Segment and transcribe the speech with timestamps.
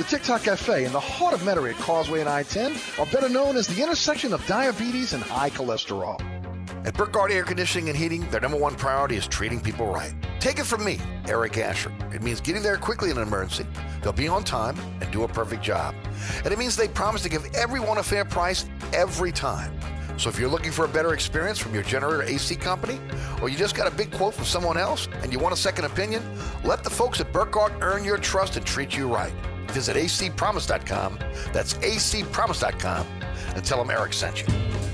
[0.00, 3.58] The TikTok Cafe in the heart of Metairie at Causeway and I-10 are better known
[3.58, 6.18] as the intersection of diabetes and high cholesterol.
[6.86, 10.14] At Burkhardt Air Conditioning and Heating, their number one priority is treating people right.
[10.40, 11.92] Take it from me, Eric Asher.
[12.14, 13.66] It means getting there quickly in an emergency.
[14.00, 15.94] They'll be on time and do a perfect job.
[16.44, 19.78] And it means they promise to give everyone a fair price every time.
[20.16, 22.98] So if you're looking for a better experience from your generator AC company,
[23.42, 25.84] or you just got a big quote from someone else and you want a second
[25.84, 26.22] opinion,
[26.64, 29.34] let the folks at Burkhardt earn your trust and treat you right.
[29.70, 31.18] Visit acpromise.com.
[31.52, 33.06] That's acpromise.com
[33.54, 34.89] and tell them Eric sent you.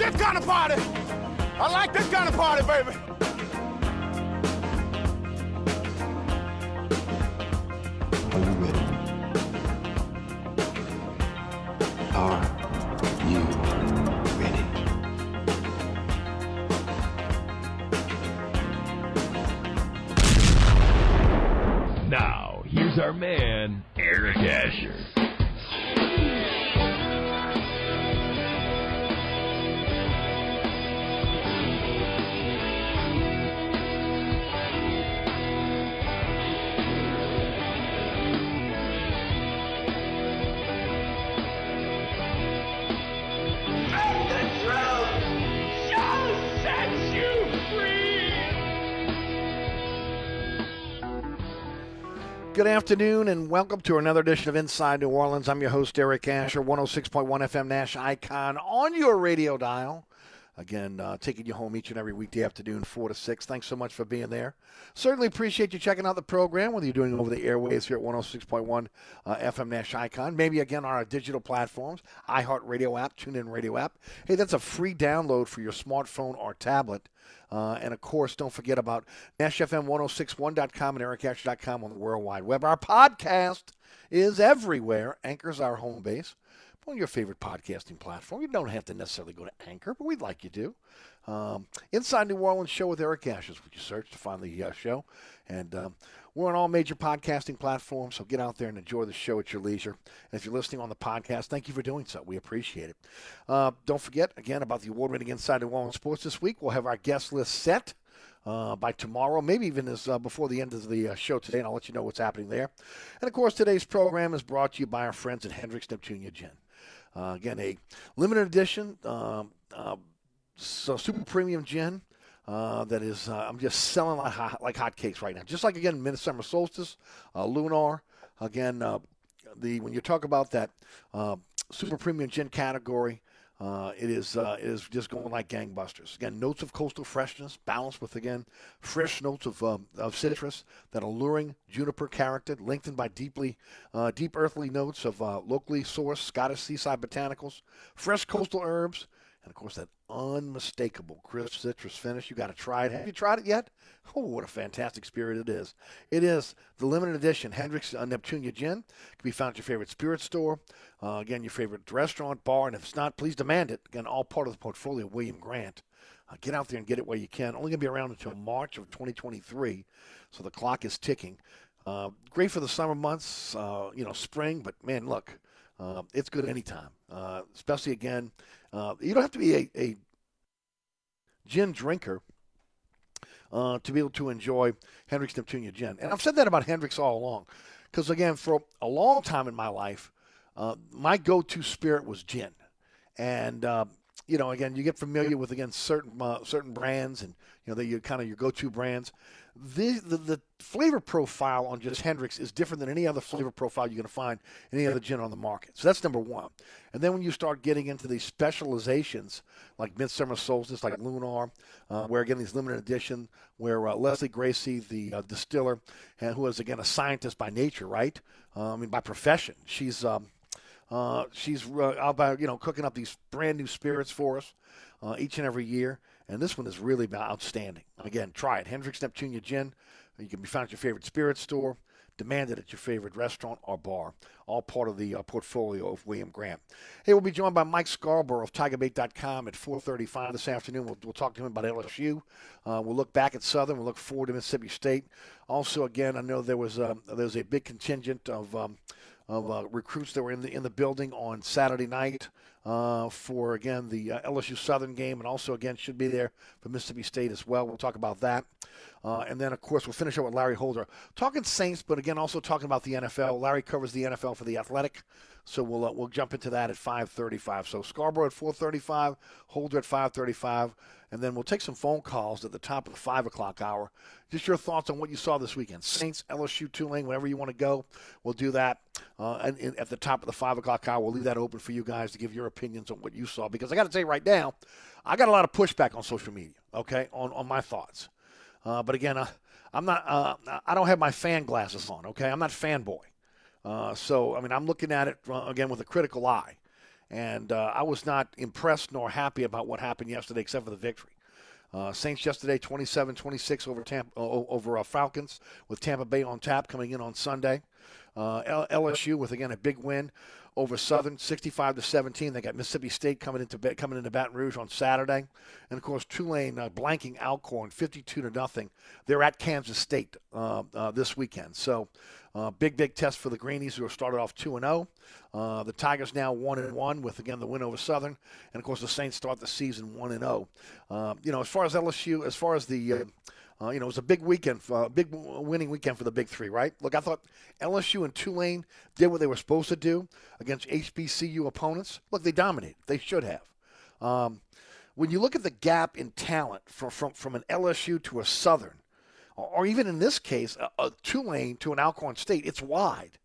[0.00, 0.76] This kind of party.
[1.58, 2.96] I like this kind of party, baby.
[52.60, 55.48] Good afternoon and welcome to another edition of Inside New Orleans.
[55.48, 60.06] I'm your host, Eric Asher, 106.1 FM Nash Icon on your radio dial.
[60.58, 63.46] Again, uh, taking you home each and every weekday afternoon, 4 to 6.
[63.46, 64.56] Thanks so much for being there.
[64.92, 68.02] Certainly appreciate you checking out the program, whether you're doing over the airways here at
[68.02, 68.88] 106.1
[69.24, 73.96] uh, FM Nash Icon, maybe again on our digital platforms, iHeartRadio app, TuneIn Radio app.
[74.26, 77.08] Hey, that's a free download for your smartphone or tablet.
[77.50, 79.04] Uh, and of course, don't forget about
[79.38, 82.64] NashFM1061.com and EricAsher.com on the World Wide Web.
[82.64, 83.64] Our podcast
[84.10, 85.16] is everywhere.
[85.24, 86.34] Anchor's our home base.
[86.86, 88.42] on your favorite podcasting platform.
[88.42, 90.74] You don't have to necessarily go to Anchor, but we'd like you to.
[91.26, 94.72] Um, Inside New Orleans Show with Eric Asher, which you search to find the uh,
[94.72, 95.04] show.
[95.48, 95.94] And um,
[96.34, 99.52] we're on all major podcasting platforms, so get out there and enjoy the show at
[99.52, 99.96] your leisure.
[100.30, 102.22] And if you're listening on the podcast, thank you for doing so.
[102.24, 102.96] We appreciate it.
[103.48, 106.60] Uh, don't forget, again, about the award winning Inside New Orleans Sports this week.
[106.60, 107.94] We'll have our guest list set.
[108.46, 111.58] Uh, by tomorrow, maybe even as uh, before the end of the uh, show today,
[111.58, 112.70] and I'll let you know what's happening there.
[113.20, 116.32] And of course, today's program is brought to you by our friends at Hendricks Neptunia
[116.32, 116.48] Gin.
[117.14, 117.76] Uh, again, a
[118.16, 119.96] limited edition um, uh,
[120.60, 122.02] so super premium gin
[122.46, 125.42] uh, that is uh, I'm just selling like hot, like hotcakes right now.
[125.42, 126.96] Just like again, midsummer solstice,
[127.34, 128.02] uh, lunar.
[128.40, 128.98] Again, uh,
[129.56, 130.70] the when you talk about that
[131.12, 131.36] uh,
[131.70, 133.20] super premium gin category.
[133.60, 136.16] Uh, it is uh, it is just going like gangbusters.
[136.16, 138.46] Again, notes of coastal freshness, balanced with again
[138.80, 143.58] fresh notes of um, of citrus, that alluring juniper character, lengthened by deeply
[143.92, 147.60] uh, deep earthly notes of uh, locally sourced Scottish seaside botanicals,
[147.94, 149.06] fresh coastal herbs,
[149.42, 152.30] and of course that unmistakable crisp citrus finish.
[152.30, 152.92] You got to try it.
[152.92, 153.70] Have you tried it yet?
[154.14, 155.74] Oh, what a fantastic spirit it is!
[156.10, 158.78] It is the limited edition Hendricks uh, Neptunia Gin.
[158.78, 160.60] It can be found at your favorite spirit store.
[161.02, 163.80] Uh, again, your favorite restaurant, bar, and if it's not, please demand it.
[163.88, 165.82] Again, all part of the portfolio of William Grant.
[166.30, 167.56] Uh, get out there and get it where you can.
[167.56, 169.84] Only going to be around until March of 2023,
[170.30, 171.38] so the clock is ticking.
[171.86, 175.38] Uh, great for the summer months, uh, you know, spring, but man, look,
[175.80, 176.90] uh, it's good anytime.
[177.10, 178.30] Uh, especially again,
[178.72, 179.96] uh, you don't have to be a, a
[181.46, 182.20] gin drinker
[183.52, 184.72] uh, to be able to enjoy
[185.06, 185.96] Hendricks Neptunia gin.
[186.00, 187.46] And I've said that about Hendricks all along,
[187.90, 190.12] because again, for a long time in my life,
[190.56, 192.50] uh, my go-to spirit was gin,
[193.16, 193.86] and uh,
[194.26, 197.34] you know, again, you get familiar with again certain certain brands, and
[197.66, 199.12] you know, you kind of your go-to brands.
[199.56, 203.86] The, the the flavor profile on just Hendricks is different than any other flavor profile
[203.86, 204.38] you're going to find
[204.70, 205.76] in any other gin on the market.
[205.76, 206.50] So that's number one.
[206.92, 209.42] And then when you start getting into these specializations
[209.78, 211.50] like Midsummer Solstice, like Lunar,
[211.90, 215.80] uh, where again these limited edition, where uh, Leslie Gracie, the uh, distiller,
[216.20, 218.20] and who is again a scientist by nature, right?
[218.56, 220.04] Uh, I mean by profession, she's.
[220.04, 220.26] Um,
[220.90, 224.54] uh, she's uh, out by you know cooking up these brand new spirits for us
[225.02, 225.98] uh, each and every year,
[226.30, 227.82] and this one is really outstanding.
[227.98, 228.68] Again, try it.
[228.68, 229.74] Hendricks Neptunia Gin.
[230.16, 231.76] You can be found at your favorite spirit store.
[232.16, 234.12] Demand it at your favorite restaurant or bar.
[234.46, 236.60] All part of the uh, portfolio of William Grant.
[237.04, 240.84] Hey, we'll be joined by Mike Scarborough of TigerBait.com at 4:35 this afternoon.
[240.84, 242.22] We'll, we'll talk to him about LSU.
[242.66, 243.78] Uh, we'll look back at Southern.
[243.78, 245.06] We'll look forward to Mississippi State.
[245.48, 248.54] Also, again, I know there was um, there was a big contingent of.
[248.54, 248.76] Um,
[249.28, 252.28] of uh, recruits that were in the in the building on Saturday night
[252.64, 256.68] uh, for again the uh, LSU Southern game, and also again should be there for
[256.68, 257.66] Mississippi State as well.
[257.66, 258.44] We'll talk about that,
[259.04, 260.86] uh, and then of course we'll finish up with Larry Holder
[261.16, 263.40] talking Saints, but again also talking about the NFL.
[263.40, 265.02] Larry covers the NFL for the Athletic.
[265.44, 267.66] So we'll uh, we'll jump into that at 5:35.
[267.66, 269.16] So Scarborough at 4:35,
[269.48, 270.74] Holder at 5:35,
[271.10, 273.90] and then we'll take some phone calls at the top of the five o'clock hour.
[274.30, 275.82] Just your thoughts on what you saw this weekend.
[275.82, 277.84] Saints, LSU, Tulane, wherever you want to go,
[278.22, 278.78] we'll do that.
[279.18, 281.58] Uh, and, and at the top of the five o'clock hour, we'll leave that open
[281.58, 283.48] for you guys to give your opinions on what you saw.
[283.48, 284.54] Because I got to say right now,
[285.04, 286.54] I got a lot of pushback on social media.
[286.72, 288.08] Okay, on on my thoughts.
[288.64, 289.28] Uh, but again, I,
[289.72, 290.04] I'm not.
[290.06, 290.34] Uh,
[290.66, 292.06] I don't have my fan glasses on.
[292.06, 293.00] Okay, I'm not fanboy.
[293.64, 296.56] Uh, so, I mean, I'm looking at it uh, again with a critical eye.
[297.10, 300.76] And uh, I was not impressed nor happy about what happened yesterday, except for the
[300.76, 301.10] victory.
[301.72, 306.90] Uh, Saints yesterday, 27-26 over Tampa, over uh, Falcons, with Tampa Bay on tap coming
[306.90, 307.62] in on Sunday.
[308.16, 310.10] Uh, LSU with again a big win
[310.56, 312.32] over Southern, 65 to 17.
[312.32, 315.24] They got Mississippi State coming into coming into Baton Rouge on Saturday,
[315.70, 318.70] and of course Tulane uh, blanking Alcorn, 52 to nothing.
[319.06, 321.88] They're at Kansas State uh, uh, this weekend, so
[322.34, 324.88] uh, big big test for the Greenies who have started off 2 and 0.
[325.32, 328.16] Uh, the Tigers now 1 and 1 with again the win over Southern,
[328.52, 330.48] and of course the Saints start the season 1 and 0.
[330.90, 333.06] Uh, you know, as far as LSU, as far as the
[333.62, 336.10] uh, you know, it was a big weekend, a uh, big winning weekend for the
[336.10, 336.72] Big Three, right?
[336.80, 337.20] Look, I thought
[337.60, 338.64] LSU and Tulane
[338.94, 340.08] did what they were supposed to do
[340.40, 342.00] against HBCU opponents.
[342.10, 342.76] Look, they dominated.
[342.86, 343.42] They should have.
[344.00, 344.40] Um,
[344.94, 348.24] when you look at the gap in talent from, from, from an LSU to a
[348.24, 348.78] Southern,
[349.36, 353.18] or even in this case, a, a Tulane to an Alcorn State, it's wide.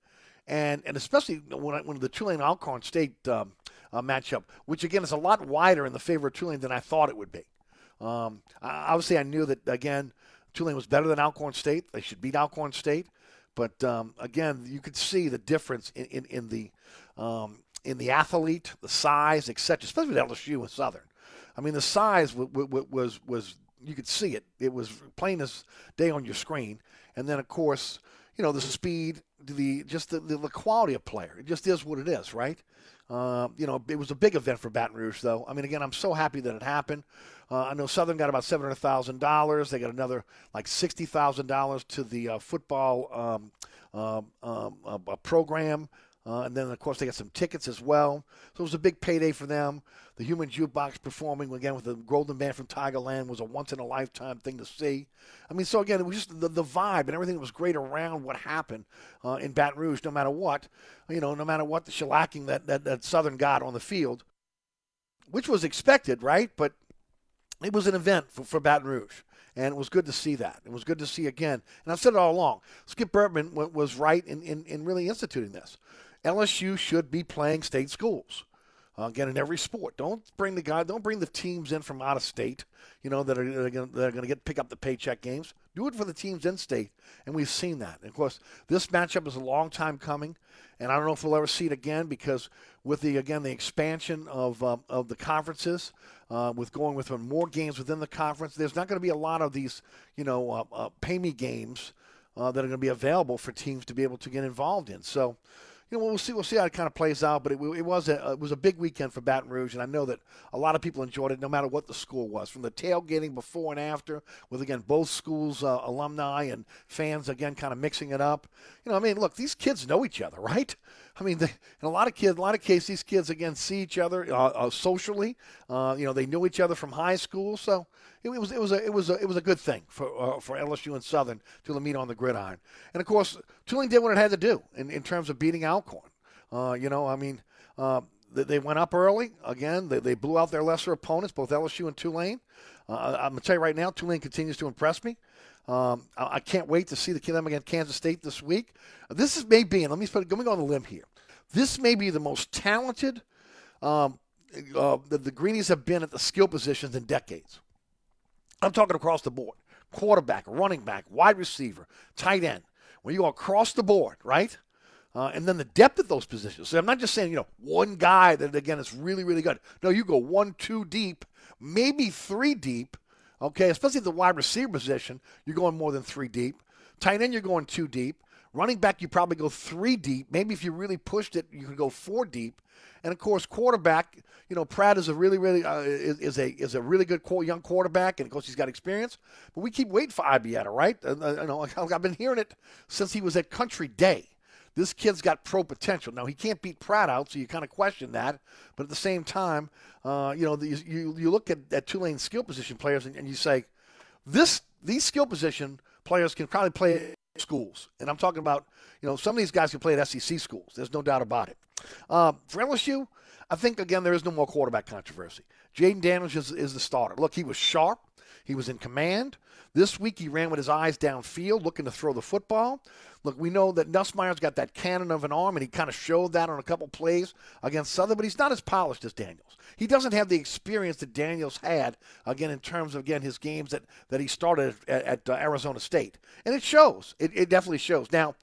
[0.48, 3.54] And, and especially when, when the Tulane Alcorn State um,
[3.94, 6.82] uh, matchup, which again is a lot wider in the favor of Tulane than I
[6.82, 7.46] thought it would be.
[8.01, 10.12] Um, obviously, I knew that again
[10.56, 11.92] Tulane was better than Alcorn State.
[11.92, 13.08] They should beat Alcorn State.
[13.56, 16.72] But um, again, you could see the difference in, in, in the
[17.18, 19.86] um, in the athlete, the size, etc.
[19.86, 21.04] Especially with LSU and Southern.
[21.56, 24.44] I mean, the size w- w- was was you could see it.
[24.60, 25.64] It was plain as
[25.96, 26.80] day on your screen.
[27.16, 28.00] And then, of course,
[28.36, 31.38] you know, the speed, the just the, the, the quality of player.
[31.40, 32.62] It just is what it is, right?
[33.10, 35.46] Uh, you know, it was a big event for Baton Rouge, though.
[35.48, 37.04] I mean, again, I'm so happy that it happened.
[37.50, 39.70] Uh, I know Southern got about seven hundred thousand dollars.
[39.70, 40.24] They got another
[40.54, 43.52] like sixty thousand dollars to the uh, football um,
[43.94, 45.90] um, um, uh, program.
[46.28, 48.25] Uh, and then, of course, they got some tickets as well.
[48.56, 49.84] So it was a big payday for them.
[50.16, 53.80] The Human Jukebox performing again with the Golden Band from Tigerland was a once in
[53.80, 55.06] a lifetime thing to see.
[55.52, 58.24] I mean, so again, it was just the, the vibe and everything was great around
[58.24, 58.86] what happened
[59.24, 60.68] uh, in Baton Rouge, no matter what,
[61.10, 64.24] you know, no matter what the shellacking that, that, that Southern got on the field,
[65.30, 66.50] which was expected, right?
[66.56, 66.74] But
[67.64, 69.22] it was an event for, for Baton Rouge
[69.56, 70.62] and it was good to see that.
[70.66, 71.62] It was good to see again.
[71.86, 72.62] And I've said it all along.
[72.86, 75.78] Skip Bertman was right in, in, in really instituting this.
[76.24, 78.44] LSU should be playing state schools.
[78.98, 82.02] Uh, again, in every sport, don't bring the guy, don't bring the teams in from
[82.02, 82.64] out of state.
[83.04, 85.54] You know that are, that are going to get pick up the paycheck games.
[85.75, 86.92] Do it for the teams in state,
[87.25, 88.00] and we've seen that.
[88.02, 90.38] And of course, this matchup is a long time coming,
[90.80, 92.50] and I don't know if we'll ever see it again because
[92.86, 95.92] with the again the expansion of um, of the conferences,
[96.30, 99.16] uh, with going with more games within the conference, there's not going to be a
[99.16, 99.82] lot of these
[100.16, 101.92] you know uh, uh pay me games
[102.38, 104.90] uh, that are going to be available for teams to be able to get involved
[104.90, 105.02] in.
[105.02, 105.36] So
[105.96, 106.34] you know, we'll see.
[106.34, 107.44] We'll see how it kind of plays out.
[107.44, 109.86] But it, it, was a it was a big weekend for Baton Rouge, and I
[109.86, 110.20] know that
[110.52, 112.50] a lot of people enjoyed it, no matter what the school was.
[112.50, 117.56] From the tailgating before and after, with again both schools' uh, alumni and fans again
[117.56, 118.48] kind of mixing it up.
[118.84, 120.75] You know, I mean, look, these kids know each other, right?
[121.18, 123.56] I mean, they, in a lot of kids, a lot of cases, these kids again
[123.56, 125.38] see each other uh, uh, socially.
[125.70, 127.88] Uh, you know, they knew each other from high school, so
[128.24, 130.08] it, it was it was a it was a it was a good thing for
[130.20, 132.58] uh, for LSU and Southern to meet on the gridiron.
[132.94, 135.64] And of course, Tulane did what it had to do in, in terms of beating
[135.64, 136.10] Alcorn.
[136.52, 137.42] Uh, you know, I mean,
[137.78, 138.02] uh,
[138.34, 139.90] they, they, went up early again.
[139.90, 142.40] They, they blew out their lesser opponents, both LSU and Tulane.
[142.88, 145.18] I'm gonna tell you right now, Tulane continues to impress me.
[145.68, 148.74] Um, I, I, can't wait to see the them against Kansas State this week.
[149.10, 151.06] This is maybe, and let me let me go on the limb here.
[151.54, 153.22] This may be the most talented
[153.82, 154.20] um,
[154.76, 157.60] uh, the, the Greenies have been at the skill positions in decades.
[158.62, 159.58] I'm talking across the board
[159.92, 162.64] quarterback, running back, wide receiver, tight end.
[163.02, 164.58] When you go across the board, right?
[165.14, 166.68] Uh, and then the depth of those positions.
[166.68, 169.60] So I'm not just saying, you know, one guy that, again, is really, really good.
[169.82, 171.24] No, you go one, two deep,
[171.62, 172.98] maybe three deep,
[173.42, 173.70] okay?
[173.70, 176.62] Especially the wide receiver position, you're going more than three deep.
[177.00, 178.18] Tight end, you're going two deep.
[178.54, 180.27] Running back, you probably go three deep.
[180.32, 182.62] Maybe if you really pushed it, you could go four deep.
[183.04, 184.18] And of course, quarterback.
[184.50, 187.22] You know, Pratt is a really, really uh, is, is, a is a really good
[187.42, 189.18] young quarterback, and of course he's got experience.
[189.54, 190.98] But we keep waiting for Ibieta, right?
[191.04, 192.56] Uh you know, I've been hearing it
[192.88, 194.30] since he was at Country Day.
[194.75, 196.13] This kid's got pro potential.
[196.13, 198.39] Now he can't beat Pratt out, so you kind of question that.
[198.75, 199.70] But at the same time,
[200.03, 203.27] uh, you know, the, you you look at, at Tulane skill position players and, and
[203.27, 203.65] you say,
[204.25, 207.89] this these skill position players can probably play at schools.
[208.00, 208.65] And I'm talking about,
[209.01, 210.74] you know, some of these guys can play at SEC schools.
[210.75, 211.58] There's no doubt about it.
[212.10, 213.08] Uh, for LSU,
[213.50, 215.44] I think, again, there is no more quarterback controversy.
[215.75, 217.15] Jayden Daniels is, is the starter.
[217.17, 218.00] Look, he was sharp.
[218.46, 219.38] He was in command.
[219.75, 222.82] This week, he ran with his eyes downfield, looking to throw the football.
[223.25, 225.96] Look, we know that Nussmeier's got that cannon of an arm, and he kind of
[225.96, 229.58] showed that on a couple plays against Southern, but he's not as polished as Daniels.
[229.75, 233.72] He doesn't have the experience that Daniels had, again, in terms of, again, his games
[233.72, 236.20] that, that he started at, at uh, Arizona State.
[236.46, 237.13] And it shows.
[237.20, 238.13] It, it definitely shows.
[238.13, 238.36] Now,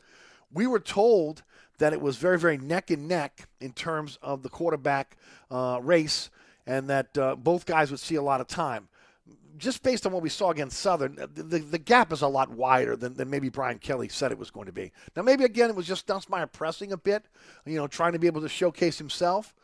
[0.52, 1.44] we were told
[1.78, 5.16] that it was very, very neck and neck in terms of the quarterback
[5.50, 6.28] uh, race
[6.66, 8.88] and that uh, both guys would see a lot of time
[9.56, 12.96] just based on what we saw against Southern, the, the gap is a lot wider
[12.96, 14.92] than, than maybe Brian Kelly said it was going to be.
[15.16, 17.26] Now, maybe again, it was just Nussmeier pressing a bit,
[17.66, 19.54] you know, trying to be able to showcase himself.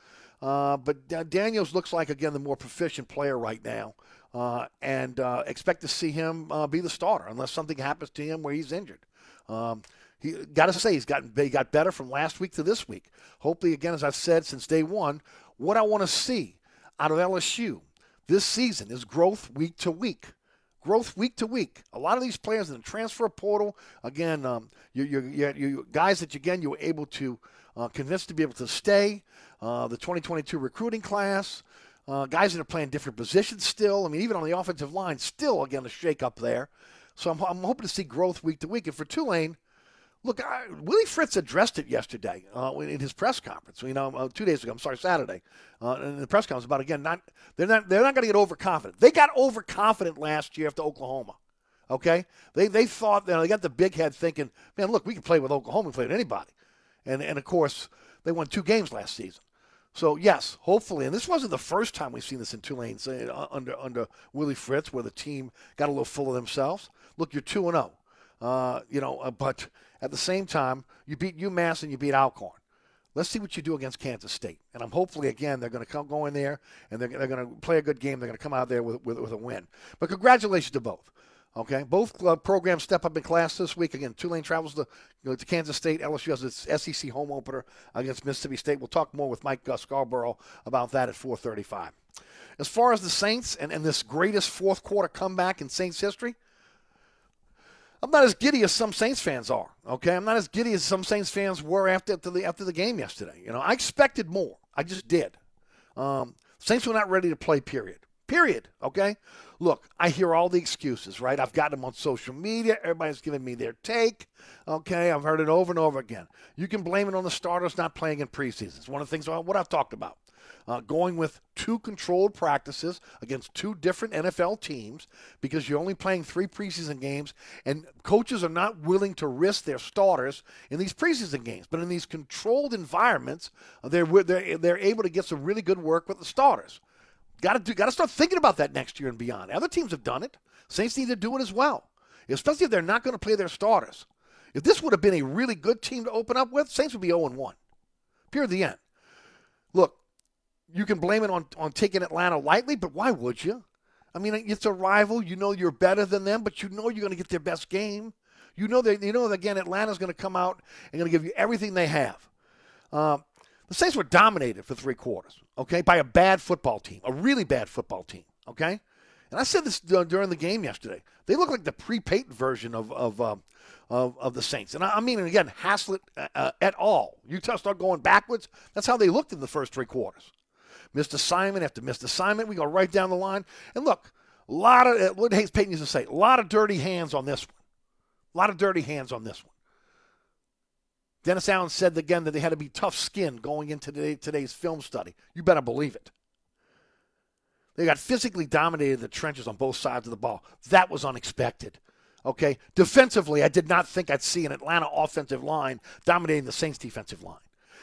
[0.41, 3.95] Uh, but Daniels looks like, again, the more proficient player right now.
[4.35, 8.23] Uh, and uh, expect to see him uh, be the starter unless something happens to
[8.23, 9.01] him where he's injured.
[9.49, 9.83] Um,
[10.21, 13.11] he got to say he's gotten he got better from last week to this week.
[13.39, 15.23] Hopefully, again, as I've said since day one,
[15.57, 16.57] what I want to see
[17.01, 17.81] out of LSU
[18.29, 20.27] this season is growth week to week.
[20.83, 21.83] Growth week to week.
[21.93, 25.87] A lot of these players in the transfer portal, again, um, you, you, you, you,
[25.91, 27.39] guys that again you were able to
[27.77, 29.23] uh, convince to be able to stay.
[29.61, 31.63] Uh, the 2022 recruiting class,
[32.07, 34.07] uh, guys that are playing different positions still.
[34.07, 36.69] I mean, even on the offensive line, still again a shakeup there.
[37.17, 38.87] So I'm, I'm hoping to see growth week to week.
[38.87, 39.57] And for Tulane,
[40.25, 43.83] Look, I, Willie Fritz addressed it yesterday uh, in his press conference.
[43.83, 44.73] You know, uh, two days ago.
[44.73, 45.43] I'm sorry, Saturday,
[45.81, 47.03] uh, in the press conference about again.
[47.03, 47.21] Not
[47.57, 49.01] they're not they're not going to get overconfident.
[49.01, 51.35] They got overconfident last year after Oklahoma.
[51.91, 55.15] Okay, they they thought you know, they got the big head thinking, man, look, we
[55.15, 56.51] can play with Oklahoma, we play with anybody,
[57.07, 57.89] and and of course
[58.25, 59.41] they won two games last season.
[59.95, 63.47] So yes, hopefully, and this wasn't the first time we've seen this in Tulane uh,
[63.51, 66.91] under under Willie Fritz, where the team got a little full of themselves.
[67.17, 67.93] Look, you're two and zero.
[68.41, 68.47] Oh.
[68.47, 69.69] Uh, you know, uh, but
[70.01, 72.53] At the same time, you beat UMass and you beat Alcorn.
[73.15, 74.61] Let's see what you do against Kansas State.
[74.75, 77.49] And I'm hopefully, again, they're going to come go in there and they're, they're going
[77.49, 78.21] to play a good game.
[78.21, 79.67] They're going to come out there with, with, with a win.
[79.99, 81.11] But congratulations to both.
[81.57, 83.95] Okay, both uh, programs step up in class this week.
[83.95, 84.87] Again, Tulane travels to,
[85.25, 86.01] you know, to Kansas State.
[86.01, 87.65] LSU has its SEC home opener
[87.95, 88.79] against Mississippi State.
[88.79, 91.91] We'll talk more with Mike uh, Scarborough about that at 4:35.
[92.61, 96.37] As far as the Saints and, and this greatest fourth quarter comeback in Saints history,
[98.03, 99.71] I'm not as giddy as some Saints fans are.
[99.87, 102.73] Okay, I'm not as giddy as some Saints fans were after, after the after the
[102.73, 103.43] game yesterday.
[103.45, 104.59] You know, I expected more.
[104.75, 105.37] I just did.
[105.97, 107.61] Um, Saints were not ready to play.
[107.61, 107.99] Period.
[108.29, 108.69] Period.
[108.83, 109.17] Okay.
[109.59, 111.41] Look, I hear all the excuses, right?
[111.41, 112.77] I've got them on social media.
[112.83, 114.29] Everybody's giving me their take.
[114.69, 116.29] Okay, I've heard it over and over again.
[116.55, 118.77] You can blame it on the starters not playing in preseason.
[118.77, 120.19] It's one of the things what I've talked about.
[120.69, 125.09] Uh, going with two controlled practices against two different NFL teams
[125.41, 127.33] because you're only playing three preseason games,
[127.65, 131.67] and coaches are not willing to risk their starters in these preseason games.
[131.71, 133.51] But in these controlled environments,
[133.83, 136.83] they're they're, they're able to get some really good work with the starters.
[137.41, 137.73] Got to do.
[137.73, 139.51] Got to start thinking about that next year and beyond.
[139.51, 140.37] Other teams have done it.
[140.69, 141.89] Saints need to do it as well,
[142.29, 144.05] especially if they're not going to play their starters.
[144.53, 147.01] If this would have been a really good team to open up with, Saints would
[147.01, 147.55] be 0 1.
[148.31, 148.51] Period.
[148.51, 148.77] The end.
[149.73, 149.97] Look,
[150.73, 153.65] you can blame it on, on taking Atlanta lightly, but why would you?
[154.15, 155.23] I mean, it's a rival.
[155.23, 157.69] You know you're better than them, but you know you're going to get their best
[157.69, 158.15] game.
[158.57, 160.61] You know that you know again Atlanta's going to come out
[160.93, 162.29] and going to give you everything they have.
[162.93, 163.25] Um,
[163.69, 167.45] the Saints were dominated for three quarters, okay, by a bad football team, a really
[167.45, 168.81] bad football team, okay.
[169.31, 171.03] And I said this during the game yesterday.
[171.27, 173.37] They look like the pre-Payton version of of, uh,
[173.91, 177.19] of, of the Saints, and I, I mean, again, Haslett uh, uh at all.
[177.29, 178.49] You start going backwards.
[178.75, 180.33] That's how they looked in the first three quarters.
[180.95, 182.49] Missed assignment after missed assignment.
[182.49, 184.13] We go right down the line, and look,
[184.49, 187.15] a lot of uh, what Hayes Payton used to say, a lot of dirty hands
[187.15, 187.55] on this one.
[188.35, 189.53] A lot of dirty hands on this one.
[191.25, 194.53] Dennis Allen said again that they had to be tough skinned going into today, today's
[194.53, 195.15] film study.
[195.35, 196.11] You better believe it.
[197.77, 200.43] They got physically dominated the trenches on both sides of the ball.
[200.71, 201.79] That was unexpected.
[202.25, 202.59] Okay.
[202.75, 207.23] Defensively, I did not think I'd see an Atlanta offensive line dominating the Saints defensive
[207.23, 207.37] line.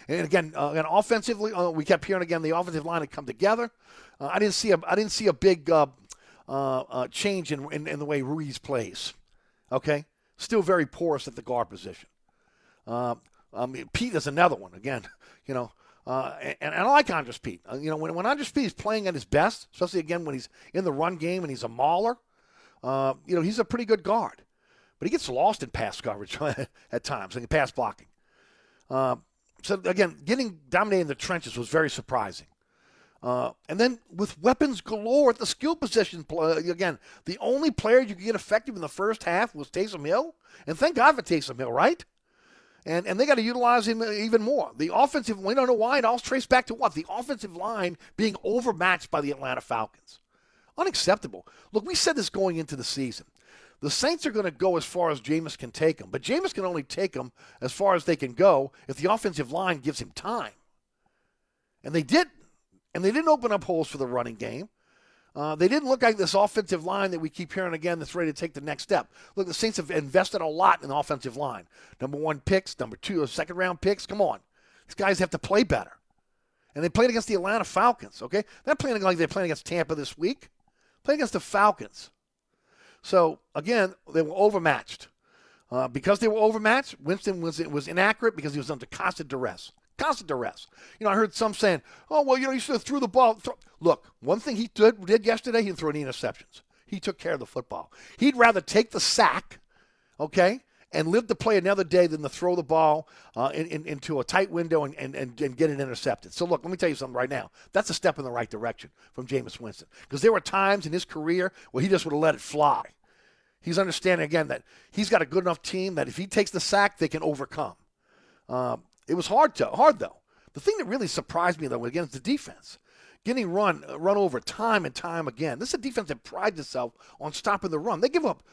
[0.08, 3.26] And again, uh, again offensively, uh, we kept hearing again the offensive line had come
[3.26, 3.72] together.
[4.20, 5.88] Uh, I didn't see a I didn't see a big uh,
[6.48, 9.14] uh, uh, change in, in, in the way Ruiz plays.
[9.72, 10.06] Okay,
[10.38, 12.08] still very porous at the guard position.
[12.88, 14.74] I mean, Peat is another one.
[14.74, 15.04] Again,
[15.46, 15.72] you know,
[16.06, 17.62] and, and, I like Andrus Peat.
[17.80, 20.50] You know, when, when Andrus Peat is playing at his best, especially again when he's
[20.74, 22.18] in the run game and he's a mauler,
[22.84, 24.44] you know, he's a pretty good guard.
[25.00, 26.38] But he gets lost in pass coverage
[26.92, 28.08] at times, and in pass blocking.
[29.66, 32.48] So again, getting dominating the trenches was very surprising.
[33.24, 38.00] Uh, and then with weapons galore at the skill position, uh, again, the only player
[38.00, 40.36] you could get effective in the first half was Taysom Hill.
[40.68, 42.06] And thank God for Taysom Hill, right?
[42.86, 44.72] and and they got to utilize him even more.
[44.78, 45.98] The offensive, we don't know why.
[45.98, 50.20] It all traces back to what the offensive line being overmatched by the Atlanta Falcons.
[50.78, 51.48] Unacceptable.
[51.72, 53.26] Look, we said this going into the season.
[53.82, 56.54] The Saints are going to go as far as Jameis can take them, but Jameis
[56.54, 60.02] can only take them as far as they can go if the offensive line gives
[60.02, 60.54] him time.
[61.84, 62.28] And they did,
[62.94, 64.70] and they didn't open up holes for the running game.
[65.36, 68.32] Uh, they didn't look like this offensive line that we keep hearing again that's ready
[68.32, 69.12] to take the next step.
[69.36, 71.68] Look, the Saints have invested a lot in the offensive line.
[72.00, 74.06] Number one picks, number two, uh, second round picks.
[74.06, 74.40] Come on.
[74.88, 75.92] These guys have to play better.
[76.74, 78.44] And they played against the Atlanta Falcons, okay?
[78.64, 80.50] They're playing like they're playing against Tampa this week.
[81.04, 82.12] Playing against the Falcons.
[83.06, 85.10] So, again, they were overmatched.
[85.70, 89.74] Uh, because they were overmatched, Winston was, was inaccurate because he was under constant duress.
[90.00, 90.66] Constant duress.
[91.00, 93.08] You know, I heard some saying, oh, well, you know, he should have threw the
[93.08, 93.40] ball.
[93.80, 96.64] Look, one thing he did, did yesterday, he didn't throw any interceptions.
[96.88, 97.92] He took care of the football.
[98.18, 99.60] He'd rather take the sack,
[100.20, 100.62] okay,
[100.96, 104.20] and live to play another day than to throw the ball uh, in, in, into
[104.20, 106.34] a tight window and, and, and, and, get it intercepted.
[106.34, 107.52] So, look, let me tell you something right now.
[107.74, 109.88] That's a step in the right direction from Jameis Winston.
[110.04, 112.84] Because there were times in his career where he just would have let it fly.
[113.66, 116.60] He's understanding, again, that he's got a good enough team that if he takes the
[116.60, 117.74] sack, they can overcome.
[118.48, 120.18] Um, it was hard to hard though.
[120.54, 122.78] The thing that really surprised me though again is the defense.
[123.24, 125.58] Getting run run over time and time again.
[125.58, 128.02] This is a defense that prides itself on stopping the run.
[128.02, 128.44] They give up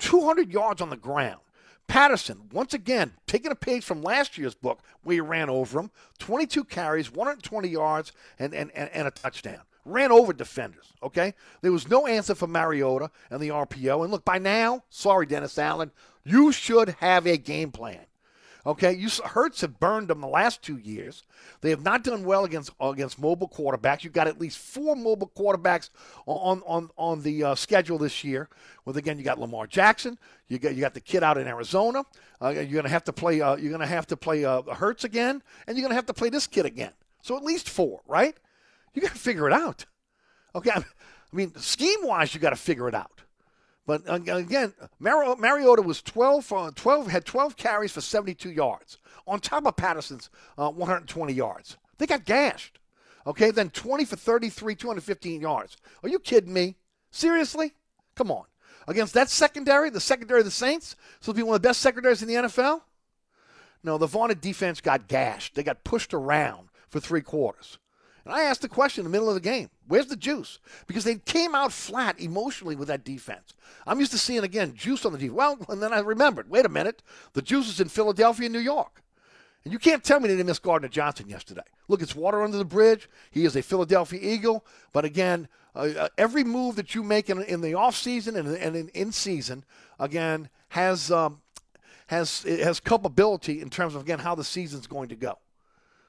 [0.00, 1.40] 200 yards on the ground.
[1.86, 5.92] Patterson, once again, taking a page from last year's book where he ran over him.
[6.18, 9.60] 22 carries, 120 yards, and, and, and, and a touchdown.
[9.86, 11.34] Ran over defenders, okay?
[11.62, 14.02] There was no answer for Mariota and the RPO.
[14.02, 15.92] And look, by now, sorry, Dennis Allen,
[16.24, 18.06] you should have a game plan.
[18.66, 21.22] Okay, you Hurts have burned them the last two years.
[21.60, 24.02] They have not done well against against mobile quarterbacks.
[24.02, 25.90] You've got at least four mobile quarterbacks
[26.26, 28.48] on on on the uh, schedule this year.
[28.84, 30.18] With again, you got Lamar Jackson.
[30.48, 32.04] You got you got the kid out in Arizona.
[32.42, 33.40] Uh, you're to have to play.
[33.40, 36.28] Uh, you're to have to play uh, Hurts again, and you're to have to play
[36.28, 36.92] this kid again.
[37.22, 38.36] So at least four, right?
[38.96, 39.84] You got to figure it out.
[40.54, 40.82] Okay, I
[41.30, 43.20] mean, scheme wise, you got to figure it out.
[43.86, 48.98] But uh, again, Mar- Mariota was 12, uh, 12, had 12 carries for 72 yards
[49.26, 51.76] on top of Patterson's uh, 120 yards.
[51.98, 52.78] They got gashed.
[53.26, 55.76] Okay, then 20 for 33, 215 yards.
[56.02, 56.76] Are you kidding me?
[57.10, 57.74] Seriously?
[58.14, 58.44] Come on.
[58.88, 61.80] Against that secondary, the secondary of the Saints, so to be one of the best
[61.80, 62.80] secondaries in the NFL?
[63.82, 65.54] No, the vaunted defense got gashed.
[65.54, 67.78] They got pushed around for three quarters.
[68.26, 70.58] And I asked the question in the middle of the game where's the juice?
[70.88, 73.54] Because they came out flat emotionally with that defense.
[73.86, 75.36] I'm used to seeing, again, juice on the defense.
[75.36, 77.02] Well, and then I remembered wait a minute,
[77.34, 79.02] the juice is in Philadelphia and New York.
[79.62, 81.62] And you can't tell me they didn't miss Gardner Johnson yesterday.
[81.88, 83.08] Look, it's water under the bridge.
[83.30, 84.66] He is a Philadelphia Eagle.
[84.92, 88.76] But again, uh, uh, every move that you make in, in the offseason and, and
[88.76, 89.64] in, in season,
[90.00, 91.42] again, has, um,
[92.08, 95.38] has, has culpability in terms of, again, how the season's going to go.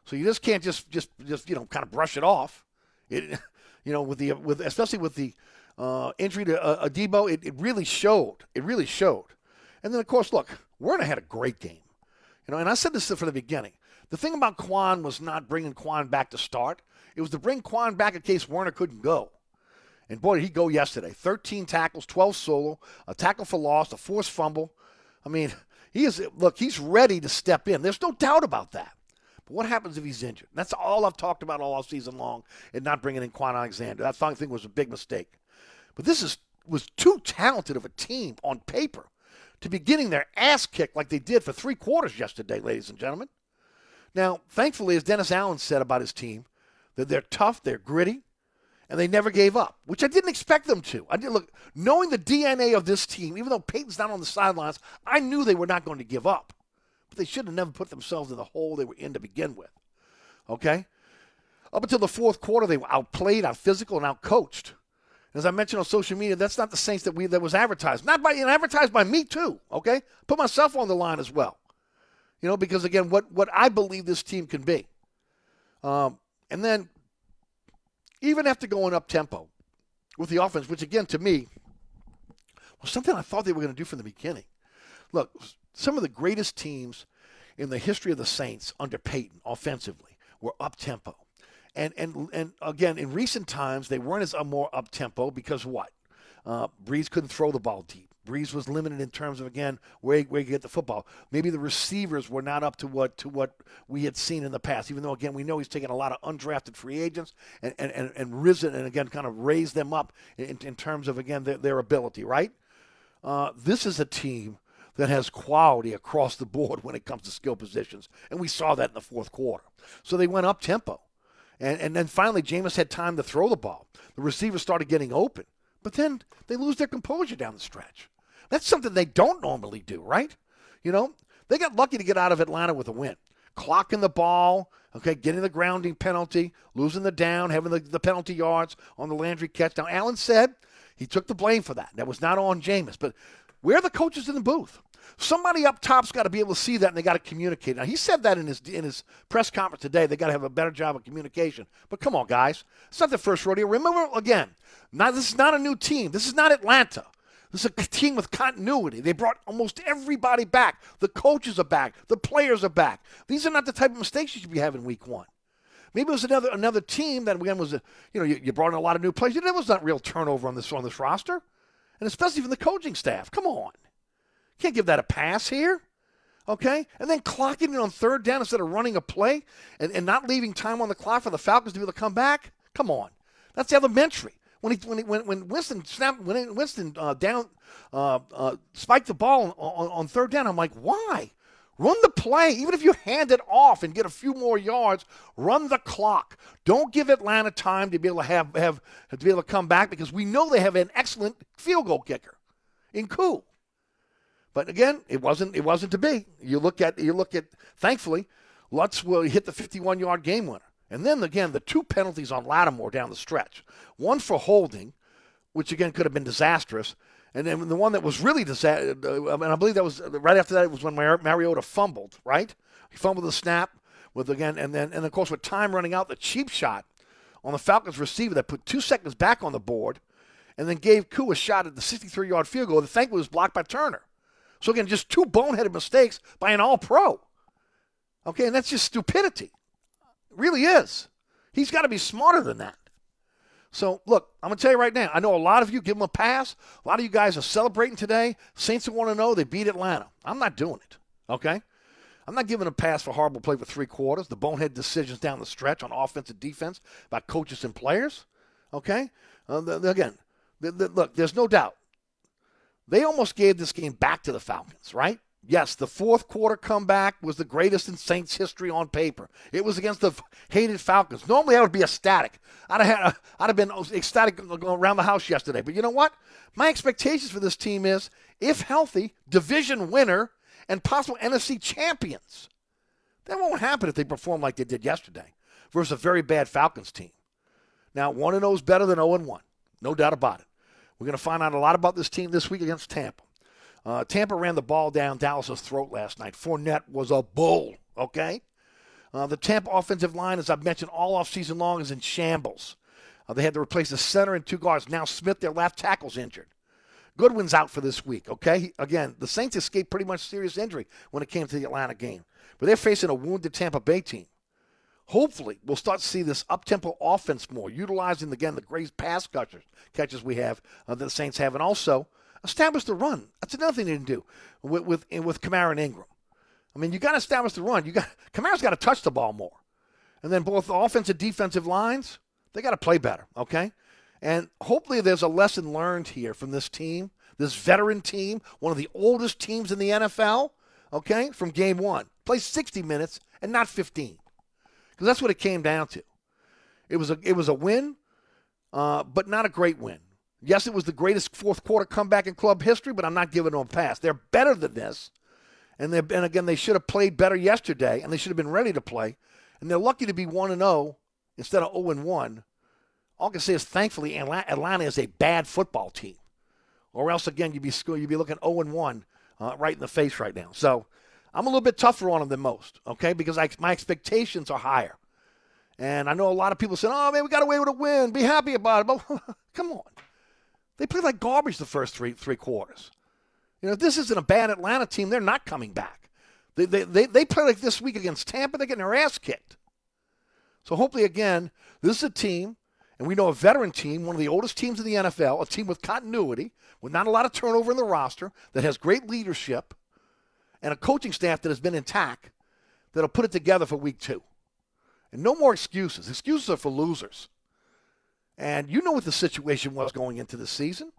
[0.08, 2.64] So you just can't just just just you know kind of brush it off.
[3.10, 3.40] It,
[3.84, 5.34] you know, with the with especially with the
[5.78, 8.38] uh, to uh, Adebo, it, it really showed.
[8.56, 9.26] It really showed.
[9.84, 10.48] And then of course, look,
[10.80, 11.82] Werner had a great game.
[12.48, 13.74] You know, and I said this from the beginning.
[14.10, 16.82] The thing about Kwon was not bringing Kwon back to start.
[17.18, 19.32] It was to bring Kwon back in case Werner couldn't go.
[20.10, 21.12] And boy, did he go yesterday.
[21.12, 24.72] 13 tackles, 12 solo, a tackle for loss, a forced fumble.
[25.26, 25.52] I mean,
[25.92, 27.82] he is look, he's ready to step in.
[27.82, 28.97] There's no doubt about that.
[29.48, 30.50] But what happens if he's injured?
[30.54, 34.04] That's all I've talked about all season long and not bringing in Kwon Alexander.
[34.04, 35.40] That I think was a big mistake.
[35.96, 39.08] But this is was too talented of a team on paper
[39.62, 43.00] to be getting their ass kicked like they did for three quarters yesterday, ladies and
[43.00, 43.30] gentlemen.
[44.14, 46.46] Now, thankfully, as Dennis Allen said about his team,
[46.96, 48.24] that they're tough, they're gritty,
[48.90, 51.06] and they never gave up, which I didn't expect them to.
[51.10, 54.26] I did look knowing the DNA of this team, even though Payton's not on the
[54.26, 56.54] sidelines, I knew they were not going to give up.
[57.10, 59.56] But they should have never put themselves in the hole they were in to begin
[59.56, 59.72] with.
[60.50, 60.86] Okay?
[61.74, 64.74] Up until the fourth quarter, they were outplayed, out physical, and out coached.
[65.34, 68.06] As I mentioned on social media, that's not the Saints that we that was advertised.
[68.06, 69.60] Not by and advertised by me too.
[69.72, 71.58] Okay, put myself on the line as well.
[72.42, 74.88] You know, because again, what what I believe this team can be.
[75.84, 76.18] Um,
[76.50, 76.90] and then,
[78.22, 79.48] even after going up tempo
[80.18, 81.48] with the offense, which again to me
[82.82, 84.46] was something I thought they were going to do from the beginning.
[85.12, 85.32] Look,
[85.78, 87.06] some of the greatest teams
[87.56, 91.16] in the history of the Saints under Payton offensively were up tempo.
[91.76, 95.68] And, and, and again, in recent times, they weren't as uh, more up tempo because
[95.68, 95.92] what?
[96.48, 98.10] Uh, Brees couldn't throw the ball deep.
[98.26, 101.08] Brees was limited in terms of again where where you get the football.
[101.32, 103.56] Maybe the receivers were not up to what to what
[103.88, 104.92] we had seen in the past.
[104.92, 107.90] Even though again we know he's taken a lot of undrafted free agents and and,
[107.94, 111.46] and, and risen and again kind of raised them up in, in terms of again
[111.46, 112.26] their, their ability.
[112.26, 112.52] Right.
[113.24, 114.58] Uh, this is a team
[114.98, 118.76] that has quality across the board when it comes to skill positions, and we saw
[118.76, 119.66] that in the fourth quarter.
[120.04, 121.00] So they went up tempo.
[121.60, 123.88] And, and then finally, Jameis had time to throw the ball.
[124.16, 125.46] The receivers started getting open.
[125.84, 128.10] But then they lose their composure down the stretch.
[128.50, 130.36] That's something they don't normally do, right?
[130.84, 131.14] You know,
[131.48, 133.16] they got lucky to get out of Atlanta with a win.
[133.56, 138.34] Clocking the ball, okay, getting the grounding penalty, losing the down, having the, the penalty
[138.34, 139.78] yards on the Landry catch.
[139.78, 140.56] Now, Allen said
[140.96, 141.90] he took the blame for that.
[141.96, 142.98] That was not on Jameis.
[143.00, 143.14] But
[143.62, 144.80] where are the coaches in the booth?
[145.18, 147.78] Somebody up top's got to be able to see that, and they got to communicate.
[147.78, 150.06] Now he said that in his in his press conference today.
[150.06, 151.66] They got to have a better job of communication.
[151.90, 153.68] But come on, guys, it's not the first rodeo.
[153.68, 154.50] Remember again,
[154.92, 156.12] not this is not a new team.
[156.12, 157.06] This is not Atlanta.
[157.52, 159.00] This is a team with continuity.
[159.00, 160.84] They brought almost everybody back.
[161.00, 161.96] The coaches are back.
[162.08, 163.04] The players are back.
[163.28, 165.26] These are not the type of mistakes you should be having week one.
[165.94, 167.82] Maybe it was another another team that again was a,
[168.14, 169.36] you know you, you brought in a lot of new players.
[169.36, 171.42] There was not real turnover on this on this roster,
[172.00, 173.32] and especially from the coaching staff.
[173.32, 173.72] Come on.
[174.60, 175.82] Can't give that a pass here.
[176.48, 176.88] Okay?
[177.00, 179.44] And then clocking it on third down instead of running a play
[179.80, 182.00] and, and not leaving time on the clock for the Falcons to be able to
[182.00, 182.52] come back.
[182.74, 183.10] Come on.
[183.54, 184.34] That's elementary.
[184.62, 187.46] When he when he, when, when Winston snapped when Winston uh, down
[187.94, 191.32] uh, uh, spiked the ball on, on third down, I'm like, why?
[191.80, 192.52] Run the play.
[192.52, 196.38] Even if you hand it off and get a few more yards, run the clock.
[196.66, 199.68] Don't give Atlanta time to be able to have, have to be able to come
[199.68, 202.38] back because we know they have an excellent field goal kicker
[202.94, 203.44] in Koo.
[204.58, 206.26] But again, it wasn't it wasn't to be.
[206.42, 208.28] You look at you look at thankfully,
[208.72, 210.66] Lutz will hit the 51 yard game winner.
[210.90, 213.64] And then again, the two penalties on Lattimore down the stretch.
[213.98, 214.94] One for holding,
[215.54, 216.96] which again could have been disastrous,
[217.36, 220.38] And then the one that was really disaster, uh, and I believe that was right
[220.38, 222.56] after that it was when Mar- Mariota fumbled, right?
[222.90, 223.78] He fumbled the snap
[224.16, 226.84] with again, and then and of course with time running out, the cheap shot
[227.44, 230.00] on the Falcons receiver that put two seconds back on the board,
[230.58, 233.54] and then gave Koo a shot at the 63-yard field goal that thankfully was blocked
[233.54, 234.02] by Turner.
[234.60, 237.20] So again, just two boneheaded mistakes by an All-Pro.
[238.26, 239.52] Okay, and that's just stupidity.
[240.32, 241.08] It really is.
[241.54, 242.76] He's got to be smarter than that.
[243.72, 245.98] So, look, I'm to tell you right now, I know a lot of you give
[245.98, 246.56] him a pass.
[246.84, 248.36] A lot of you guys are celebrating today.
[248.56, 250.08] Saints want to know they beat Atlanta.
[250.26, 250.98] I'm not doing it,
[251.30, 251.62] okay?
[252.28, 255.40] I'm not giving a pass for horrible play for three quarters, the bonehead decisions down
[255.40, 258.26] the stretch on offense and defense by coaches and players,
[258.74, 259.12] okay?
[259.48, 260.18] Uh, the, the, again,
[260.60, 261.76] the, look, there's no doubt.
[262.88, 265.20] They almost gave this game back to the Falcons, right?
[265.50, 269.30] Yes, the fourth quarter comeback was the greatest in Saints history on paper.
[269.54, 270.12] It was against the
[270.50, 271.28] hated Falcons.
[271.28, 272.40] Normally, I would be ecstatic.
[272.70, 275.62] I'd have, had, I'd have been ecstatic going around the house yesterday.
[275.62, 276.14] But you know what?
[276.56, 278.10] My expectations for this team is,
[278.42, 280.32] if healthy, division winner
[280.68, 282.50] and possible NFC champions.
[283.26, 285.34] That won't happen if they perform like they did yesterday
[285.72, 287.12] versus a very bad Falcons team.
[287.94, 289.42] Now, 1 0 is better than 0 1.
[289.82, 290.47] No doubt about it.
[291.00, 293.24] We're going to find out a lot about this team this week against Tampa.
[293.86, 296.34] Uh, Tampa ran the ball down Dallas' throat last night.
[296.34, 298.42] Fournette was a bull, okay?
[299.14, 302.76] Uh, the Tampa offensive line, as I've mentioned all offseason long, is in shambles.
[303.28, 304.90] Uh, they had to replace the center and two guards.
[304.90, 306.48] Now Smith, their left tackle's injured.
[307.18, 308.72] Godwin's out for this week, okay?
[308.78, 312.26] Again, the Saints escaped pretty much serious injury when it came to the Atlanta game.
[312.60, 314.28] But they're facing a wounded Tampa Bay team.
[315.08, 319.64] Hopefully, we'll start to see this up-tempo offense more, utilizing, again, the great pass catchers,
[319.94, 321.56] catches we have uh, that the Saints have.
[321.56, 322.08] And also,
[322.44, 323.30] establish the run.
[323.42, 324.24] That's another thing they didn't do
[324.62, 326.06] with with, with Kamara and Ingram.
[326.76, 327.86] I mean, you got to establish the run.
[327.86, 329.58] You got Kamara's got to touch the ball more,
[330.22, 332.20] and then both the offensive defensive lines
[332.54, 333.28] they got to play better.
[333.36, 333.72] Okay,
[334.22, 338.78] and hopefully there's a lesson learned here from this team, this veteran team, one of
[338.78, 340.52] the oldest teams in the NFL.
[340.94, 344.18] Okay, from game one, play 60 minutes and not 15,
[344.98, 346.04] because that's what it came down to.
[346.90, 347.98] It was a it was a win,
[348.74, 350.00] uh, but not a great win.
[350.42, 353.52] Yes, it was the greatest fourth quarter comeback in club history, but I'm not giving
[353.52, 354.00] them a pass.
[354.00, 355.12] They're better than this.
[355.80, 358.50] And, they and again, they should have played better yesterday, and they should have been
[358.50, 359.18] ready to play.
[359.60, 360.98] And they're lucky to be 1 and 0
[361.38, 362.44] instead of 0 and 1.
[363.20, 366.16] All I can say is, thankfully, Atlanta is a bad football team.
[366.94, 369.06] Or else, again, you'd be, you'd be looking 0 and 1
[369.40, 370.50] uh, right in the face right now.
[370.54, 370.86] So
[371.34, 374.60] I'm a little bit tougher on them than most, okay, because I, my expectations are
[374.60, 374.96] higher.
[375.80, 377.74] And I know a lot of people saying, oh, man, we got away with a
[377.74, 378.12] win.
[378.12, 378.88] Be happy about it.
[378.88, 379.22] But
[379.54, 379.84] come on.
[380.78, 382.92] They played like garbage the first three three quarters.
[383.62, 386.10] You know, if this isn't a bad Atlanta team, they're not coming back.
[386.56, 389.58] They, they, they, they play like this week against Tampa, they're getting their ass kicked.
[390.64, 392.58] So hopefully, again, this is a team,
[393.00, 395.46] and we know a veteran team, one of the oldest teams in the NFL, a
[395.46, 399.08] team with continuity, with not a lot of turnover in the roster, that has great
[399.08, 399.74] leadership,
[400.68, 402.30] and a coaching staff that has been intact,
[402.92, 404.22] that'll put it together for week two.
[405.14, 406.10] And no more excuses.
[406.10, 407.30] Excuses are for losers.
[408.38, 410.92] And you know what the situation was going into the season.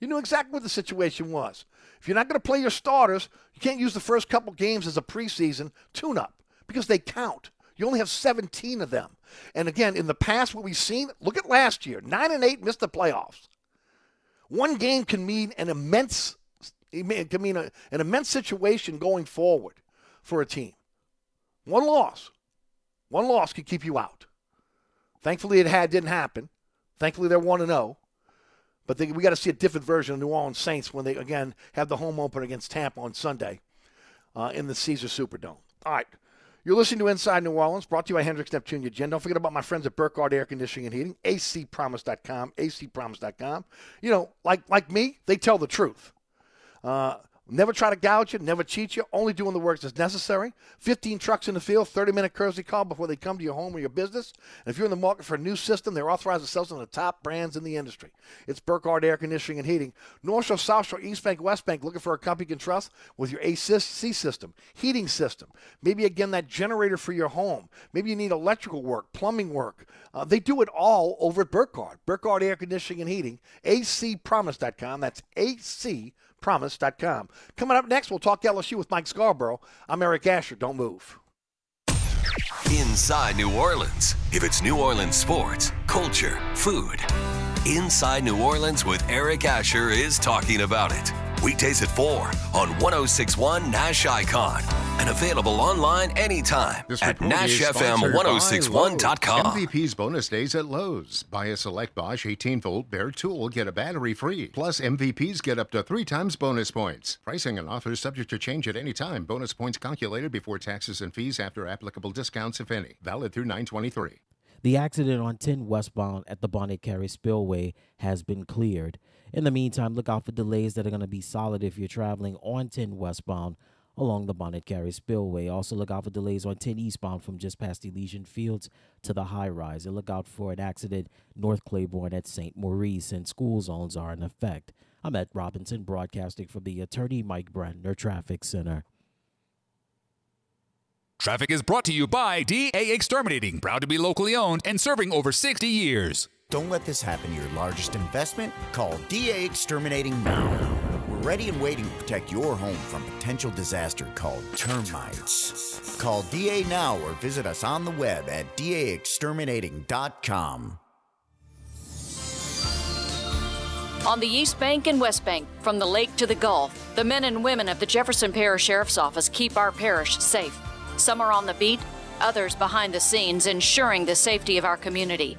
[0.00, 1.66] You knew exactly what the situation was.
[2.00, 4.86] If you're not going to play your starters, you can't use the first couple games
[4.86, 7.50] as a preseason tune up because they count.
[7.76, 9.18] You only have 17 of them.
[9.54, 12.64] And again, in the past, what we've seen, look at last year 9 and 8
[12.64, 13.48] missed the playoffs.
[14.48, 16.38] One game can mean an immense
[16.92, 19.74] it can mean a, an immense situation going forward
[20.22, 20.72] for a team.
[21.64, 22.30] One loss.
[23.08, 24.26] One loss could keep you out.
[25.22, 26.48] Thankfully, it had didn't happen.
[26.98, 27.98] Thankfully, they're 1 and 0.
[28.86, 31.14] But they, we got to see a different version of New Orleans Saints when they,
[31.14, 33.60] again, have the home opener against Tampa on Sunday
[34.34, 35.58] uh, in the Caesar Superdome.
[35.84, 36.06] All right.
[36.64, 39.10] You're listening to Inside New Orleans, brought to you by Hendricks Neptune Gin.
[39.10, 43.64] Don't forget about my friends at Burkhardt Air Conditioning and Heating, acpromise.com, acpromise.com.
[44.00, 46.12] You know, like like me, they tell the truth.
[46.82, 47.16] Uh,
[47.52, 50.54] Never try to gouge you, never cheat you, only doing the work that's necessary.
[50.78, 53.74] 15 trucks in the field, 30 minute courtesy call before they come to your home
[53.74, 54.32] or your business.
[54.64, 56.78] And if you're in the market for a new system, they're authorized to sell some
[56.78, 58.10] of the top brands in the industry.
[58.46, 59.92] It's Burkhardt Air Conditioning and Heating.
[60.22, 62.90] North Shore, South Shore, East Bank, West Bank, looking for a company you can trust
[63.18, 65.50] with your AC system, heating system.
[65.82, 67.68] Maybe again that generator for your home.
[67.92, 69.84] Maybe you need electrical work, plumbing work.
[70.14, 71.98] Uh, they do it all over at Burkhardt.
[72.06, 75.00] Burkhardt Air Conditioning and Heating, acpromise.com.
[75.00, 77.28] That's AC promise.com.
[77.56, 79.60] Coming up next, we'll talk LSU with Mike Scarborough.
[79.88, 80.56] I'm Eric Asher.
[80.56, 81.18] Don't move.
[82.66, 84.16] Inside New Orleans.
[84.32, 86.98] If it's New Orleans sports, culture, food,
[87.64, 91.21] Inside New Orleans with Eric Asher is talking about it.
[91.42, 92.06] Weekdays at 4
[92.54, 94.62] on 1061 Nash Icon.
[95.00, 99.46] and available online anytime This at report is sponsored by NashFM1061.com.
[99.46, 101.22] MVP's bonus days at Lowe's.
[101.24, 104.48] Buy a select Bosch 18 volt bare tool, get a battery free.
[104.48, 107.18] Plus, MVPs get up to three times bonus points.
[107.24, 109.24] Pricing and offers subject to change at any time.
[109.24, 112.94] Bonus points calculated before taxes and fees after applicable discounts, if any.
[113.02, 114.18] Valid through 923.
[114.62, 118.98] The accident on 10 westbound at the Bonnet Carré Spillway has been cleared.
[119.32, 121.88] In the meantime, look out for delays that are going to be solid if you're
[121.88, 123.56] traveling on 10 westbound
[123.96, 125.48] along the Bonnet Carré Spillway.
[125.48, 128.68] Also, look out for delays on 10 eastbound from just past Elysian Fields
[129.02, 129.86] to the high rise.
[129.86, 132.56] And look out for an accident North Claiborne at St.
[132.56, 134.72] Maurice, and school zones are in effect.
[135.02, 138.84] I'm at Robinson, broadcasting from the attorney Mike Brandner Traffic Center.
[141.18, 145.12] Traffic is brought to you by DA Exterminating, proud to be locally owned and serving
[145.12, 146.28] over 60 years.
[146.52, 148.52] Don't let this happen to your largest investment.
[148.72, 150.78] Call DA Exterminating now.
[151.08, 155.96] We're ready and waiting to protect your home from potential disaster called termites.
[155.98, 160.78] Call DA now or visit us on the web at daexterminating.com.
[164.06, 167.24] On the East Bank and West Bank, from the lake to the Gulf, the men
[167.24, 170.60] and women of the Jefferson Parish Sheriff's Office keep our parish safe.
[170.98, 171.80] Some are on the beat,
[172.20, 175.38] others behind the scenes, ensuring the safety of our community.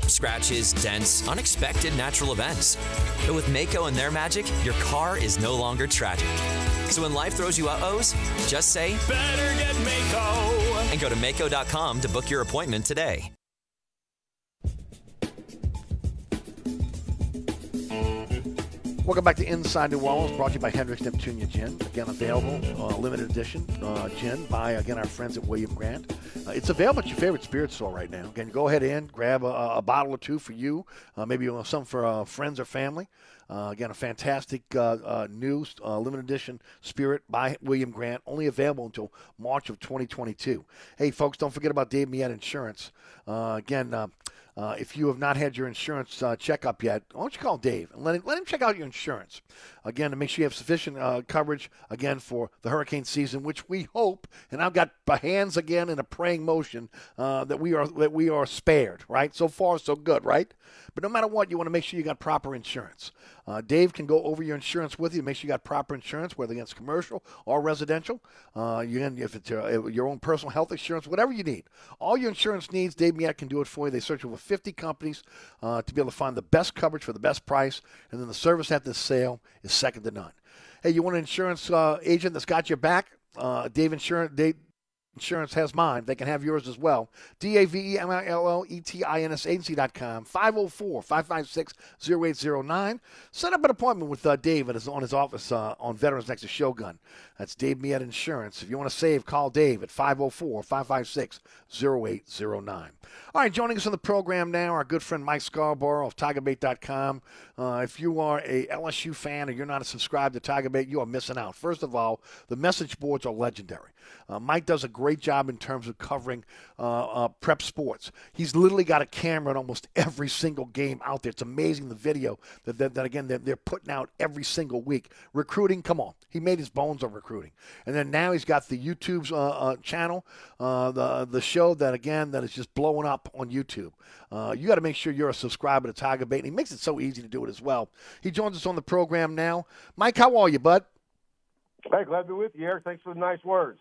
[0.11, 2.77] Scratches, dents, unexpected natural events.
[3.25, 6.27] But with Maaco and their magic, your car is no longer tragic.
[6.89, 8.13] So when life throws you uh-ohs,
[8.47, 10.91] just say, Better get Maaco.
[10.91, 13.31] and go to Maaco.com to book your appointment today.
[19.03, 21.75] Welcome back to Inside New Orleans, brought to you by Hendricks Neptunia Gin.
[21.81, 26.13] Again, available, uh, limited edition uh, gin by, again, our friends at William Grant.
[26.45, 28.27] Uh, it's available at your favorite spirit store right now.
[28.27, 30.85] Again, go ahead in, grab a, a bottle or two for you,
[31.17, 33.07] uh, maybe uh, some for uh, friends or family.
[33.49, 34.61] Again, a fantastic
[35.29, 40.63] new limited edition Spirit by William Grant, only available until March of 2022.
[40.97, 42.93] Hey, folks, don't forget about Dave Millet Insurance.
[43.27, 43.93] Again,
[44.57, 47.57] uh, if you have not had your insurance uh, checkup yet, why don't you call
[47.57, 49.41] Dave and let him, let him check out your insurance?
[49.85, 53.67] Again, to make sure you have sufficient uh, coverage, again, for the hurricane season, which
[53.69, 57.73] we hope, and I've got my hands again in a praying motion, uh, that we
[57.73, 59.33] are that we are spared, right?
[59.35, 60.53] So far, so good, right?
[60.93, 63.11] But no matter what, you want to make sure you got proper insurance.
[63.51, 66.37] Uh, Dave can go over your insurance with you, make sure you got proper insurance,
[66.37, 68.21] whether it's commercial or residential.
[68.55, 71.65] Uh, you can, if it's uh, your own personal health insurance, whatever you need.
[71.99, 73.91] All your insurance needs, Dave Millet can do it for you.
[73.91, 75.23] They search over 50 companies
[75.61, 77.81] uh, to be able to find the best coverage for the best price,
[78.11, 80.31] and then the service at the sale is second to none.
[80.81, 83.11] Hey, you want an insurance uh, agent that's got your back?
[83.37, 84.31] uh, Dave Insurance.
[84.35, 84.55] Dave,
[85.15, 86.05] Insurance has mine.
[86.05, 87.09] They can have yours as well.
[87.39, 91.03] D A V E M I L L E T I N S agency.com, 504
[91.03, 91.73] 556
[92.09, 93.01] 0809.
[93.31, 96.47] Set up an appointment with uh, his, on his office uh, on Veterans Next to
[96.47, 96.97] Shogun.
[97.41, 98.61] That's Dave Millet Insurance.
[98.61, 101.39] If you want to save, call Dave at 504 556
[101.73, 102.91] 0809.
[103.33, 107.23] All right, joining us on the program now, our good friend Mike Scarborough of TigerBait.com.
[107.57, 111.05] Uh, if you are a LSU fan or you're not subscribed to TigerBait, you are
[111.07, 111.55] missing out.
[111.55, 113.89] First of all, the message boards are legendary.
[114.29, 116.43] Uh, Mike does a great job in terms of covering
[116.79, 118.11] uh, uh, prep sports.
[118.33, 121.31] He's literally got a camera in almost every single game out there.
[121.31, 125.11] It's amazing the video that, that, that again, they're, they're putting out every single week.
[125.33, 126.13] Recruiting, come on.
[126.29, 127.30] He made his bones on recruiting.
[127.39, 130.25] And then now he's got the YouTube's uh, uh, channel,
[130.59, 133.91] uh, the, the show that, again, that is just blowing up on YouTube.
[134.31, 136.37] Uh, you got to make sure you're a subscriber to Tiger Bait.
[136.37, 137.89] And he makes it so easy to do it as well.
[138.21, 139.65] He joins us on the program now.
[139.95, 140.83] Mike, how are you, bud?
[141.91, 142.83] Hey, glad to be with you, Eric.
[142.83, 143.79] Thanks for the nice words.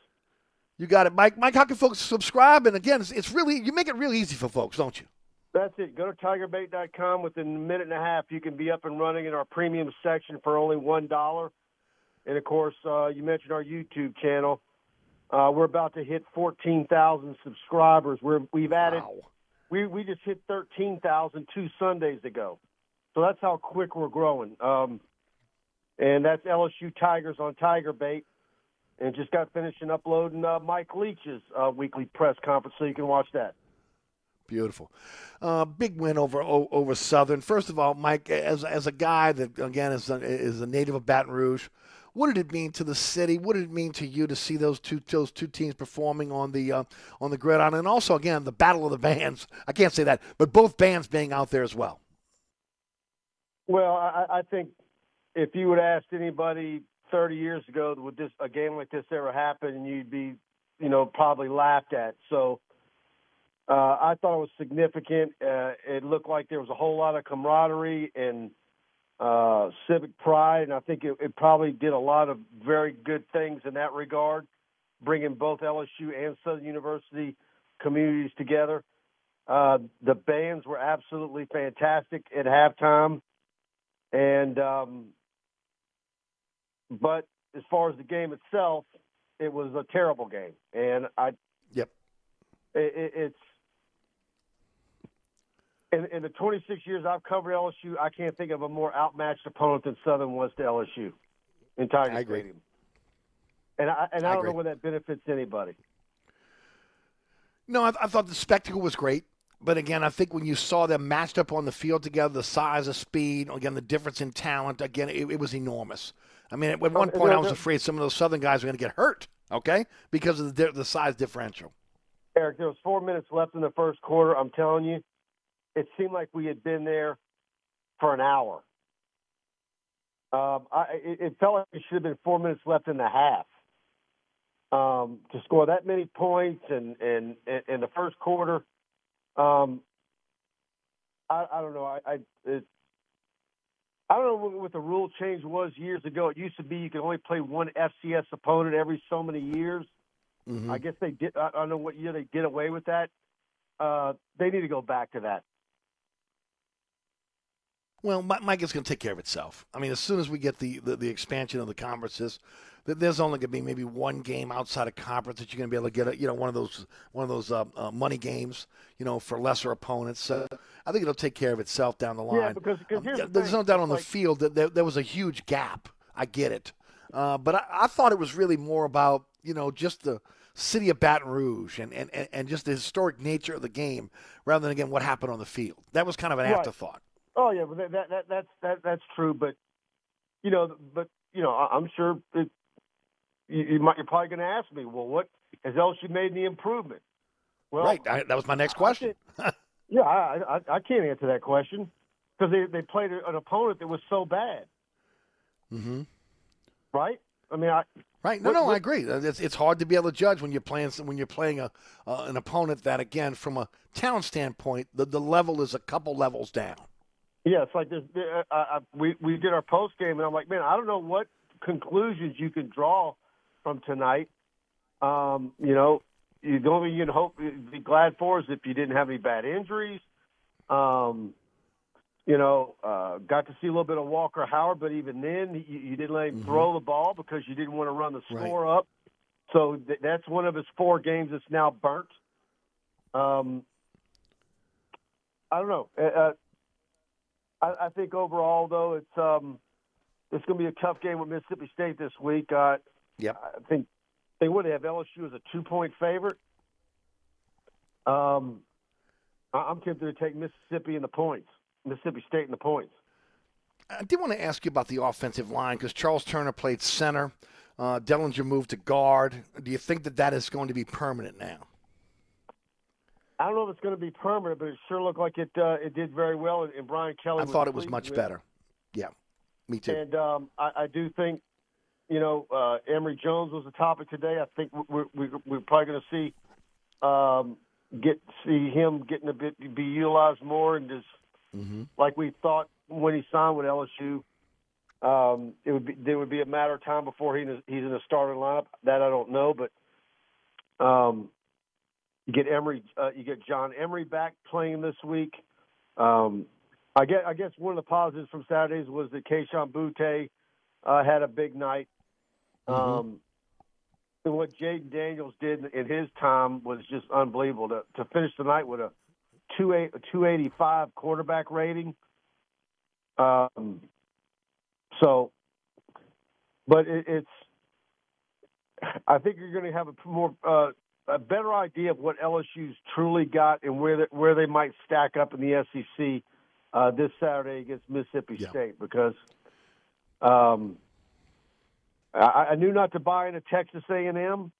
[0.79, 1.37] You got it, Mike.
[1.37, 2.67] Mike, how can folks subscribe?
[2.67, 5.07] And again, it's, it's really you make it real easy for folks, don't you?
[5.53, 5.95] That's it.
[5.95, 7.23] Go to tigerbait.com.
[7.23, 9.93] Within a minute and a half, you can be up and running in our premium
[10.03, 11.51] section for only one dollar.
[12.31, 14.61] And of course, uh, you mentioned our YouTube channel.
[15.31, 18.21] Uh, we're about to hit 14,000 subscribers.
[18.23, 19.03] We're, we've added,
[19.69, 22.61] we, we just hit 13,000 two Sundays ago.
[23.15, 24.57] So that's how quick we're growing.
[24.61, 25.01] Um,
[25.99, 28.25] and that's LSU Tigers on Tiger Bait.
[29.01, 33.09] And just got finished uploading uh, Mike Leach's uh, weekly press conference, so you can
[33.09, 33.55] watch that.
[34.47, 34.93] Beautiful,
[35.41, 37.41] uh, big win over over Southern.
[37.41, 40.95] First of all, Mike, as as a guy that again is a, is a native
[40.95, 41.69] of Baton Rouge,
[42.13, 43.39] what did it mean to the city?
[43.39, 46.53] What did it mean to you to see those two those two teams performing on
[46.53, 46.85] the uh,
[47.21, 49.47] on the gridiron, and also again the battle of the bands?
[49.67, 52.01] I can't say that, but both bands being out there as well.
[53.67, 54.71] Well, I, I think
[55.35, 59.33] if you would ask anybody 30 years ago, would this a game like this ever
[59.33, 59.85] happen?
[59.85, 60.35] You'd be,
[60.79, 62.17] you know, probably laughed at.
[62.29, 62.61] So
[63.69, 65.33] uh, I thought it was significant.
[65.41, 68.51] Uh, it looked like there was a whole lot of camaraderie and
[69.21, 73.25] uh, civic pride, and I think it, it probably did a lot of very good
[73.33, 74.47] things in that regard,
[75.03, 77.37] bringing both LSU and Southern University
[77.83, 78.83] communities together.
[79.47, 83.21] Uh, the bands were absolutely fantastic at halftime,
[84.13, 85.07] and um,
[86.91, 88.85] but as far as the game itself,
[89.39, 91.33] it was a terrible game, and I.
[91.73, 91.91] Yep.
[92.75, 93.39] It, it, it's
[95.93, 99.47] in, in the 26 years I've covered LSU, I can't think of a more outmatched
[99.47, 101.13] opponent than Southern was to LSU
[101.77, 102.41] in Tiger I agree.
[102.41, 102.61] Stadium.
[103.79, 105.73] And I and I, I don't know where that benefits anybody.
[107.67, 109.25] No, I, I thought the spectacle was great.
[109.63, 112.43] But again, I think when you saw them matched up on the field together, the
[112.43, 116.15] size, the speed, again, the difference in talent, again, it, it was enormous.
[116.51, 118.69] I mean, at one oh, point, I was afraid some of those Southern guys were
[118.69, 121.73] going to get hurt, okay, because of the, the size differential.
[122.37, 124.35] Eric, there was four minutes left in the first quarter.
[124.37, 125.03] I'm telling you,
[125.75, 127.19] it seemed like we had been there
[127.99, 128.63] for an hour.
[130.33, 133.09] Um, I, it, it felt like it should have been four minutes left in the
[133.09, 133.47] half.
[134.73, 138.65] Um, to score that many points and in, in, in the first quarter,
[139.37, 139.81] um,
[141.29, 141.85] I, I don't know.
[141.85, 142.65] I, I it,
[144.09, 146.29] I don't know what, what the rule change was years ago.
[146.29, 149.87] It used to be you could only play one FCS opponent every so many years.
[150.49, 150.71] Mm-hmm.
[150.71, 151.37] I guess they did.
[151.37, 153.11] I don't know what year they did away with that.
[153.79, 155.43] Uh, they need to go back to that.
[158.03, 159.67] Well, Mike is going to take care of itself.
[159.75, 162.39] I mean, as soon as we get the, the, the expansion of the conferences,
[162.87, 165.69] th- there's only going to be maybe one game outside of conference that you're going
[165.69, 167.65] to be able to get, a, you know, one of those one of those uh,
[167.77, 168.67] uh, money games,
[168.99, 170.21] you know, for lesser opponents.
[170.21, 170.47] So
[170.87, 172.41] I think it'll take care of itself down the line.
[172.41, 174.85] Yeah, because, because Yeah, the there's no doubt on the Like- field that there, there
[174.85, 175.89] was a huge gap.
[176.17, 176.73] I get it,
[177.13, 180.21] uh, but I, I thought it was really more about you know just the
[180.55, 184.11] city of Baton Rouge and, and, and, and just the historic nature of the game,
[184.45, 185.79] rather than again what happened on the field.
[185.93, 186.57] That was kind of an Right.
[186.59, 187.01] afterthought.
[187.41, 189.33] Oh yeah, but that, that, that that's that, that's true.
[189.33, 189.55] But
[190.43, 192.51] you know, but you know, I- I'm sure it,
[193.49, 195.29] you, you might, you're probably going to ask me, well, what
[195.65, 197.01] has LSU made any improvement?
[197.71, 199.15] Well, right, I, that was my next question.
[199.89, 201.91] yeah, I, I I can't answer that question
[202.39, 204.67] because they they played an opponent that was so bad,
[205.73, 206.03] mm-hmm.
[206.93, 207.21] right?
[207.51, 207.85] I mean, I
[208.23, 208.43] Right.
[208.43, 209.05] No, What- no, I agree.
[209.05, 211.71] It's, it's hard to be able to judge when you're playing when you're playing a
[212.07, 216.15] uh, an opponent that again from a talent standpoint the, the level is a couple
[216.15, 216.77] levels down.
[217.45, 218.03] Yeah, it's like this.
[218.17, 220.99] Uh, I, we we did our post game, and I'm like, man, I don't know
[220.99, 221.27] what
[221.65, 223.15] conclusions you can draw
[223.63, 224.29] from tonight.
[225.01, 226.03] Um, you know,
[226.43, 229.09] you, the only thing you can hope be glad for is if you didn't have
[229.09, 230.01] any bad injuries.
[230.69, 231.35] Um,
[232.27, 235.65] you know, uh, got to see a little bit of Walker Howard, but even then,
[235.67, 238.21] you, you didn't let him throw the ball because you didn't want to run the
[238.31, 238.45] Right.
[238.47, 238.87] score up.
[239.53, 242.07] so th- that's one of his four games that's now burnt.
[243.15, 243.65] Um,
[245.51, 245.89] I don't know.
[245.99, 246.33] Uh, Uh,
[247.63, 249.59] I, I think overall, though, it's um,
[250.33, 252.51] it's going to be a tough game with Mississippi State this week.
[252.53, 252.77] Uh,
[253.19, 253.37] Yep.
[253.43, 253.87] I think
[254.41, 256.39] they would have LSU as a two point favorite.
[258.07, 258.61] Um,
[259.53, 261.49] I- I'm tempted to take Mississippi in the points,
[261.85, 262.95] Mississippi State in the points.
[263.91, 267.33] I did want to ask you about the offensive line because Charles Turner played center.
[267.79, 269.43] Uh, Dellinger moved to guard.
[269.63, 271.59] Do you think that that is going to be permanent now?
[273.41, 275.51] I don't know if it's going to be permanent, but it sure looked like it.
[275.57, 277.43] Uh, it did very well, and, and Brian Kelly.
[277.43, 278.43] I thought it was much better.
[278.95, 279.07] Yeah,
[279.69, 279.95] me too.
[279.95, 281.41] And um, I, I do think,
[282.11, 284.39] you know, uh, Emery Jones was the topic today.
[284.41, 286.35] I think we're, we're, we're probably going to see
[287.03, 287.57] um,
[288.03, 291.07] get see him getting a bit be utilized more, and just
[291.57, 291.83] Mm-hmm.
[291.99, 294.23] like we thought when he signed with LSU.
[295.03, 297.91] Um, it would be there would be a matter of time before he he's in
[297.91, 298.67] the starting lineup.
[298.85, 301.31] That I don't know, but um,
[302.31, 305.35] you get Emery, uh, you get John Emery back playing this week.
[305.97, 306.47] Um,
[306.95, 310.31] I guess I guess one of the positives from Saturdays was that Kayshon Boutte
[310.85, 311.89] uh, had a big night.
[312.69, 313.19] Um,
[314.25, 317.69] and what Jayden Daniels did in his time was just unbelievable.
[317.69, 318.91] To, to finish the night with a
[319.59, 321.95] 285 quarterback rating.
[323.19, 323.81] Um,
[325.03, 325.33] so,
[326.69, 327.27] but it, it's.
[329.07, 330.71] I think you're going to have a more uh,
[331.11, 335.17] a better idea of what LSU's truly got and where they, where they might stack
[335.17, 336.23] up in the SEC
[336.73, 339.15] uh, this Saturday against Mississippi State because
[340.23, 340.77] um,
[342.15, 344.53] I, I knew not to buy into Texas A&M.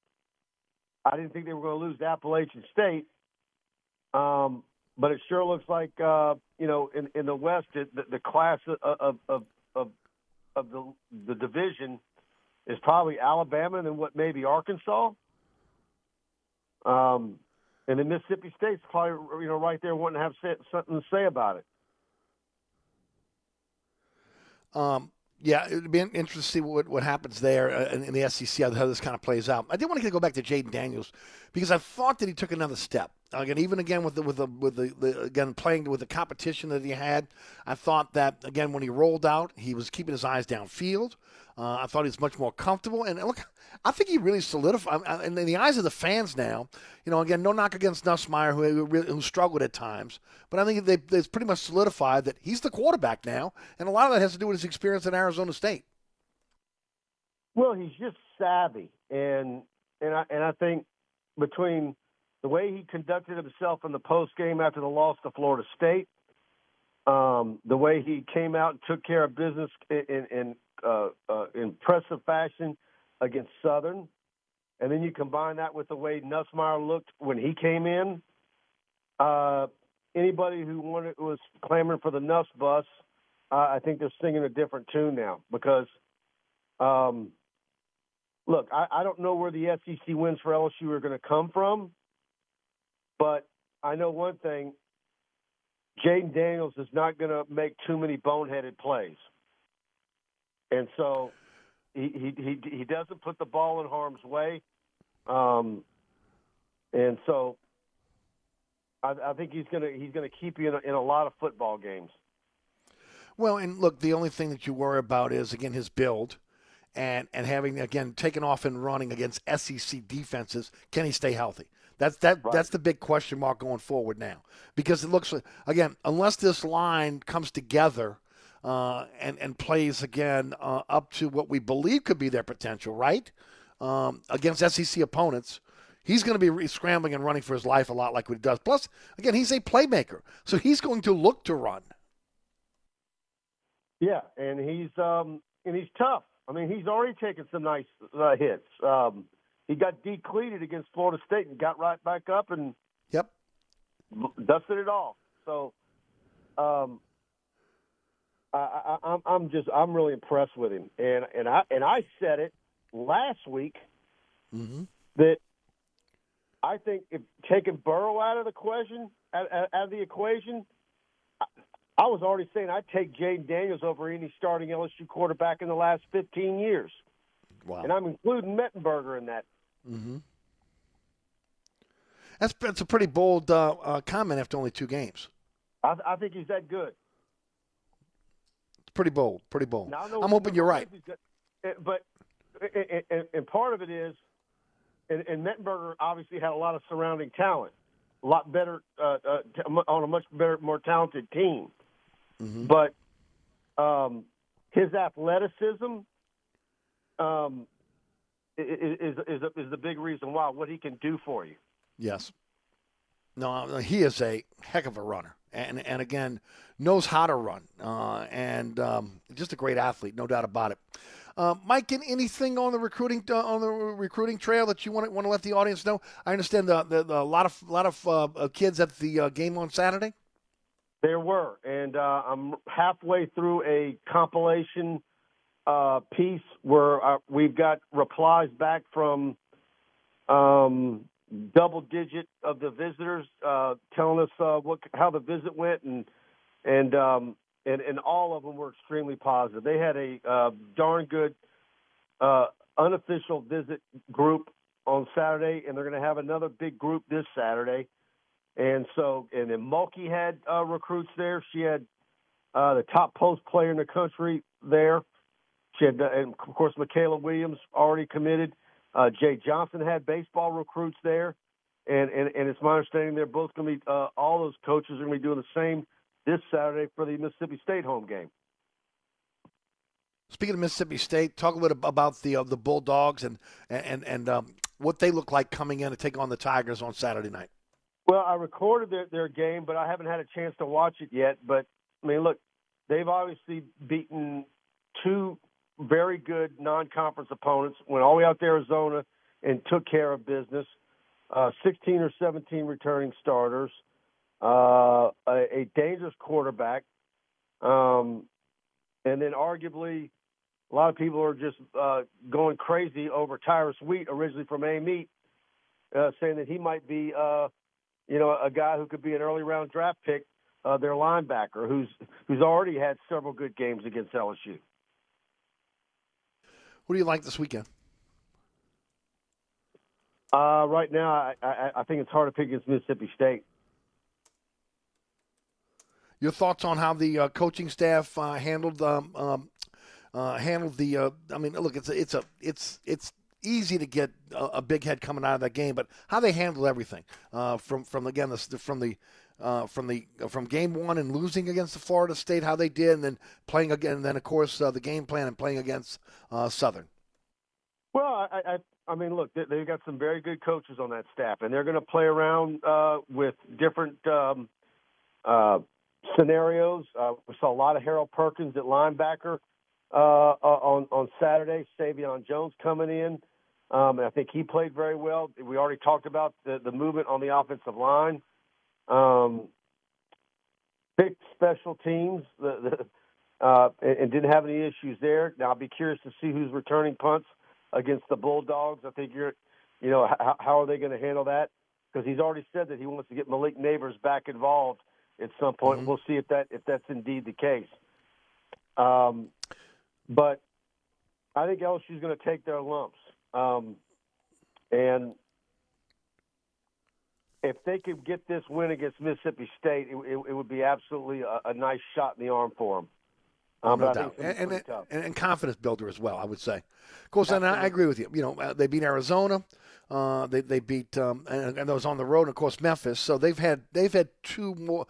[1.05, 3.07] I didn't think they were going to lose to Appalachian State,
[4.13, 4.63] um,
[4.99, 8.19] but it sure looks like uh, you know in, in the West it, the, the
[8.19, 9.45] class of of of,
[9.75, 9.91] of,
[10.57, 10.93] of the
[11.27, 11.99] the division
[12.67, 15.13] is probably Alabama and then what maybe Arkansas.
[16.85, 17.37] Um,
[17.89, 20.33] and then Mississippi State's probably you know right there to have
[20.71, 21.65] something to say about it.
[24.73, 25.11] Um,
[25.43, 28.73] yeah, it would be interesting to see what, what happens there uh, in, the SEC,
[28.73, 29.67] how this kind of plays out.
[29.71, 31.13] I did want to go back to Jayden Daniels
[31.53, 33.11] because I thought that he took another step.
[33.33, 36.69] Again, even again with the with the with the, the again playing with the competition
[36.71, 37.29] that he had,
[37.65, 41.15] I thought that again when he rolled out, he was keeping his eyes downfield.
[41.57, 43.41] Uh, I thought he was much more comfortable, and look,
[43.85, 45.03] I think he really solidified.
[45.07, 46.69] I- In the eyes of the fans now,
[47.05, 50.19] you know, again, no knock against Nussmeier, who who, struggled at times,
[50.49, 53.93] but I think they, it's pretty much solidified that he's the quarterback now, and a
[53.93, 55.85] lot of that has to do with his experience at Arizona State.
[57.55, 59.63] Well, he's just savvy, and
[60.01, 60.87] and I and I think
[61.39, 61.95] between
[62.43, 66.09] the way he conducted himself in the post game after the loss to Florida State,
[67.07, 71.47] um, the way he came out and took care of business in in, uh, uh,
[71.55, 72.77] impressive fashion
[73.21, 74.09] against Southern,
[74.81, 78.23] and then you combine that with the way Nussmeier looked when he came in.
[79.19, 79.67] Uh,
[80.15, 82.87] anybody who wanted was clamoring for the Nuss bus,
[83.51, 85.87] I think they're singing a different tune now because.
[86.79, 87.33] Um,
[88.47, 91.51] look, I, I don't know where the SEC wins for LSU are going to come
[91.53, 91.91] from,
[93.21, 93.47] but
[93.83, 94.73] I know one thing:
[96.05, 99.19] Jayden Daniels is not going to make too many boneheaded plays,
[100.73, 101.31] and so
[101.95, 104.63] he he he, he doesn't put the ball in harm's way,
[105.27, 105.85] um,
[106.95, 107.57] and so
[109.03, 111.03] I, I think he's going to he's going to keep you in a, in a
[111.03, 112.11] lot of football games.
[113.37, 116.39] Well, and look, the only thing that you worry about is again his build,
[116.95, 120.73] and and having again taken off and running against SEC defenses.
[120.91, 121.67] Can he stay healthy?
[122.01, 122.39] That's that.
[122.51, 124.43] That's the big question mark going forward now,
[124.75, 128.19] because it looks like again, unless this line comes together.
[128.63, 132.95] Uh, and and plays again uh, up to what we believe could be their potential,
[132.95, 133.33] right?
[133.81, 135.61] Um, against SEC opponents,
[136.03, 138.37] he's going to be re- scrambling and running for his life a lot, like what
[138.37, 138.59] he does.
[138.59, 138.87] Plus,
[139.17, 141.81] again, he's a playmaker, so he's going to look to run.
[143.99, 146.25] Yeah, and he's um and he's tough.
[146.47, 148.69] I mean, he's already taken some nice uh, hits.
[148.83, 149.25] Um,
[149.71, 152.75] he got decleated against Florida State and got right back up and
[153.13, 153.31] yep
[154.45, 155.15] dusted it off.
[155.47, 155.73] So,
[156.59, 156.99] um,
[158.53, 162.05] I, I, I'm I'm just I'm really impressed with him, and and I and I
[162.19, 162.53] said it
[162.93, 163.77] last week
[164.53, 164.83] Mm-hmm.
[165.15, 165.37] that
[166.65, 170.67] I think if taking Burrow out of the question out, out out of the equation,
[171.41, 171.45] I,
[171.97, 175.77] I was already saying I'd take Jayden Daniels over any starting LSU quarterback in the
[175.77, 176.91] last 15 years,
[177.65, 177.85] Wow.
[177.85, 179.45] and I'm including Mettenberger in that.
[179.89, 180.17] Mm-hmm.
[182.39, 185.29] That's that's a pretty bold uh, uh, comment after only two games.
[185.85, 186.93] I, I think he's that good.
[188.79, 189.43] It's pretty bold.
[189.51, 189.91] Pretty bold.
[189.91, 190.89] Now, I know- I'm hoping you're right.
[190.91, 191.19] he's got-
[191.65, 192.05] eh, But
[192.75, 194.15] and, and, and part of it is
[195.11, 197.73] and, and Mettenberger obviously had a lot of surrounding talent,
[198.23, 201.69] a lot better uh, uh, t- on a much better, more talented team.
[202.39, 202.95] But
[203.77, 204.25] um,
[204.71, 206.07] his athleticism um,
[207.19, 207.67] i- i-
[208.61, 211.57] is is is the big reason why what he can do for you.
[211.99, 212.33] Yes.
[213.37, 216.41] No, uh, he is a heck of a runner, and and again
[216.79, 220.79] knows how to run, uh, and um, just a great athlete, no doubt about it.
[221.37, 225.07] Uh, Mike, an- anything on the recruiting uh, on the recruiting trail that you want
[225.07, 226.01] to, want to let the audience know?
[226.27, 229.21] I understand the, the, the a lot of lot of uh, uh, kids at the
[229.21, 230.13] uh, game on Saturday.
[231.03, 235.01] There were, and uh, I'm halfway through a compilation
[235.71, 239.37] uh, piece where uh, we've got replies back from
[240.29, 241.05] um,
[241.55, 246.05] double digit of the visitors uh, telling us uh, what how the visit went, and
[246.65, 249.63] and um, and and all of them were extremely positive.
[249.63, 251.35] They had a uh, darn good
[252.21, 252.47] uh,
[252.77, 254.51] unofficial visit group
[254.87, 257.87] on Saturday, and they're going to have another big group this Saturday.
[258.57, 261.45] And so, and then Mulkey had uh, recruits there.
[261.53, 261.87] She had
[262.55, 265.03] uh, the top post player in the country there.
[265.81, 268.55] And of course, Mikaylah Williams already committed.
[268.95, 271.37] Uh, Jay Johnson had baseball recruits there,
[271.87, 274.93] and and, and it's my understanding they're both going to be uh, all those coaches
[274.93, 275.87] are going to be doing the same
[276.27, 278.31] this Saturday for the Mississippi State home game.
[280.29, 284.05] Speaking of Mississippi State, talk a little bit about the uh, the Bulldogs and and
[284.05, 287.31] and um, what they look like coming in to take on the Tigers on Saturday
[287.31, 287.51] night.
[288.07, 291.11] Well, I recorded their, their game, but I haven't had a chance to watch it
[291.13, 291.39] yet.
[291.47, 291.67] But
[292.03, 292.39] I mean, look,
[292.89, 294.45] they've obviously beaten
[295.05, 295.39] two
[295.81, 297.79] very good non-conference opponents.
[297.87, 299.05] Went all the way out to Arizona
[299.43, 300.67] and took care of business.
[301.31, 303.71] Uh, 16 or 17 returning starters,
[304.43, 306.83] uh, a, a dangerous quarterback,
[307.63, 308.25] um,
[309.05, 310.11] and then arguably
[310.73, 315.09] a lot of people are just uh, going crazy over Tyrus Wheat, originally from Amite,
[315.97, 317.13] uh, saying that he might be.
[317.17, 317.49] Uh,
[318.09, 320.27] you know, a guy who could be an early round draft pick,
[320.65, 321.89] uh, their linebacker, who's
[322.27, 324.59] who's already had several good games against LSU.
[326.91, 327.67] What do you like this weekend?
[330.33, 333.45] Uh, right now, I, I, I think it's hard to pick against Mississippi State.
[336.19, 339.51] Your thoughts on how the uh, coaching staff uh, handled um, um,
[340.13, 340.97] uh, handled the?
[340.97, 343.13] Uh, I mean, look, it's a, it's a it's it's
[343.45, 346.33] easy to get a, a big head coming out of that game, but how they
[346.33, 348.97] handled everything uh, from from again the, from the
[349.41, 352.91] uh, from the from game one and losing against the Florida State, how they did,
[352.91, 355.99] and then playing again, and then of course uh, the game plan and playing against
[356.31, 356.87] uh, Southern.
[357.93, 361.05] Well, I, I, I mean, look, they, they've got some very good coaches on that
[361.13, 364.49] staff, and they're going to play around uh, with different um,
[365.25, 365.59] uh,
[366.17, 366.85] scenarios.
[366.99, 369.39] Uh, we saw a lot of Harold Perkins at linebacker
[369.93, 371.67] uh, on on Saturday.
[371.79, 373.21] Sai'vion Jones coming in.
[373.71, 375.31] Um, and I think he played very well.
[375.41, 378.21] We already talked about the, the movement on the offensive line.
[378.91, 379.49] Um,
[380.97, 382.87] big special teams, the,
[383.41, 385.35] the, uh, and, and didn't have any issues there.
[385.39, 387.29] Now I'll be curious to see who's returning punts
[387.73, 388.85] against the Bulldogs.
[388.85, 389.35] I think you're,
[389.81, 391.51] you know, how, how are they going to handle that?
[391.93, 394.81] Because he's already said that he wants to get Malik Nabers back involved
[395.23, 395.87] at some point.
[395.87, 397.67] We'll see if that if that's indeed the case.
[398.77, 399.29] Um,
[400.09, 400.41] but
[401.35, 402.99] I think LSU's going to take their lumps.
[403.35, 403.77] Um,
[404.73, 405.15] and
[407.43, 411.23] if they could get this win against Mississippi State, it, it, it would be absolutely
[411.23, 412.89] a, a nice shot in the arm for them.
[413.63, 416.17] Um, no doubt, think it's gonna be and, and, and, and confidence builder as well.
[416.17, 416.57] I would say.
[417.05, 418.11] Of course, and I, I agree with you.
[418.13, 419.45] You know, uh, they beat Arizona.
[419.91, 422.99] Uh, they they beat um, and, and those on the road, and of course Memphis.
[422.99, 424.87] So they've had they've had two more.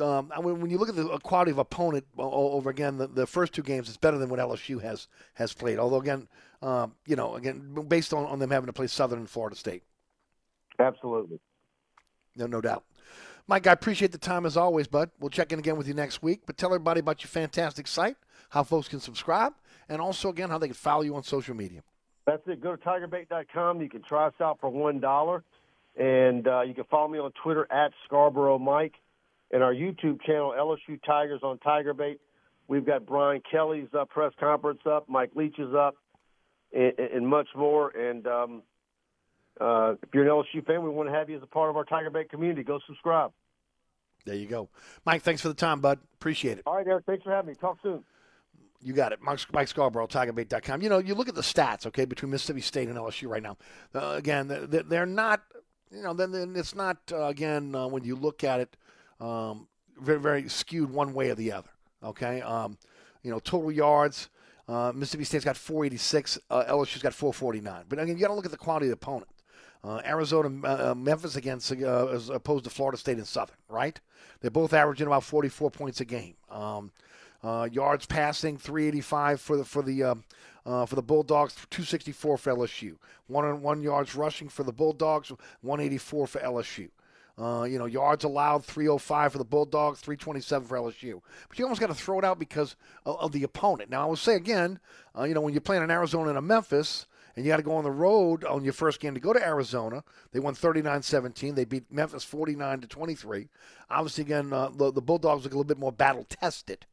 [0.00, 3.06] Um, I mean, when you look at the quality of opponent o- over again, the,
[3.06, 5.78] the first two games, it's better than what LSU has has played.
[5.78, 6.28] Although again,
[6.62, 9.82] um, you know, again based on, on them having to play Southern and Florida State.
[10.78, 11.38] Absolutely.
[12.36, 12.84] No, no doubt.
[13.46, 15.10] Mike, I appreciate the time as always, bud.
[15.18, 16.42] We'll check in again with you next week.
[16.46, 18.16] But tell everybody about your fantastic site,
[18.50, 19.54] how folks can subscribe,
[19.88, 21.82] and also again how they can follow you on social media.
[22.26, 22.60] That's it.
[22.60, 23.80] Go to tigerbait.com.
[23.80, 25.42] You can try us out for one dollar,
[25.96, 28.94] and uh, you can follow me on Twitter at Scarborough Mike,
[29.50, 32.18] and our YouTube channel LSU Tigers on Tigerbait.
[32.68, 35.96] We've got Brian Kelly's uh, press conference up, Mike Leach is up,
[36.72, 37.88] and, and much more.
[37.90, 38.62] And um,
[39.60, 41.76] uh, if you're an LSU fan, we want to have you as a part of
[41.76, 42.62] our Tiger Tigerbait community.
[42.62, 43.32] Go subscribe.
[44.24, 44.68] There you go.
[45.04, 45.98] Mike, thanks for the time, bud.
[46.14, 46.62] Appreciate it.
[46.66, 47.04] All right, Eric.
[47.06, 47.54] Thanks for having me.
[47.54, 48.04] Talk soon.
[48.82, 49.20] You got it.
[49.22, 50.82] Mike, Mike Scarborough, TigerBait.com.
[50.82, 53.56] You know, you look at the stats, okay, between Mississippi State and LSU right now.
[53.94, 55.42] Uh, again, they're, they're not,
[55.90, 58.76] you know, then then it's not, uh, again, uh, when you look at it,
[59.20, 59.68] um,
[60.00, 61.68] very, very skewed one way or the other,
[62.02, 62.40] okay?
[62.40, 62.78] Um,
[63.22, 64.30] you know, total yards,
[64.66, 67.84] uh, Mississippi State's got 486, uh, LSU's got 449.
[67.86, 69.28] But again, you got to look at the quality of the opponent.
[69.82, 73.98] Uh, Arizona, uh, uh, Memphis against uh, as opposed to Florida State and Southern, right?
[74.40, 76.34] They're both averaging about 44 points a game.
[76.50, 76.92] Um,
[77.42, 80.02] uh, yards passing, 385 for the for the
[80.66, 82.96] uh, for the Bulldogs, 264 for LSU.
[83.28, 85.30] One on one yards rushing for the Bulldogs,
[85.62, 86.90] 184 for LSU.
[87.38, 91.22] You know, yards allowed 305 for the Bulldogs, 327 for LSU.
[91.48, 92.76] But you almost got to throw it out because
[93.06, 93.88] of, of the opponent.
[93.88, 94.78] Now, I will say again,
[95.18, 97.06] you know, when you're playing in Arizona and a Memphis,
[97.40, 99.42] and you got to go on the road on your first game to go to
[99.42, 100.04] Arizona.
[100.30, 101.54] They won 39-17.
[101.54, 103.48] They beat Memphis 49 to 23.
[103.88, 106.84] Obviously, again, uh, the, the Bulldogs look a little bit more battle tested,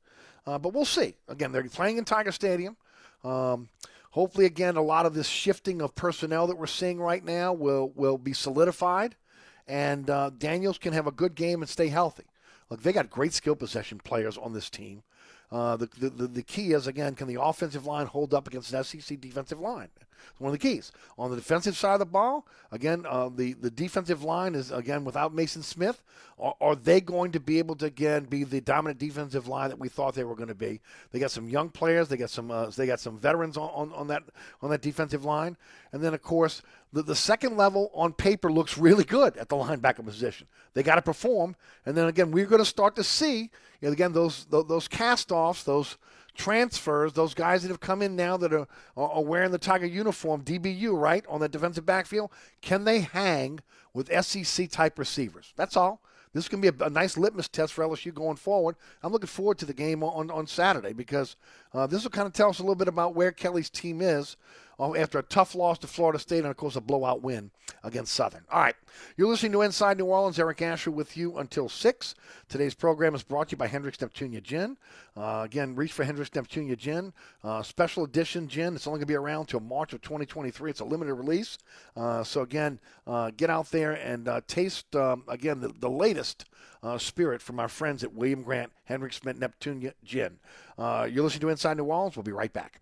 [0.45, 1.17] uh, but we'll see.
[1.27, 2.77] Again, they're playing in Tiger Stadium.
[3.25, 3.67] Um,
[4.11, 7.91] hopefully, again, a lot of this shifting of personnel that we're seeing right now will
[7.93, 9.17] will be solidified,
[9.67, 12.23] and uh, Daniels can have a good game and stay healthy.
[12.69, 15.03] Look, they got great skill possession players on this team.
[15.51, 18.81] Uh, the, the, the key is, again, can the offensive line hold up against an
[18.85, 19.89] SEC defensive line?
[20.31, 20.91] It's one of the keys.
[21.17, 25.03] On the defensive side of the ball, again, uh, the, the defensive line is, again,
[25.03, 26.01] without Mason Smith.
[26.39, 29.79] Are, are, they going to be able to, again, be the dominant defensive line that
[29.79, 30.81] we thought they were going to be?
[31.11, 32.09] They got some young players.
[32.09, 34.21] They got some uh, they got some veterans on, on, on, that,
[34.61, 35.57] on that defensive line.
[35.91, 36.61] And then, of course,
[36.93, 40.45] the, the second level on paper looks really good at the linebacker position.
[40.75, 41.55] They got to perform.
[41.87, 43.49] And then, again, we're going to start to see–
[43.81, 45.97] you know, again, those those cast offs, those
[46.37, 50.43] transfers, those guys that have come in now that are, are wearing the Tiger uniform,
[50.43, 52.31] DBU, right, on the defensive backfield,
[52.61, 53.59] can they hang
[53.93, 55.53] with SEC type receivers?
[55.57, 56.01] That's all.
[56.33, 58.75] This can be a, a, nice litmus test for LSU going forward.
[59.01, 61.35] I'm looking forward to the game on, on Saturday because
[61.73, 64.37] uh, this will kind of tell us a little bit about where Kelly's team is
[64.79, 67.51] after a tough loss to Florida State and, of course, a blowout win
[67.83, 68.43] against Southern.
[68.51, 68.75] All right,
[69.15, 70.37] you're listening to Inside New Orleans.
[70.37, 72.15] Eric Asher with you until 6.
[72.47, 74.77] Today's program is brought to you by Hendrick's Neptunia Gin.
[75.15, 77.11] Uh, again, reach for Hendrick's Neptunia Gin.
[77.43, 78.75] Uh, special edition gin.
[78.75, 80.69] It's only going to be around until March of 2023.
[80.69, 81.57] It's a limited release.
[81.95, 86.45] Uh, so, again, uh, get out there and uh, taste, um, again, the, the latest
[86.83, 90.37] uh, spirit from our friends at William Grant Hendrick's Neptunia Gin.
[90.77, 92.15] you're listening to Inside New Orleans.
[92.15, 92.81] We'll be right back.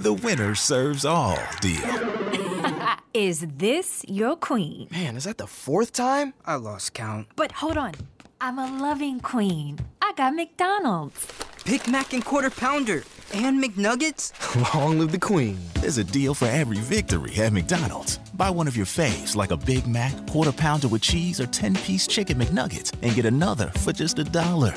[0.00, 1.84] the winner serves all deal.
[3.14, 4.88] is this your queen?
[4.90, 6.32] Man, is that the fourth time?
[6.46, 7.28] I lost count.
[7.36, 7.92] But hold on.
[8.40, 9.78] I'm a loving queen.
[10.00, 11.30] I got McDonald's.
[11.66, 13.02] Big Mac and Quarter Pounder.
[13.34, 14.32] And McNuggets?
[14.74, 15.58] Long live the queen.
[15.74, 18.16] There's a deal for every victory at McDonald's.
[18.34, 21.74] Buy one of your faves, like a Big Mac, quarter pounder with cheese, or 10
[21.74, 24.74] piece chicken McNuggets, and get another for just a dollar.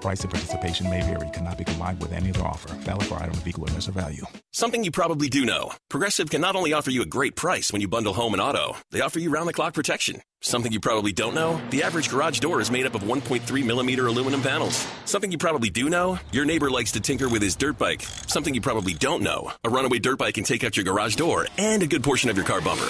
[0.00, 2.72] Price and participation may vary, cannot be combined with any other offer.
[2.74, 4.24] Valid for item of equal or lesser value.
[4.52, 7.82] Something you probably do know Progressive can not only offer you a great price when
[7.82, 10.22] you bundle home and auto, they offer you round the clock protection.
[10.42, 14.06] Something you probably don't know the average garage door is made up of 1.3 millimeter
[14.06, 14.86] aluminum panels.
[15.04, 18.02] Something you probably do know your neighbor likes to tinker with his dirt bike.
[18.26, 21.46] Something you probably don't know a runaway dirt bike can take out your garage door
[21.58, 22.88] and a good portion of your car bumper.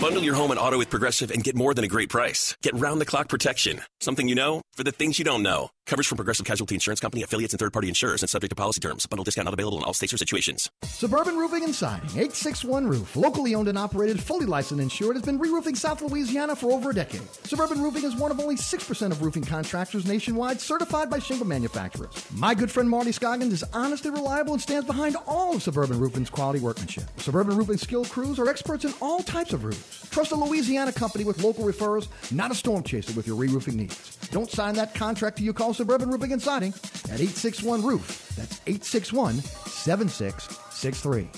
[0.00, 2.56] Bundle your home and auto with Progressive and get more than a great price.
[2.62, 3.82] Get round the clock protection.
[4.00, 5.70] Something you know for the things you don't know.
[5.86, 8.80] Coverage from Progressive Casualty Insurance Company, affiliates, and third party insurers and subject to policy
[8.80, 9.04] terms.
[9.06, 10.70] Bundle discount not available in all states or situations.
[10.84, 15.24] Suburban Roofing and Siding, 861 Roof, locally owned and operated, fully licensed and insured, has
[15.24, 17.22] been re roofing South Louisiana for over a decade.
[17.44, 22.10] Suburban Roofing is one of only 6% of roofing contractors nationwide certified by shingle manufacturers.
[22.34, 26.00] My good friend Marty Scoggins is honest and reliable and stands behind all of Suburban
[26.00, 27.04] Roofing's quality workmanship.
[27.18, 30.08] Suburban Roofing skilled crews are experts in all types of roofs.
[30.10, 33.76] Trust a Louisiana company with local referrals, not a storm chaser with your re roofing
[33.76, 34.16] needs.
[34.30, 36.72] Don't sign that contract till you call Suburban Roofing and Siding
[37.04, 38.32] at 861 Roof.
[38.36, 41.28] That's 861 7663.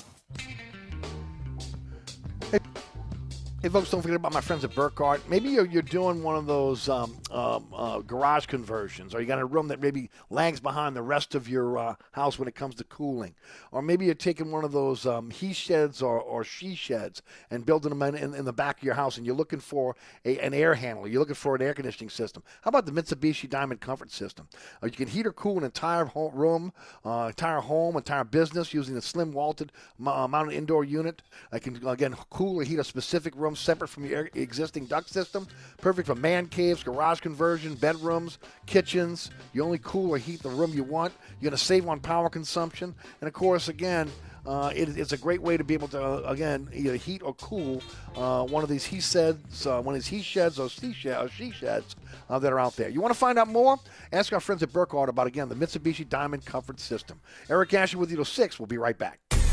[3.63, 5.21] Hey, folks, don't forget about my friends at Burkhardt.
[5.29, 9.39] Maybe you're, you're doing one of those um, um, uh, garage conversions, or you got
[9.39, 12.75] a room that maybe lags behind the rest of your uh, house when it comes
[12.75, 13.37] to cooling.
[13.71, 17.65] Or maybe you're taking one of those um, he sheds or, or she sheds and
[17.65, 19.95] building them in, in, in the back of your house, and you're looking for
[20.25, 21.07] a, an air handler.
[21.07, 22.43] You're looking for an air conditioning system.
[22.63, 24.49] How about the Mitsubishi Diamond Comfort System?
[24.83, 26.73] Uh, you can heat or cool an entire home, room,
[27.05, 29.71] uh, entire home, entire business using a slim vaulted
[30.05, 31.23] uh, mounted indoor unit.
[31.53, 35.47] I can, again, cool or heat a specific room separate from your existing duct system.
[35.81, 39.31] Perfect for man caves, garage conversion, bedrooms, kitchens.
[39.53, 41.13] You only cool or heat the room you want.
[41.41, 42.95] You're going to save on power consumption.
[43.21, 44.11] And of course, again,
[44.45, 47.35] uh, it, it's a great way to be able to, uh, again, either heat or
[47.35, 47.81] cool
[48.17, 51.25] uh, one of these he sheds, uh, one of these he sheds or she, shed,
[51.25, 51.95] or she sheds
[52.29, 52.89] uh, that are out there.
[52.89, 53.79] You want to find out more?
[54.13, 57.21] Ask our friends at Burkhardt about, again, the Mitsubishi Diamond Comfort System.
[57.49, 58.59] Eric Asher with you till 6.
[58.59, 59.22] We'll be right back.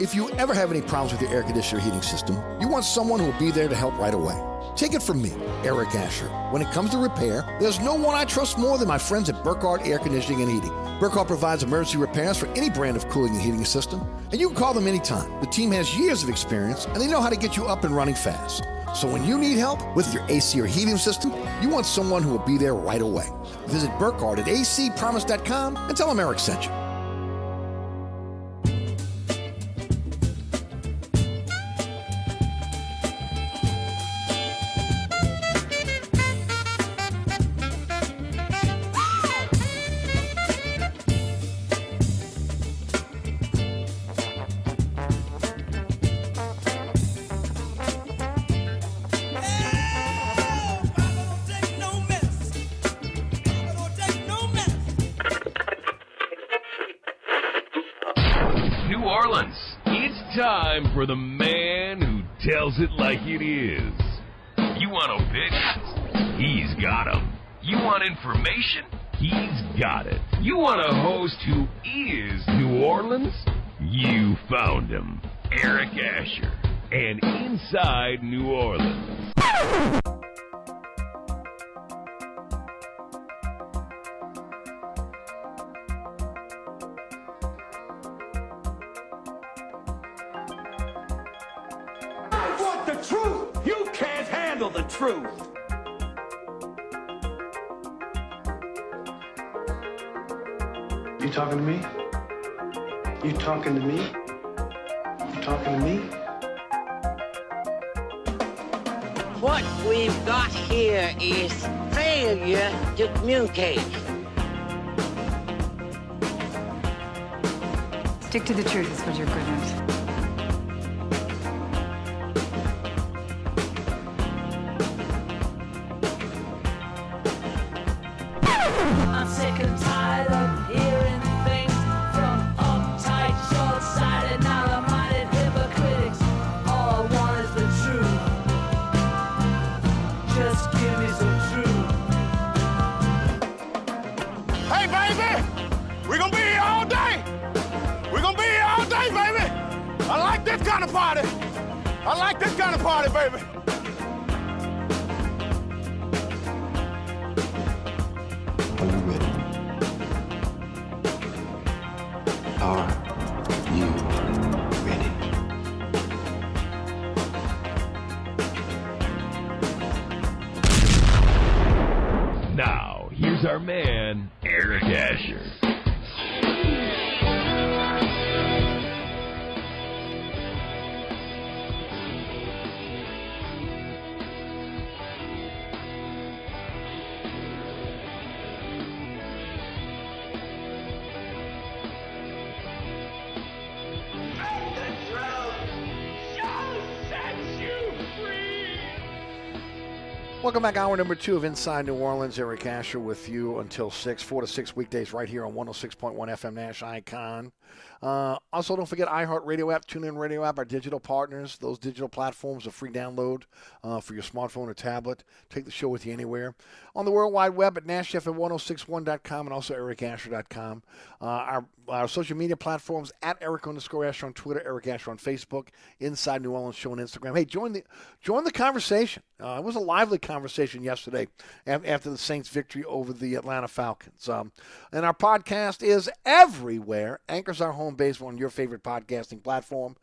[0.00, 3.18] If you ever have any problems with your air conditioner heating system, you want someone
[3.18, 4.40] who will be there to help right away.
[4.76, 5.32] Take it from me,
[5.64, 6.28] Eric Asher.
[6.52, 9.42] When it comes to repair, there's no one I trust more than my friends at
[9.42, 10.72] Burkhardt Air Conditioning and Heating.
[11.00, 14.56] Burkhardt provides emergency repairs for any brand of cooling and heating system, and you can
[14.56, 15.40] call them anytime.
[15.40, 17.94] The team has years of experience, and they know how to get you up and
[17.94, 18.62] running fast.
[18.94, 22.30] So when you need help with your AC or heating system, you want someone who
[22.30, 23.28] will be there right away.
[23.66, 26.87] Visit Burkhardt at acpromise.com and tell them Eric sent you.
[158.80, 159.27] Are
[200.48, 202.38] Welcome back, hour number two of Inside New Orleans.
[202.38, 206.54] Eric Asher with you until 6, 4 to 6 weekdays right here on 106.1 FM
[206.54, 207.52] Nash Icon.
[208.02, 211.58] Uh, also, don't forget iHeartRadio app, TuneIn Radio app, our digital partners.
[211.58, 213.42] Those digital platforms are free download
[213.82, 215.24] uh, for your smartphone or tablet.
[215.50, 216.54] Take the show with you anywhere.
[216.94, 220.82] On the World Wide Web at NashFM1061.com and also ericasher.com.
[221.20, 225.18] Uh, our, our social media platforms at Eric underscore Asher on Twitter, Eric Asher on
[225.18, 225.68] Facebook,
[226.00, 227.36] Inside New Orleans Show on Instagram.
[227.36, 227.82] Hey, join the
[228.20, 229.22] join the conversation.
[229.42, 231.28] Uh, it was a lively conversation yesterday
[231.66, 234.28] after the Saints' victory over the Atlanta Falcons.
[234.28, 234.52] Um,
[234.92, 237.20] and our podcast is everywhere.
[237.28, 239.96] Anchors our home base on your favorite podcasting platform.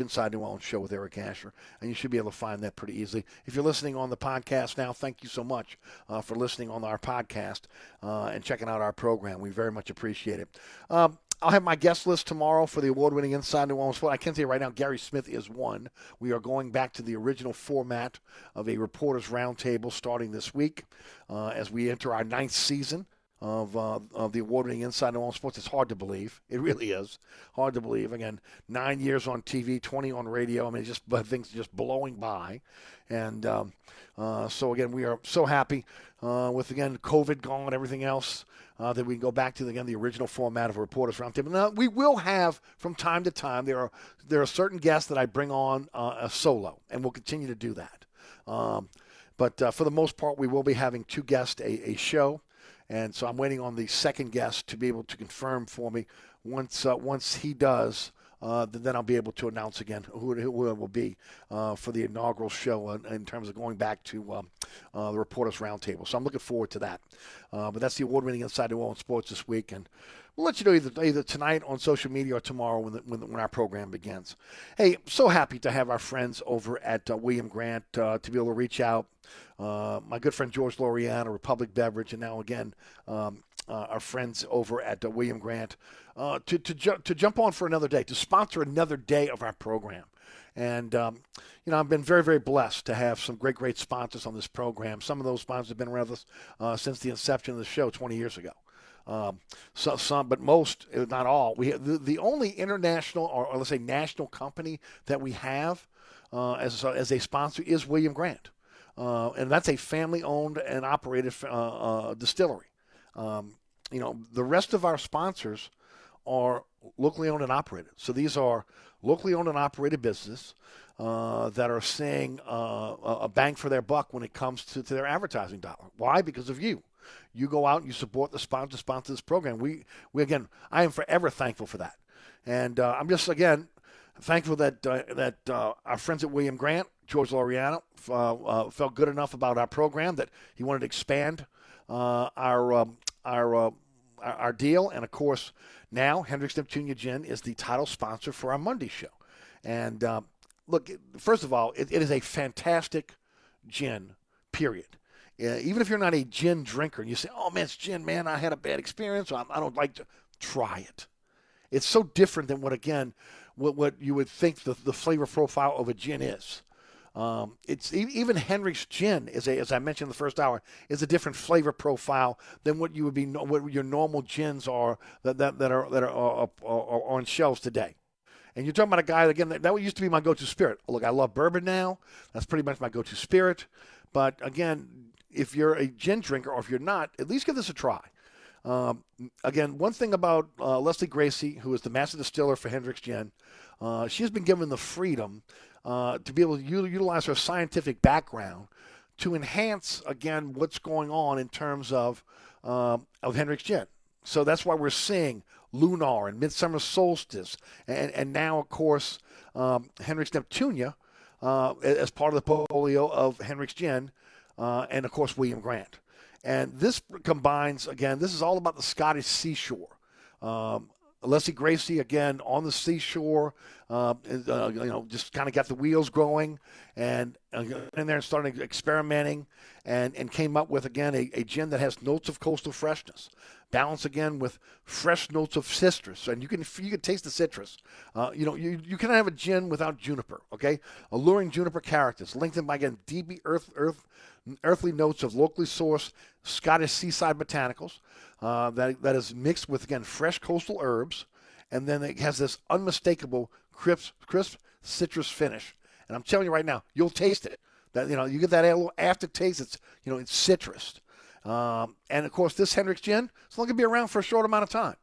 [0.00, 2.76] Inside New Orleans show with Eric Asher, and you should be able to find that
[2.76, 3.24] pretty easily.
[3.46, 5.76] If you're listening on the podcast now, thank you so much
[6.08, 7.62] uh, for listening on our podcast
[8.00, 9.40] uh, and checking out our program.
[9.40, 10.48] We very much appreciate it.
[10.88, 14.12] Um, I'll have my guest list tomorrow for the award-winning Inside New Orleans Sport.
[14.12, 15.88] I can tell you right now, Gary Smith is one.
[16.20, 18.20] We are going back to the original format
[18.54, 20.84] of a reporters' roundtable starting this week
[21.28, 23.06] uh, as we enter our ninth season
[23.40, 25.58] of uh, of the award-winning Inside New Orleans Sports.
[25.58, 26.40] It's hard to believe.
[26.48, 27.18] It really is
[27.54, 28.12] hard to believe.
[28.12, 30.66] Again, nine years on TV, 20 on radio.
[30.66, 32.60] I mean, just things just blowing by,
[33.08, 33.72] and um,
[34.16, 35.84] uh, so again, we are so happy
[36.22, 38.44] uh, with again COVID gone, everything else.
[38.80, 41.50] Uh, that we can go back to again the original format of a reporters roundtable.
[41.50, 43.90] Now we will have from time to time there are
[44.28, 47.56] there are certain guests that I bring on uh, a solo, and we'll continue to
[47.56, 48.04] do that.
[48.46, 48.88] Um,
[49.36, 52.40] but uh, for the most part, we will be having two guests a, a show.
[52.90, 56.06] And so I'm waiting on the second guest to be able to confirm for me.
[56.44, 60.38] Once uh, once he does, uh, then, I'll be able to announce again who, it-
[60.40, 61.16] who it will be
[61.50, 64.50] uh, for the inaugural show in, in terms of going back to um,
[64.94, 66.06] uh, the Reporters Roundtable.
[66.06, 67.00] So I'm looking forward to that.
[67.52, 69.88] Uh, but that's the award-winning Inside New Orleans Sports this week, and
[70.36, 73.18] we'll let you know either, either tonight on social media or tomorrow when, the, when,
[73.20, 74.36] the, when our program begins.
[74.76, 78.38] Hey, so happy to have our friends over at uh, William Grant uh, to be
[78.38, 79.06] able to reach out.
[79.58, 82.74] Uh, my good friend George Loriano, Republic Beverage, and now again
[83.06, 85.76] um, uh, our friends over at uh, William Grant
[86.16, 89.42] uh, to to, ju- to jump on for another day, to sponsor another day of
[89.42, 90.04] our program.
[90.58, 91.20] And, um,
[91.64, 94.48] you know, I've been very, very blessed to have some great, great sponsors on this
[94.48, 95.00] program.
[95.00, 96.26] Some of those sponsors have been around us
[96.58, 98.50] uh, since the inception of the show 20 years ago.
[99.06, 99.38] Um,
[99.74, 103.70] so, some, but most, not all, we have, the, the only international or, or let's
[103.70, 105.86] say national company that we have
[106.32, 108.50] uh, as, as a sponsor is William Grant.
[108.98, 112.66] Uh, and that's a family owned and operated uh, uh, distillery.
[113.14, 113.54] Um,
[113.92, 115.70] you know, the rest of our sponsors
[116.26, 116.64] are
[116.96, 117.92] locally owned and operated.
[117.96, 118.66] So these are
[119.02, 120.54] locally owned and operated business
[120.98, 124.82] uh, that are seeing uh, a a bang for their buck when it comes to,
[124.82, 125.90] to their advertising dollar.
[125.96, 126.20] Why?
[126.20, 126.82] Because of you.
[127.32, 129.58] You go out and you support the sponsor, sponsor this program.
[129.58, 131.94] We, we again, I am forever thankful for that.
[132.44, 133.68] And uh, I'm just again
[134.20, 138.94] thankful that uh, that uh, our friends at William Grant, George Loriano, uh, uh, felt
[138.94, 141.46] good enough about our program that he wanted to expand
[141.88, 143.70] uh, our um, our, uh,
[144.18, 144.90] our our deal.
[144.90, 145.52] And of course,
[145.90, 149.08] now Hendricks Neptunia Gin is the title sponsor for our Monday show.
[149.64, 150.26] And um,
[150.66, 153.14] look, first of all, it, it is a fantastic
[153.66, 154.14] gin.
[154.52, 154.96] Period.
[155.38, 158.26] Even if you're not a gin drinker and you say, "Oh man, it's gin, man,
[158.26, 159.30] I had a bad experience.
[159.30, 160.06] I, I don't like to,"
[160.38, 161.06] try it.
[161.70, 163.12] It's so different than what again,
[163.58, 166.62] what what you would think the, the flavor profile of a gin is.
[167.14, 171.02] Um, it's even Hendrick's gin is a, as I mentioned in the first hour, is
[171.02, 175.38] a different flavor profile than what you would be what your normal gins are that
[175.38, 177.96] that, that are that are, are, are, on shelves today.
[178.54, 180.78] And you're talking about a guy again that, that used to be my go-to spirit.
[180.88, 181.98] Look, I love bourbon now.
[182.32, 183.66] That's pretty much my go-to spirit.
[184.12, 187.68] But again, if you're a gin drinker or if you're not, at least give this
[187.68, 188.00] a try.
[188.64, 189.04] Um,
[189.44, 193.32] again, one thing about uh, Lesley Gracie, who is the master distiller for Hendricks Gin,
[193.80, 195.42] uh, she has been given the freedom
[195.84, 198.68] uh, to be able to utilize her scientific background
[199.18, 202.22] to enhance again what's going on in terms of
[202.64, 203.86] um, of Hendricks Gin.
[204.24, 207.56] So that's why we're seeing Lunar and Midsummer Solstice,
[207.86, 209.18] and, and now, of course,
[209.54, 210.94] um, Hendrick's Neptunia
[211.42, 214.10] uh, as part of the portfolio of Hendrick's Gin,
[214.58, 215.98] uh, and of course, William Grant.
[216.44, 219.96] And this combines, again, this is all about the Scottish seashore.
[220.40, 220.90] Um,
[221.22, 223.54] Alessi Gracie again on the seashore,
[223.90, 224.14] uh,
[224.48, 226.58] uh, you know, just kind of got the wheels growing,
[226.94, 227.64] and uh,
[227.96, 229.46] in there and started experimenting,
[229.84, 233.30] and and came up with again a, a gin that has notes of coastal freshness,
[233.70, 237.78] balance again with fresh notes of citrus, and you can you can taste the citrus.
[238.14, 240.40] Uh, you know, you you cannot have a gin without juniper.
[240.52, 240.80] Okay,
[241.12, 244.06] alluring juniper characters, lengthened by again deep earth earth
[244.64, 246.12] earthly notes of locally sourced
[246.42, 247.98] Scottish seaside botanicals
[248.40, 251.26] uh, that, that is mixed with, again, fresh coastal herbs.
[251.70, 255.76] And then it has this unmistakable crisp, crisp citrus finish.
[256.08, 257.60] And I'm telling you right now, you'll taste it.
[257.92, 259.60] That you know, you get that little aftertaste.
[259.60, 261.00] It's you know, it's citrus.
[261.48, 264.44] Um, and of course, this Hendrick's gin, it's only gonna be around for a short
[264.44, 264.96] amount of time.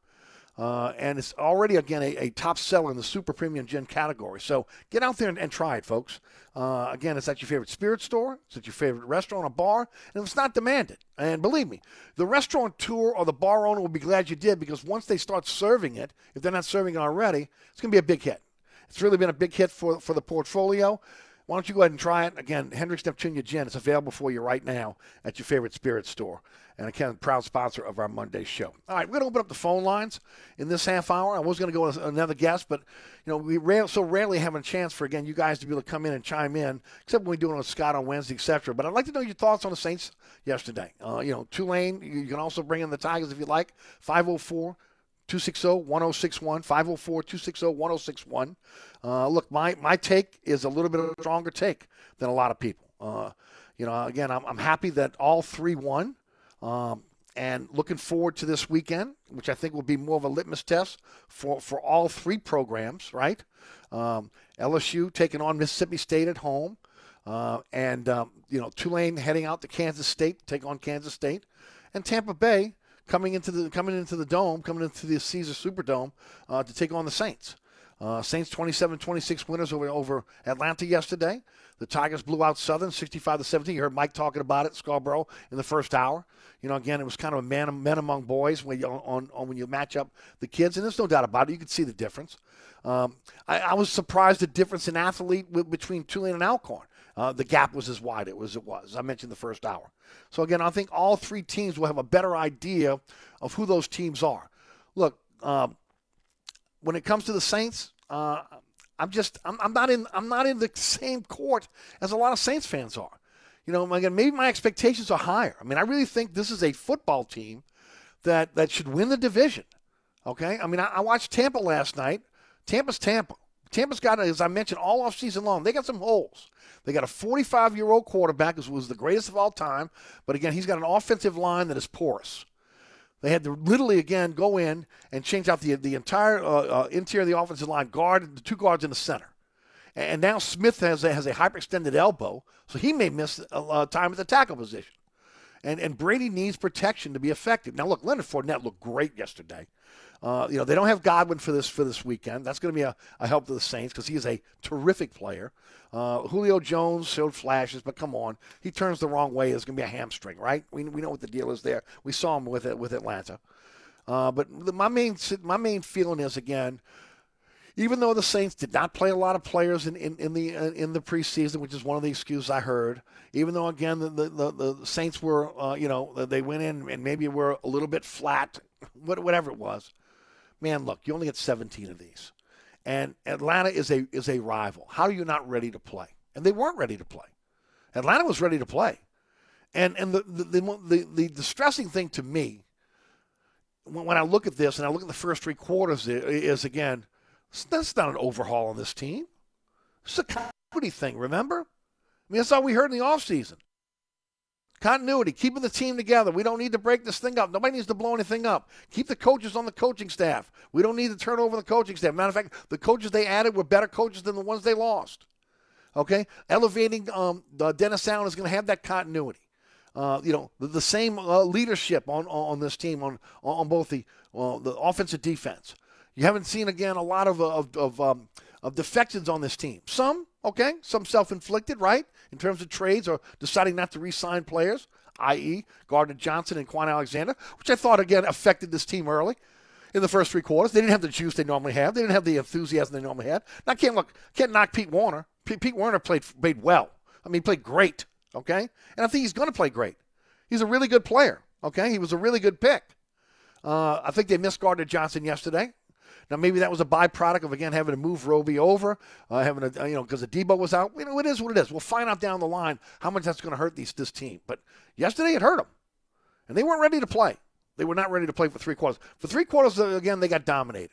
[0.57, 4.39] Uh, and it's already, again, a, a, top seller in the super premium gin category.
[4.39, 6.21] So get out there and, and try it, folks.
[6.55, 9.89] Uh, again, it's at your favorite spirit store, it's at your favorite restaurant or bar,
[10.13, 10.99] and it's not demanded.
[11.17, 11.81] And believe me,
[12.15, 15.17] the restaurant restaurateur or the bar owner will be glad you did because once they
[15.17, 18.21] start serving it, if they're not serving it already, it's going to be a big
[18.21, 18.41] hit.
[18.87, 21.01] It's really been a big hit for, for the portfolio.
[21.47, 22.33] Why don't you go ahead and try it?
[22.37, 23.67] Again, Hendrick's Neptunia Gin.
[23.67, 26.41] It's available for you right now at your favorite spirit store.
[26.77, 28.73] And again, proud sponsor of our Monday show.
[28.89, 30.19] All right, we're going to open up the phone lines
[30.57, 31.35] in this half hour.
[31.35, 32.81] I was going to go with another guest, but
[33.25, 35.83] you know we so rarely have a chance for again you guys to be able
[35.83, 38.33] to come in and chime in, except when we do it with Scott on Wednesday,
[38.33, 38.75] etc.
[38.75, 40.11] But I'd like to know your thoughts on the Saints
[40.43, 40.91] yesterday.
[40.99, 42.01] Uh, you know, Tulane.
[42.01, 43.71] You can also bring in the Tigers if you like.
[44.05, 44.75] 504-
[45.27, 48.55] 260-1061, 504-260-1061.
[49.03, 51.87] Uh, look, my, my take is a little bit of a stronger take
[52.19, 52.87] than a lot of people.
[52.99, 53.31] Uh,
[53.77, 56.15] you know, again, I'm, I'm happy that all three won.
[56.61, 57.03] Um,
[57.35, 60.63] and looking forward to this weekend, which I think will be more of a litmus
[60.63, 63.43] test for, for all three programs, right?
[63.91, 66.77] Um, LSU taking on Mississippi State at home.
[67.25, 71.45] Uh, and, um, you know, Tulane heading out to Kansas State, take on Kansas State.
[71.93, 72.75] And Tampa Bay
[73.07, 76.11] coming into the coming into the dome, coming into the Caesar Superdome
[76.49, 77.55] uh, to take on the Saints.
[78.01, 81.41] Uh, Saints 27-26 winners over over Atlanta yesterday.
[81.79, 83.75] The Tigers blew out Southern 65 to 17.
[83.75, 86.25] You heard Mike talking about it, Scarborough in the first hour.
[86.61, 89.29] You know, again, it was kind of a man men among boys when you on,
[89.33, 91.53] on when you match up the kids, and there's no doubt about it.
[91.53, 92.37] You can see the difference.
[92.83, 93.15] Um,
[93.47, 96.85] I, I, was surprised the difference in athlete between Tulane and Alcorn.
[97.17, 98.95] Uh, the gap was as wide as it was.
[98.95, 99.89] I mentioned the first hour.
[100.29, 102.99] So again, I think all three teams will have a better idea
[103.41, 104.49] of who those teams are.
[104.95, 105.77] Look, um,
[106.81, 108.41] when it comes to the Saints, uh,
[108.99, 111.67] I'm just I'm, I'm, not in I'm not in the same court
[112.01, 113.19] as a lot of Saints fans are.
[113.65, 115.55] You know, again, maybe my expectations are higher.
[115.59, 117.63] I mean, I really think this is a football team
[118.23, 119.63] that that should win the division.
[120.27, 122.21] Okay, I mean, I, I watched Tampa last night.
[122.65, 123.35] Tampa's Tampa.
[123.75, 125.63] Tampa's got, as I mentioned, all off season long.
[125.63, 126.49] They got some holes.
[126.85, 129.89] They got a 45 year old quarterback who was the greatest of all time,
[130.25, 132.45] but again, he's got an offensive line that is porous.
[133.21, 136.87] They had to literally again go in and change out the the entire uh, uh,
[136.89, 139.27] interior of the offensive line, guard the two guards in the center.
[139.93, 144.11] And now Smith has a, has a hyperextended elbow, so he may miss uh, time
[144.11, 144.93] at the tackle position.
[145.65, 147.75] And and Brady needs protection to be effective.
[147.75, 149.67] Now look, Leonard Fournette looked great yesterday.
[150.23, 152.45] Uh, you know, they don't have Godwin for this for this weekend.
[152.45, 155.13] That's going to be a, a help to the Saints because he is a terrific
[155.13, 155.51] player.
[155.93, 159.51] Uh, Julio Jones showed flashes, but come on, he turns the wrong way.
[159.51, 160.63] It's going to be a hamstring, right?
[160.71, 161.83] We, we know what the deal is there.
[162.03, 163.39] We saw him with it with Atlanta.
[164.07, 166.81] Uh, but the, my main my main feeling is again,
[167.77, 170.55] even though the Saints did not play a lot of players in, in, in the
[170.57, 173.01] uh, in the preseason, which is one of the excuses I heard.
[173.33, 177.03] Even though again the the, the Saints were uh, you know they went in and
[177.03, 178.59] maybe were a little bit flat,
[179.05, 179.93] whatever it was
[180.61, 182.31] man, look, you only get 17 of these.
[182.85, 184.87] And Atlanta is a is a rival.
[184.89, 186.07] How are you not ready to play?
[186.35, 187.25] And they weren't ready to play.
[187.95, 188.99] Atlanta was ready to play.
[189.73, 192.61] And and the the the, the, distressing thing to me
[193.85, 196.63] when, when I look at this and I look at the first three quarters is
[196.63, 197.05] again,
[197.69, 199.25] that's not an overhaul on this team.
[200.03, 201.61] It's a continuity thing, remember?
[201.61, 203.55] I mean, that's all we heard in the offseason.
[204.81, 206.31] Continuity, keeping the team together.
[206.31, 207.51] We don't need to break this thing up.
[207.51, 208.69] Nobody needs to blow anything up.
[208.91, 210.51] Keep the coaches on the coaching staff.
[210.73, 212.13] We don't need to turn over the coaching staff.
[212.13, 215.25] Matter of fact, the coaches they added were better coaches than the ones they lost.
[215.95, 219.39] Okay, elevating um, the Dennis Allen is going to have that continuity.
[219.95, 223.89] Uh, you know, the, the same uh, leadership on on this team on on both
[223.89, 224.03] the
[224.37, 225.73] uh, the offensive defense.
[226.15, 228.27] You haven't seen again a lot of of of, um,
[228.61, 229.81] of defections on this team.
[229.85, 232.05] Some okay, some self inflicted, right?
[232.35, 234.89] In terms of trades or deciding not to re sign players,
[235.19, 239.35] i.e., Gardner Johnson and Kwon Alexander, which I thought, again, affected this team early.
[239.93, 240.73] in the first three quarters.
[240.73, 241.93] They didn't have the juice they normally have.
[241.93, 243.41] They didn't have the enthusiasm they normally had.
[243.65, 245.27] Now, I can't look, can't knock Pete Werner.
[245.45, 246.89] Pete, Pete Werner played played well.
[247.25, 248.03] I mean, he played great.
[248.35, 248.67] Okay,
[248.97, 249.95] and I think he's going to play great.
[250.49, 251.41] He's a really good player.
[251.63, 252.83] Okay, he was a really good pick.
[253.63, 255.71] Uh, I think they missed Gardner Johnson yesterday.
[256.29, 258.97] Now maybe that was a byproduct of again having to move Roby over,
[259.29, 260.91] uh, having a you know because the Debo was out.
[260.97, 261.71] You know it is what it is.
[261.71, 264.39] We'll find out down the line how much that's going to hurt these this team.
[264.47, 264.59] But
[264.95, 265.67] yesterday it hurt them,
[266.47, 267.37] and they weren't ready to play.
[267.77, 268.99] They were not ready to play for three quarters.
[269.19, 270.91] For three quarters uh, again they got dominated.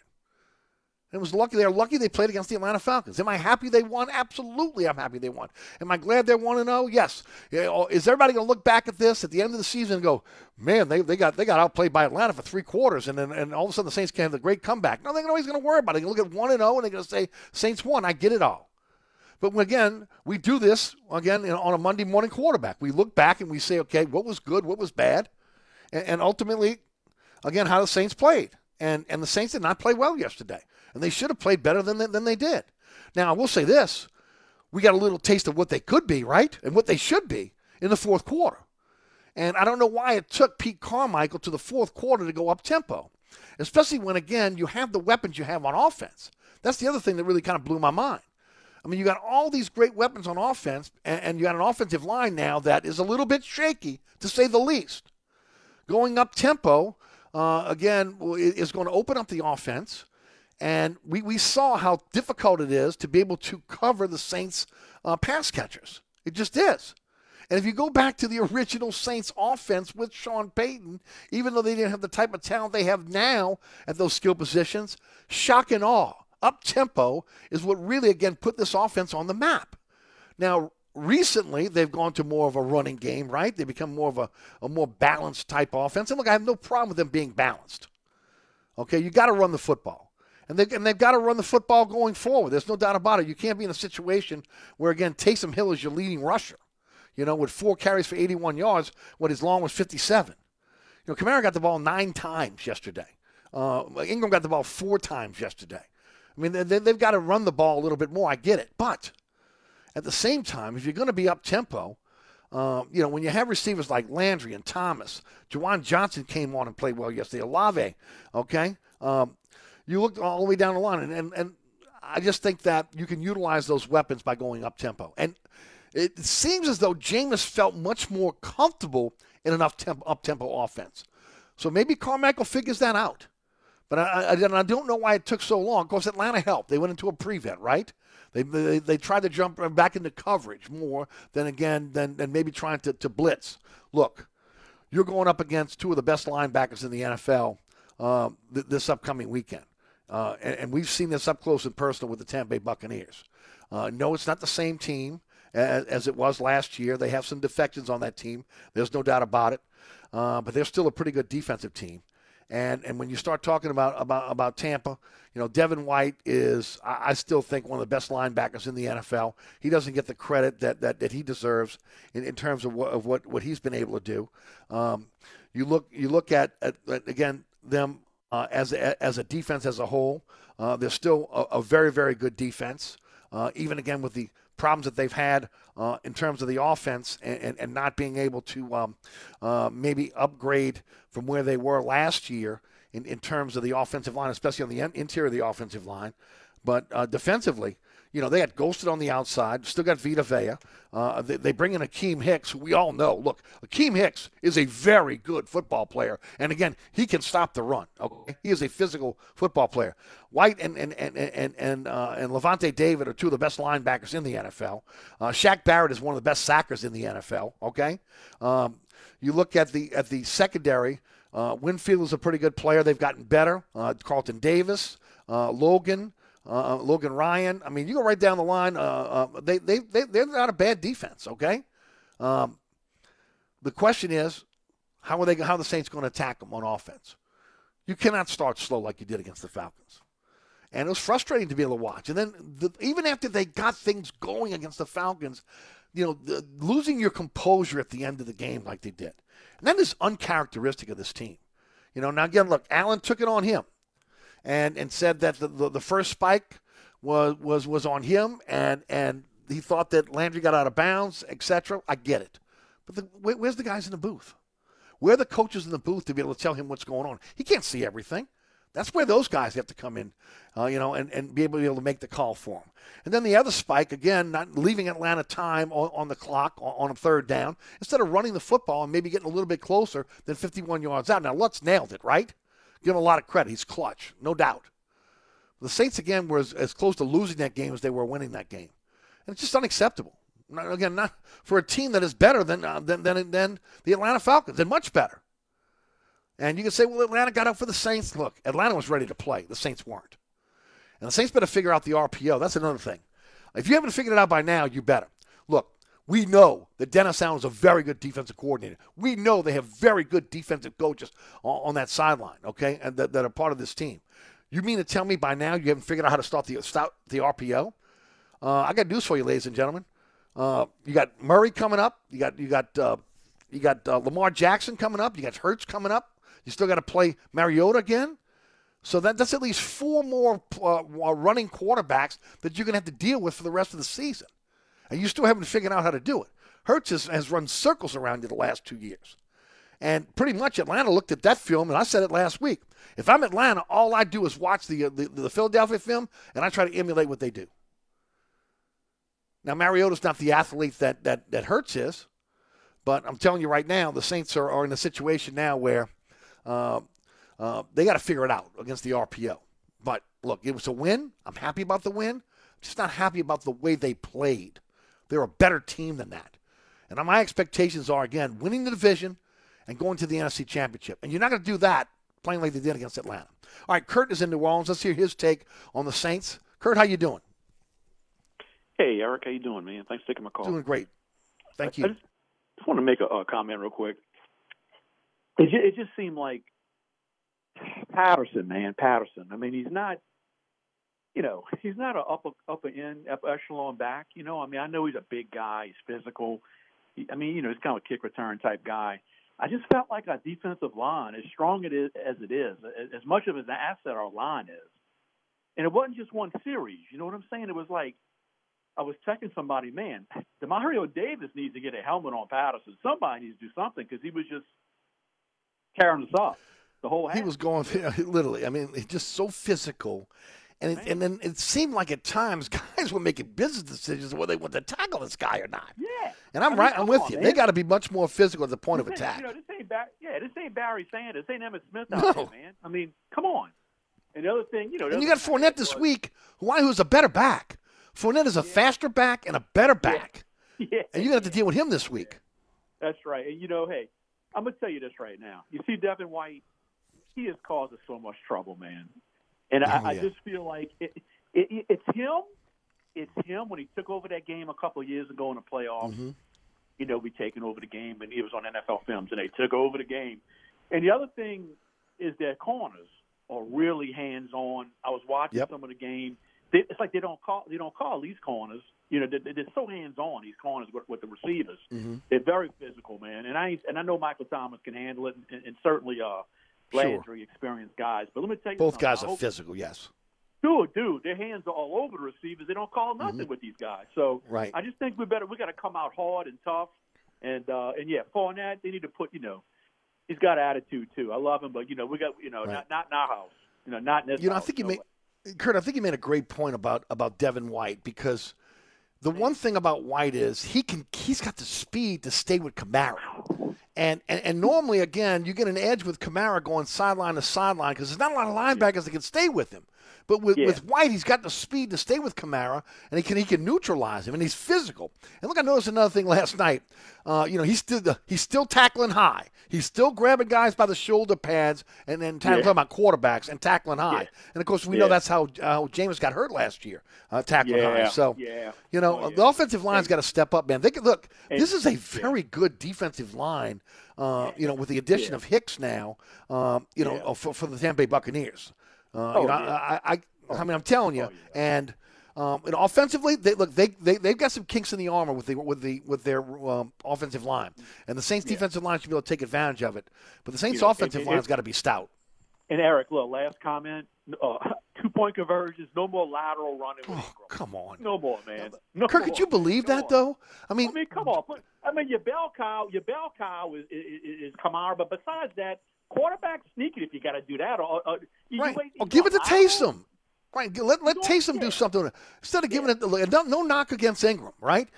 [1.13, 1.59] It was lucky.
[1.59, 3.21] They're lucky they played against the Atlanta Falcons.
[3.21, 4.09] Am I happy they won?
[4.11, 5.51] Absolutely, I'm happy they won.
[5.79, 6.87] Am I glad they're one and zero?
[6.87, 7.23] Yes.
[7.53, 9.95] Oh, is everybody going to look back at this at the end of the season
[9.97, 10.25] and go,
[10.57, 13.55] "Man, they, they got they got outplayed by Atlanta for three quarters, and then and
[13.55, 15.05] all of a sudden the Saints can have the great comeback"?
[15.05, 16.01] No, they're always going to worry about it.
[16.01, 18.07] They look at one and zero and they're going to say Saints won.
[18.07, 18.71] I get it all.
[19.43, 22.77] But again, we do this again on a Monday morning quarterback.
[22.81, 25.29] We look back and we say, okay, what was good, what was bad,
[25.93, 26.79] and, and ultimately,
[27.45, 28.53] again, how the Saints played.
[28.81, 30.63] And and the Saints did not play well yesterday
[30.95, 32.65] and they should have played better than they, than they did.
[33.15, 34.09] Now, I will say this:
[34.71, 37.29] we got a little taste of what they could be, right, and what they should
[37.29, 38.59] be in the fourth quarter.
[39.35, 42.49] And I don't know why it took Pete Carmichael to the fourth quarter to go
[42.49, 43.11] up tempo,
[43.59, 46.31] especially when again you have the weapons you have on offense.
[46.63, 48.23] That's the other thing that really kind of blew my mind.
[48.85, 51.61] I mean, you got all these great weapons on offense, and, and you got an
[51.61, 55.13] offensive line now that is a little bit shaky, to say the least.
[55.87, 56.97] Going up tempo,
[57.33, 60.05] uh, again, is going to open up the offense.
[60.63, 64.65] And we, we saw how difficult it is to be able to cover the Saints'
[65.05, 66.03] uh, pass catchers.
[66.25, 66.95] It just is.
[67.51, 71.01] And if you go back to the original Saints offense with Sean Payton,
[71.33, 73.59] even though they didn't have the type of talent they have now
[73.89, 78.73] at those skill positions, shock and awe, up tempo is what really, again, put this
[78.73, 79.75] offense on the map.
[80.39, 83.57] Now, recently, they've gone to more of a running game, right?
[83.57, 84.31] They become more of a,
[84.63, 86.13] a more balanced type offense.
[86.13, 87.89] And look, I have no problem with them being balanced.
[88.79, 90.12] Okay, you got to run the football.
[90.49, 92.51] And, they, and they've got to run the football going forward.
[92.51, 93.29] There's no doubt about it.
[93.29, 94.43] You can't be in a situation
[94.77, 96.59] where, again, Taysom Hill is your leading rusher,
[97.17, 100.35] you know, with four carries for 81 yards when his long was 57.
[101.07, 103.07] You know, Kamara got the ball nine times yesterday.
[103.53, 105.83] Uh, Ingram got the ball four times yesterday.
[106.37, 108.31] I mean, they, they've got to run the ball a little bit more.
[108.31, 108.71] I get it.
[108.79, 109.13] But
[109.95, 111.99] at the same time, if you're going to be up tempo,
[112.51, 116.67] uh, you know, when you have receivers like Landry and Thomas, Juwan Johnson came on
[116.67, 117.43] and played well yesterday.
[117.43, 117.95] Olave,
[118.35, 118.77] okay?
[119.01, 119.37] Um,
[119.87, 121.53] you look all the way down the line, and, and, and
[122.03, 125.15] I just think that you can utilize those weapons by going up tempo.
[125.17, 125.35] And
[125.95, 129.15] it seems as though Jameis felt much more comfortable
[129.45, 129.77] in an up
[130.23, 131.05] tempo offense.
[131.57, 133.27] So maybe Carmichael figures that out.
[133.89, 135.83] But I, I, I, don't know why it took so long.
[135.83, 136.71] Of course, Atlanta helped.
[136.71, 137.93] They went into a prevent, right?
[138.33, 142.51] They, they, they tried to jump back into coverage more than again than, than maybe
[142.51, 143.59] trying to, to blitz.
[143.93, 144.29] Look,
[144.91, 147.59] you're going up against two of the best linebackers in the NFL
[148.01, 149.65] uh, th- this upcoming weekend.
[150.13, 153.25] Uh, and, and, we've seen this up close and personal with the Tampa Bay Buccaneers.
[153.71, 155.23] Uh, no, it's not the same team
[155.55, 156.99] as, as, it was last year.
[156.99, 158.45] They have some defections on that team.
[158.75, 159.63] There's no doubt about it.
[160.13, 162.03] Uh, but they're still a pretty good defensive team.
[162.51, 164.99] And and when you start talking about about about Tampa,
[165.35, 168.75] you know Devin White is I, I still think one of the best linebackers in
[168.75, 169.33] the NFL.
[169.61, 171.79] He doesn't get the credit that that, that he deserves
[172.13, 174.29] in, in terms of what of what, what he's been able to do.
[174.69, 175.07] Um,
[175.55, 178.01] you look you look at, at, at again them
[178.33, 180.25] uh, as, a, as a defense as a whole.
[180.59, 182.97] Uh, they're still a, a, very, very good defense,
[183.31, 187.19] uh, even again with the problems that they've had uh, in terms of the offense
[187.23, 188.95] and, and, and not being able to um,
[189.41, 192.61] uh, maybe upgrade from where they were last year
[192.93, 196.13] in, in terms of the offensive line, especially on the interior of the offensive line.
[196.65, 197.77] But uh, defensively,
[198.13, 200.57] you know, they got ghosted on the outside, still got Vita Vea.
[200.93, 203.17] Uh, they, they, bring in Akiem Hicks, who we all know.
[203.17, 206.21] Look, Akiem Hicks is a very good football player.
[206.39, 207.87] And again, he can stop the run.
[207.99, 208.37] Okay?
[208.43, 209.97] He is a physical football player.
[210.31, 213.59] White and and and and and, uh, and Lavonte David are two of the best
[213.59, 214.83] linebackers in the NFL.
[215.19, 217.55] Uh, Shaq Barrett is one of the best sackers in the NFL.
[217.63, 217.99] Okay,
[218.43, 218.77] um,
[219.21, 221.01] you look at the at the secondary.
[221.33, 222.83] Uh, Winfield is a pretty good player.
[222.83, 223.65] They've gotten better.
[223.75, 224.99] Uh, Carlton Davis,
[225.29, 226.13] uh, Logan,
[226.47, 227.63] uh, uh, Logan Ryan.
[227.65, 228.77] I mean, you go right down the line.
[228.77, 231.63] Uh, uh, they, they, they, they're not a bad defense, okay?
[232.19, 232.59] Um,
[233.63, 234.45] the question is,
[235.01, 235.35] how are they?
[235.37, 237.17] How are the Saints going to attack them on offense?
[237.87, 240.01] You cannot start slow like you did against the Falcons,
[240.73, 242.09] and it was frustrating to be able to watch.
[242.09, 245.43] And then the, even after they got things going against the Falcons,
[245.93, 249.15] you know, the, losing your composure at the end of the game like they did,
[249.59, 251.39] and that is uncharacteristic of this team.
[251.95, 253.65] You know, now again, look, Allen took it on him
[254.45, 256.61] and and said that the, the, the first spike
[257.01, 261.25] was was was on him, and and he thought that Landry got out of bounds,
[261.29, 261.83] etc.
[261.89, 262.39] I get it,
[262.87, 264.35] but the, where's the guys in the booth?
[264.99, 267.07] Where are the coaches in the booth to be able to tell him what's going
[267.09, 267.19] on?
[267.35, 268.29] He can't see everything.
[268.73, 270.13] That's where those guys have to come in,
[270.57, 272.61] uh, you know, and, and be able to be able to make the call for
[272.61, 272.71] them.
[273.05, 276.73] And then the other spike, again, not leaving Atlanta time on, on the clock on,
[276.79, 279.61] on a third down, instead of running the football and maybe getting a little bit
[279.61, 281.23] closer than 51 yards out.
[281.23, 282.33] Now, Lutz nailed it, right?
[282.83, 283.51] Give him a lot of credit.
[283.51, 284.65] He's clutch, no doubt.
[285.61, 288.33] The Saints, again, were as, as close to losing that game as they were winning
[288.33, 288.71] that game.
[289.27, 290.15] And it's just unacceptable.
[290.51, 291.15] Not, again, not
[291.45, 294.69] for a team that is better than, uh, than, than, than the Atlanta Falcons, and
[294.69, 295.23] much better.
[296.39, 298.17] And you can say, well, Atlanta got up for the Saints.
[298.17, 299.43] Look, Atlanta was ready to play.
[299.43, 300.17] The Saints weren't.
[301.01, 302.41] And the Saints better figure out the RPO.
[302.41, 303.01] That's another thing.
[303.55, 305.09] If you haven't figured it out by now, you better.
[306.07, 308.77] We know that Dennis Allen is a very good defensive coordinator.
[308.97, 311.13] We know they have very good defensive coaches
[311.43, 314.01] on, on that sideline, okay, and that, that, are part of this team.
[314.51, 316.61] You mean to tell me by now you haven't figured out how to start the,
[316.63, 317.73] start the RPO?
[318.43, 319.85] Uh, I got news for you, ladies and gentlemen.
[320.35, 322.01] Uh, you got Murray coming up.
[322.11, 322.97] You got you got uh,
[323.51, 325.17] you got uh, Lamar Jackson coming up.
[325.17, 326.11] You got Hurts coming up.
[326.45, 328.19] You still got to play Mariota again.
[328.83, 332.85] So that, that's at least four more uh, running quarterbacks that you're going to have
[332.87, 334.27] to deal with for the rest of the season.
[334.93, 336.29] And you still haven't figured out how to do it.
[336.65, 339.17] Hurts has, has run circles around you the last two years.
[339.81, 342.63] And pretty much Atlanta looked at that film, and I said it last week.
[342.97, 346.51] If I'm Atlanta, all I do is watch the, the, the Philadelphia film, and I
[346.51, 347.49] try to emulate what they do.
[349.43, 352.07] Now, Mariota's not the athlete that, that, that Hurts is,
[352.85, 355.89] but I'm telling you right now, the Saints are, are in a situation now where–
[356.45, 356.81] uh,
[357.39, 359.39] uh, they got to figure it out against the RPO.
[359.83, 361.13] But look, it was a win.
[361.27, 362.17] I'm happy about the win.
[362.17, 362.23] I'm
[362.61, 364.61] just not happy about the way they played.
[365.13, 366.39] They're a better team than that.
[366.89, 369.19] And my expectations are, again, winning the division
[369.69, 371.01] and going to the NFC Championship.
[371.03, 371.89] And you're not going to do that
[372.23, 373.27] playing like they did against Atlanta.
[373.69, 374.71] All right, Kurt is in New Orleans.
[374.71, 375.45] Let's hear his take
[375.75, 376.39] on the Saints.
[376.61, 377.21] Kurt, how you doing?
[378.79, 379.85] Hey, Eric, how you doing, man?
[379.87, 380.47] Thanks for taking my call.
[380.47, 380.89] Doing great.
[381.59, 381.85] Thank you.
[381.85, 382.01] I just,
[382.57, 383.97] just want to make a, a comment real quick.
[385.37, 386.43] It just, it just seemed like
[387.93, 389.27] Patterson, man, Patterson.
[389.31, 389.99] I mean, he's not,
[391.15, 394.09] you know, he's not an upper upper end upper echelon back.
[394.15, 396.41] You know, I mean, I know he's a big guy, he's physical.
[396.95, 399.01] He, I mean, you know, he's kind of a kick return type guy.
[399.39, 402.57] I just felt like our defensive line, as strong it is as it is,
[402.95, 404.71] as much of an asset our line is,
[405.57, 406.81] and it wasn't just one series.
[406.91, 407.49] You know what I'm saying?
[407.49, 407.97] It was like
[408.77, 410.07] I was texting somebody, man,
[410.43, 412.77] Demario Davis needs to get a helmet on Patterson.
[412.83, 414.47] Somebody needs to do something because he was just
[415.79, 416.39] tearing us up
[416.83, 417.17] the whole half.
[417.17, 417.67] He was going
[417.99, 418.47] literally.
[418.47, 420.09] I mean, just so physical.
[420.63, 424.33] And, it, and then it seemed like at times guys were making business decisions whether
[424.33, 425.71] they want to tackle this guy or not.
[425.77, 426.13] Yeah.
[426.35, 426.79] And I'm I mean, right.
[426.79, 427.17] I'm with on, you.
[427.17, 427.25] Man.
[427.25, 429.17] They got to be much more physical at the point this of attack.
[429.19, 431.25] You know, this ain't Bar- yeah, this ain't Barry Sanders.
[431.27, 432.13] This ain't Emmitt Smith out No.
[432.31, 432.53] there, man.
[432.65, 433.51] I mean, come on.
[434.15, 436.85] And the other thing, you know, and you got Fournette this week, who who's a
[436.85, 437.59] better back.
[437.95, 440.25] Fournette is a faster back and a better back.
[440.59, 440.83] Yeah.
[440.95, 442.21] And you're to have to deal with him this week.
[442.81, 443.27] That's right.
[443.27, 443.89] And you know, hey,
[444.33, 445.43] I'm gonna tell you this right now.
[445.51, 446.45] You see, Devin White,
[447.17, 448.89] he has caused us so much trouble, man.
[449.53, 450.01] And I, Oh, I yeah.
[450.03, 450.93] just feel like it,
[451.35, 452.23] it, it, it's him.
[452.97, 455.43] It's him when he took over that game a couple of years ago in the
[455.43, 455.93] playoffs.
[455.93, 456.11] Mm-hmm.
[456.79, 459.29] You know, we taking over the game, and he was on NFL Films, and they
[459.41, 460.19] took over the game.
[460.71, 461.45] And the other thing
[461.99, 462.89] is that corners
[463.31, 464.67] are really hands on.
[464.85, 465.51] I was watching Yep.
[465.51, 466.17] some of the game.
[466.53, 468.63] They, it's like they don't call they don't call these corners.
[468.91, 471.59] You know, they're, they're so hands on these corners with, with the receivers.
[471.73, 471.97] Mm-hmm.
[472.11, 473.25] They're very physical, man.
[473.27, 476.23] And I and I know Michael Thomas can handle it, and, and certainly uh,
[476.73, 476.83] Sure.
[476.85, 478.07] Landry, experienced guys.
[478.15, 478.89] But let me tell you, Both something.
[478.89, 479.89] guys are physical, yes.
[480.43, 482.49] Dude, dude, their hands are all over the receivers.
[482.49, 483.85] They don't call nothing with these guys.
[483.95, 484.35] So Mm-hmm.
[484.35, 484.51] Right.
[484.55, 486.69] I just think we better we got to come out hard and tough.
[487.23, 489.45] And uh, and yeah, Fournette, they need to put you know,
[490.09, 491.13] he's got attitude too.
[491.13, 492.55] I love him, but you know we got you know Right.
[492.55, 493.31] not not in our house.
[493.67, 495.55] You know, not in this You know, I think you no made Kurt.
[495.55, 498.35] I think you made a great point about about Devin White because
[499.03, 502.57] the one thing about White is he can he's got the speed to stay with
[502.57, 502.97] Kamara.
[503.75, 507.73] And, and and normally again you get an edge with Kamara going sideline to sideline
[507.73, 509.65] because there's not a lot of linebackers that can stay with him.
[510.07, 510.47] But with, Yeah.
[510.47, 513.45] with White, he's got the speed to stay with Kamara, and he can he can
[513.45, 514.91] neutralize him, and he's physical.
[515.21, 516.63] And look, I noticed another thing last night.
[517.07, 519.27] Uh, you know, he's still he's still tackling high.
[519.49, 522.37] He's still grabbing guys by the shoulder pads, and then Yeah.
[522.37, 524.09] talking about quarterbacks and tackling high.
[524.35, 527.63] And of course, we know that's how uh, Jameis got hurt last year, uh, tackling
[527.63, 527.89] high.
[527.89, 528.53] So yeah.
[528.71, 530.61] you know, the offensive line's got to step up, man.
[530.63, 531.09] They could look.
[531.31, 533.61] And- this is a very good defensive line.
[533.99, 535.99] Uh, you know, with the addition of Hicks now,
[536.31, 538.53] um, you know, uh, for, for the Tampa Bay Buccaneers.
[538.95, 539.51] Uh, Oh, you know, yeah.
[539.55, 539.93] I, I,
[540.31, 541.75] I, I mean, I'm telling you, and.
[542.15, 545.25] Um, and offensively, they look they, they they've got some kinks in the armor with
[545.25, 547.53] the with the with their um, offensive line,
[547.89, 549.89] and the Saints defensive line should be able to take advantage of it.
[550.25, 551.89] But the Saints You know, offensive line's got to be stout.
[552.51, 553.89] And Eric, look, last comment:
[554.23, 554.37] uh,
[554.83, 556.85] two point conversions, no more lateral running.
[556.87, 557.03] Ingram.
[557.31, 558.51] Come on, no more, man.
[558.75, 559.09] No Kurt, more.
[559.09, 560.19] could you believe that though?
[560.51, 561.41] I mean, I mean, come on.
[561.65, 565.61] I mean, your bell cow, your bell cow is, is, is Kamara, but besides that,
[565.93, 567.61] quarterback sneak it if you got to do that.
[567.61, 567.99] Or, or
[568.29, 568.57] you, Right.
[568.57, 569.85] wait, Or give it to Taysom.
[570.35, 570.57] Right.
[570.57, 571.91] Let let Taysom do something.
[572.21, 574.69] Instead of giving it, no, no knock against Ingram, right?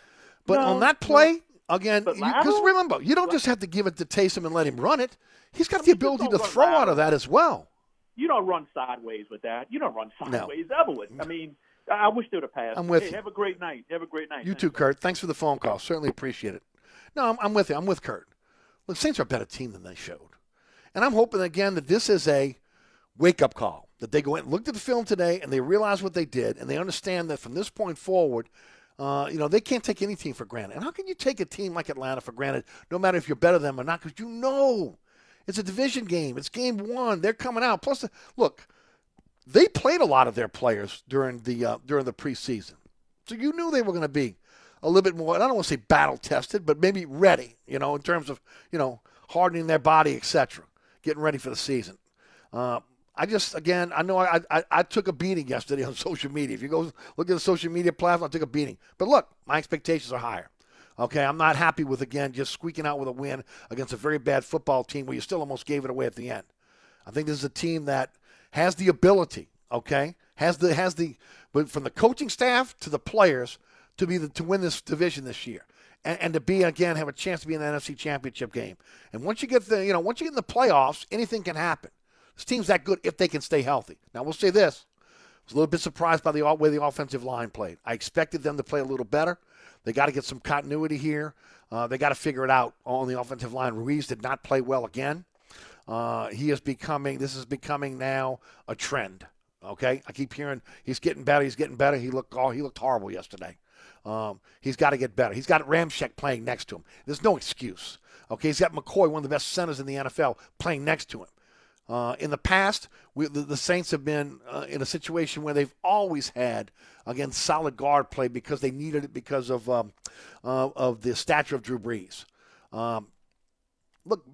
[0.46, 1.06] But No, on that no.
[1.06, 4.66] play, again, because remember, you don't just have to give it to Taysom and let
[4.66, 5.16] him run it.
[5.52, 7.68] He's got the ability to throw out of that as well.
[8.16, 9.66] You don't run sideways with that.
[9.70, 10.38] You don't run No.
[10.38, 11.10] sideways ever with.
[11.20, 11.56] I mean,
[11.90, 12.78] I I wish they would have passed.
[12.78, 13.16] I'm with hey, you.
[13.16, 13.84] Have a great night.
[13.90, 14.46] Have a great night.
[14.46, 15.00] You too, Kurt.
[15.00, 15.78] Thanks for the phone call.
[15.78, 16.62] Certainly appreciate it.
[17.14, 17.76] No, I'm, I'm with you.
[17.76, 18.28] I'm with Kurt.
[18.86, 20.33] Look, Saints are a better team than they showed.
[20.94, 22.56] And I'm hoping, again, that this is a
[23.16, 25.60] wake up call, that they go in and looked at the film today and they
[25.60, 28.48] realize what they did and they understand that from this point forward,
[28.98, 30.76] uh, you know, they can't take any team for granted.
[30.76, 33.36] And how can you take a team like Atlanta for granted, no matter if you're
[33.36, 34.02] better than them or not?
[34.02, 34.98] Because you know
[35.46, 36.38] it's a division game.
[36.38, 37.20] It's game one.
[37.20, 37.82] They're coming out.
[37.82, 38.04] Plus,
[38.36, 38.66] look,
[39.46, 42.76] they played a lot of their players during the uh, during the preseason,
[43.26, 44.36] so you knew they were going to be
[44.82, 45.34] a little bit more.
[45.34, 47.56] I don't want to say battle tested, but maybe ready.
[47.66, 48.40] You know, in terms of
[48.72, 50.64] you know hardening their body, etc.,
[51.04, 51.98] getting ready for the season.
[52.52, 52.80] Uh,
[53.14, 56.54] I just again, I know I, I I took a beating yesterday on social media.
[56.54, 58.78] If you go look at the social media platform, I took a beating.
[58.98, 60.50] But look, my expectations are higher.
[60.98, 64.18] Okay, I'm not happy with again just squeaking out with a win against a very
[64.18, 66.44] bad football team where you still almost gave it away at the end.
[67.06, 68.14] I think this is a team that
[68.52, 71.16] has the ability, okay, has the has the,
[71.52, 73.58] but from the coaching staff to the players
[73.96, 75.66] to be the, to win this division this year,
[76.04, 78.76] and, and to be again have a chance to be in the NFC Championship game.
[79.12, 81.56] And once you get the, you know, once you get in the playoffs, anything can
[81.56, 81.90] happen.
[82.36, 83.98] This team's that good if they can stay healthy.
[84.14, 87.24] Now we'll say this: I was a little bit surprised by the way the offensive
[87.24, 87.78] line played.
[87.84, 89.38] I expected them to play a little better.
[89.84, 91.34] They got to get some continuity here.
[91.70, 93.74] Uh, they got to figure it out on the offensive line.
[93.74, 95.24] Ruiz did not play well again.
[95.86, 97.18] Uh, he is becoming.
[97.18, 99.26] This is becoming now a trend.
[99.62, 101.44] Okay, I keep hearing he's getting better.
[101.44, 101.96] He's getting better.
[101.96, 102.34] He looked.
[102.36, 103.56] Oh, he looked horrible yesterday.
[104.04, 105.34] Um, he's got to get better.
[105.34, 106.84] He's got Ramczyk playing next to him.
[107.06, 107.98] There's no excuse.
[108.30, 111.20] Okay, he's got McCoy, one of the best centers in the NFL, playing next to
[111.20, 111.28] him.
[111.86, 115.52] Uh, in the past, we, the, the Saints have been uh, in a situation where
[115.52, 116.70] they've always had,
[117.06, 119.92] again, solid guard play because they needed it because of um,
[120.42, 122.24] uh, of the stature of Drew Brees.
[122.72, 123.08] Um,
[124.06, 124.24] look,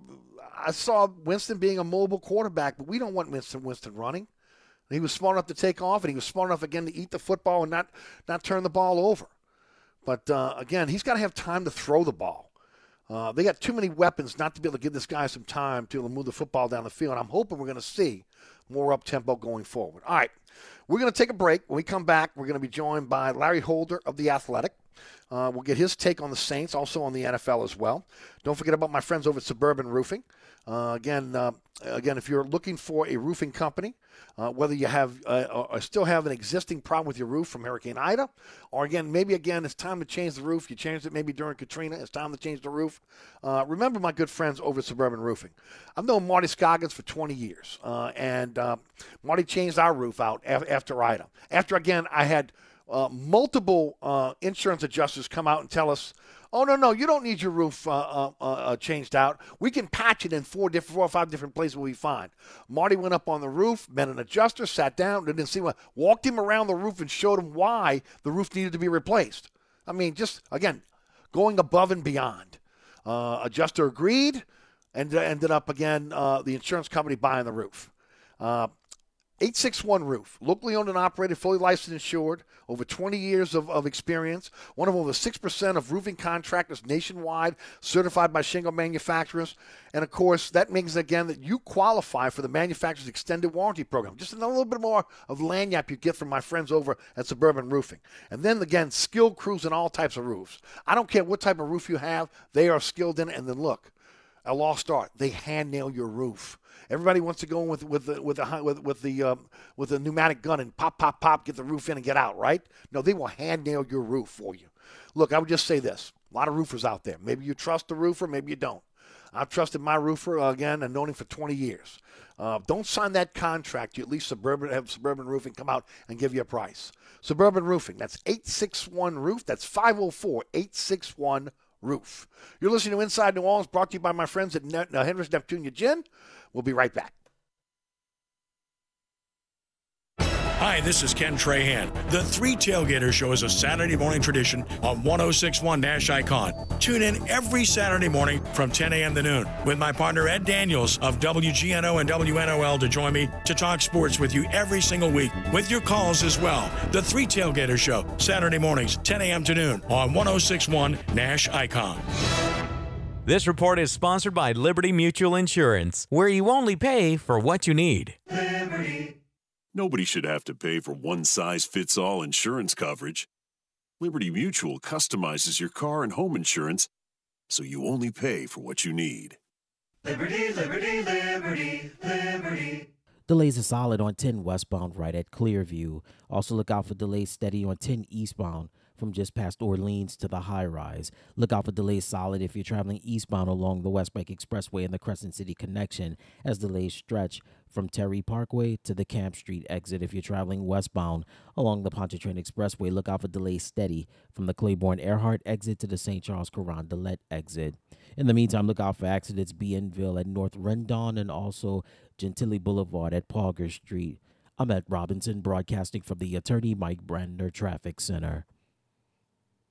[0.56, 4.28] I saw Winston being a mobile quarterback, but we don't want Winston Winston running.
[4.88, 7.10] He was smart enough to take off, and he was smart enough again to eat
[7.10, 7.90] the football and not
[8.28, 9.26] not turn the ball over.
[10.04, 12.50] But uh, again, he's got to have time to throw the ball.
[13.08, 15.42] Uh, they got too many weapons not to be able to give this guy some
[15.42, 17.18] time to move the football down the field.
[17.18, 18.24] I'm hoping we're going to see
[18.68, 20.04] more up tempo going forward.
[20.06, 20.30] All right,
[20.86, 21.62] we're going to take a break.
[21.66, 24.74] When we come back, we're going to be joined by Larry Holder of the Athletic.
[25.30, 28.04] Uh, we'll get his take on the Saints, also on the NFL as well.
[28.42, 30.24] Don't forget about my friends over at Suburban Roofing.
[30.66, 31.50] Uh, again, uh,
[31.82, 33.94] again, if you're looking for a roofing company,
[34.36, 37.64] uh, whether you have uh, or still have an existing problem with your roof from
[37.64, 38.28] Hurricane Ida,
[38.70, 40.70] or again, maybe again it's time to change the roof.
[40.70, 41.96] You changed it maybe during Katrina.
[41.96, 43.00] It's time to change the roof.
[43.42, 45.50] Uh, remember my good friends over at Suburban Roofing.
[45.96, 48.58] I've known Marty Scoggins for 20 years, uh, and
[49.22, 51.26] Marty changed our roof out af- after Ida.
[51.50, 52.52] After again, I had
[52.90, 56.12] uh, multiple uh, insurance adjusters come out and tell us,
[56.52, 59.40] "Oh no, no, you don't need your roof uh, uh, uh, changed out.
[59.60, 61.76] We can patch it in four different, four or five different places.
[61.76, 62.30] We'll be fine."
[62.68, 66.26] Marty went up on the roof, met an adjuster, sat down, didn't see what, walked
[66.26, 69.50] him around the roof, and showed him why the roof needed to be replaced.
[69.86, 70.82] I mean, just again,
[71.32, 72.58] going above and beyond.
[73.06, 74.44] Uh, adjuster agreed,
[74.94, 77.90] and ended up again uh, the insurance company buying the roof.
[79.40, 83.68] Uh, 861 Roof, locally owned and operated, fully licensed and insured, over 20 years of,
[83.68, 89.56] of experience, one of over 6% of roofing contractors nationwide, certified by shingle manufacturers.
[89.92, 94.16] And of course, that means again that you qualify for the manufacturer's extended warranty program.
[94.16, 97.70] Just a little bit more of lagniappe you get from my friends over at Suburban
[97.70, 97.98] Roofing.
[98.30, 100.58] And then again, skilled crews in all types of roofs.
[100.86, 103.36] I don't care what type of roof you have, they are skilled in it.
[103.36, 103.90] And then look,
[104.44, 106.58] a lost art, they hand nail your roof.
[106.90, 109.46] Everybody wants to go in with with the with the with, with the um,
[109.76, 112.36] with a pneumatic gun and pop pop pop get the roof in and get out,
[112.36, 112.60] right?
[112.90, 114.66] No, they will hand nail your roof for you.
[115.14, 117.16] Look, I would just say this: a lot of roofers out there.
[117.22, 118.82] Maybe you trust the roofer, maybe you don't.
[119.32, 121.98] I've trusted my roofer uh, again and known him for 20 years.
[122.38, 123.96] Uh, don't sign that contract.
[123.96, 126.90] You at least suburban have suburban roofing come out and give you a price.
[127.20, 127.96] Suburban roofing.
[127.96, 129.44] That's 861 roof.
[129.44, 131.50] That's 504 861
[131.82, 132.28] roof.
[132.60, 135.04] You're listening to Inside New Orleans, brought to you by my friends at ne- uh,
[135.04, 136.04] Hendrick's Neptunia Gin.
[136.52, 137.12] We'll be right back.
[140.60, 141.90] Hi, this is Ken Trahan.
[142.10, 146.52] The Three Tailgater Show is a Saturday morning tradition on 1061 Nash Icon.
[146.78, 149.14] Tune in every Saturday morning from 10 a.m.
[149.14, 153.54] to noon with my partner Ed Daniels of WGNO and WNOL to join me to
[153.54, 156.70] talk sports with you every single week with your calls as well.
[156.92, 159.42] The Three Tailgater Show, Saturday mornings, 10 a.m.
[159.44, 161.98] to noon on 1061 Nash Icon.
[163.24, 167.72] This report is sponsored by Liberty Mutual Insurance, where you only pay for what you
[167.72, 168.16] need.
[169.80, 173.26] Nobody should have to pay for one size fits all insurance coverage.
[173.98, 176.86] Liberty Mutual customizes your car and home insurance
[177.48, 179.38] so you only pay for what you need.
[180.04, 182.90] Liberty, liberty, liberty, liberty.
[183.26, 186.02] Delays are solid on 10 westbound right at Clearview.
[186.28, 188.68] Also, look out for delays steady on 10 eastbound
[189.00, 191.10] from just past Orleans to the high rise.
[191.34, 194.94] Look out for delays solid if you're traveling eastbound along the West Bank Expressway and
[194.94, 200.02] the Crescent City connection, as delays stretch from Terry Parkway to the Camp Street exit.
[200.02, 201.24] If you're traveling westbound
[201.56, 205.86] along the Pontchartrain Expressway, look out for delays steady from the Claiborne Earhart exit to
[205.86, 206.22] the St.
[206.22, 207.74] Charles Carondelet exit.
[208.16, 211.82] In the meantime, look out for accidents Bienville at North Rendon and also
[212.18, 214.18] Gentilly Boulevard at Pauger Street.
[214.58, 218.44] I'm at Robinson, broadcasting from the Attorney Mike Brandner Traffic Center.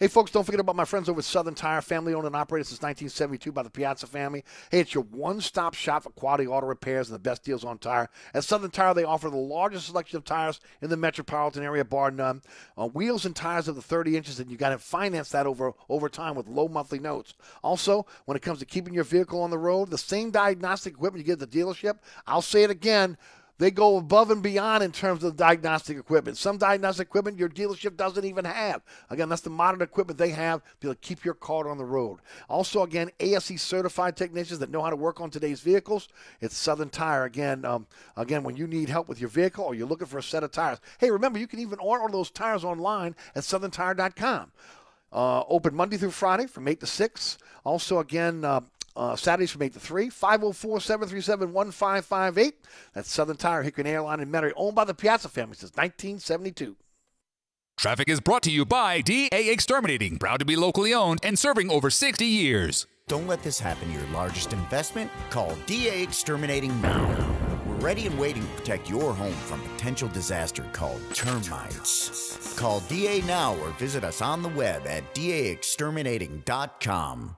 [0.02, 2.68] Hey, folks, don't forget about my friends over at Southern Tire, family owned and operated
[2.68, 4.46] since 1972 by the Piazza family.
[4.72, 7.80] Hey, it's your one stop shop for quality auto repairs and the best deals on
[7.80, 8.08] tire.
[8.34, 12.12] At Southern Tire, they offer the largest selection of tires in the metropolitan area, bar
[12.12, 12.42] none.
[12.78, 15.74] Uh, wheels and tires of the 30 inches, and you got to finance that over,
[15.90, 17.34] over time with low monthly notes.
[17.62, 21.28] Also, when it comes to keeping your vehicle on the road, the same diagnostic equipment
[21.28, 23.18] you get at the dealership, I'll say it again
[23.60, 26.38] they go above and beyond in terms of diagnostic equipment.
[26.38, 28.82] Some diagnostic equipment your dealership doesn't even have.
[29.10, 32.20] Again, that's the modern equipment they have to keep your car on the road.
[32.50, 36.08] Also, again, ASE certified technicians that know how to work on today's vehicles.
[36.40, 37.26] It's Southern Tire.
[37.26, 40.24] Again, um, again, when you need help with your vehicle or you're looking for a
[40.24, 40.80] set of tires.
[40.98, 44.52] Hey, remember you can even order those tires online at southerntire.com.
[45.12, 47.38] Uh, open Monday through Friday from 8 to 6.
[47.66, 48.62] Also, again, uh,
[49.00, 50.10] uh, Saturdays from 8 to 3.
[50.10, 52.56] 504 737 1558.
[52.94, 56.76] That's Southern Tire, Hickory Airline, and Metairie, owned by the Piazza family since 1972.
[57.78, 61.72] Traffic is brought to you by DA Exterminating, proud to be locally owned and serving
[61.72, 62.86] over 60 years.
[63.08, 65.10] Don't let this happen to your largest investment.
[65.30, 67.08] Call DA Exterminating now.
[67.66, 72.54] We're ready and waiting to protect your home from potential disaster called termites.
[72.60, 77.38] Call DA now or visit us on the web at daexterminating.com.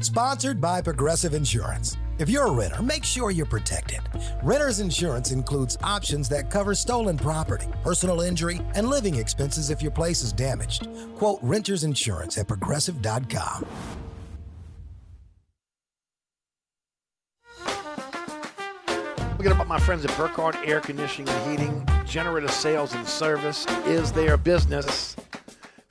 [0.00, 1.96] Sponsored by Progressive Insurance.
[2.18, 4.00] If you're a renter, make sure you're protected.
[4.42, 9.90] Renter's insurance includes options that cover stolen property, personal injury, and living expenses if your
[9.90, 10.88] place is damaged.
[11.16, 13.66] Quote Renter's Insurance at progressive.com.
[19.44, 21.86] forget about my friends at Burkhardt Air Conditioning and Heating.
[22.06, 25.14] Generator sales and service is their business.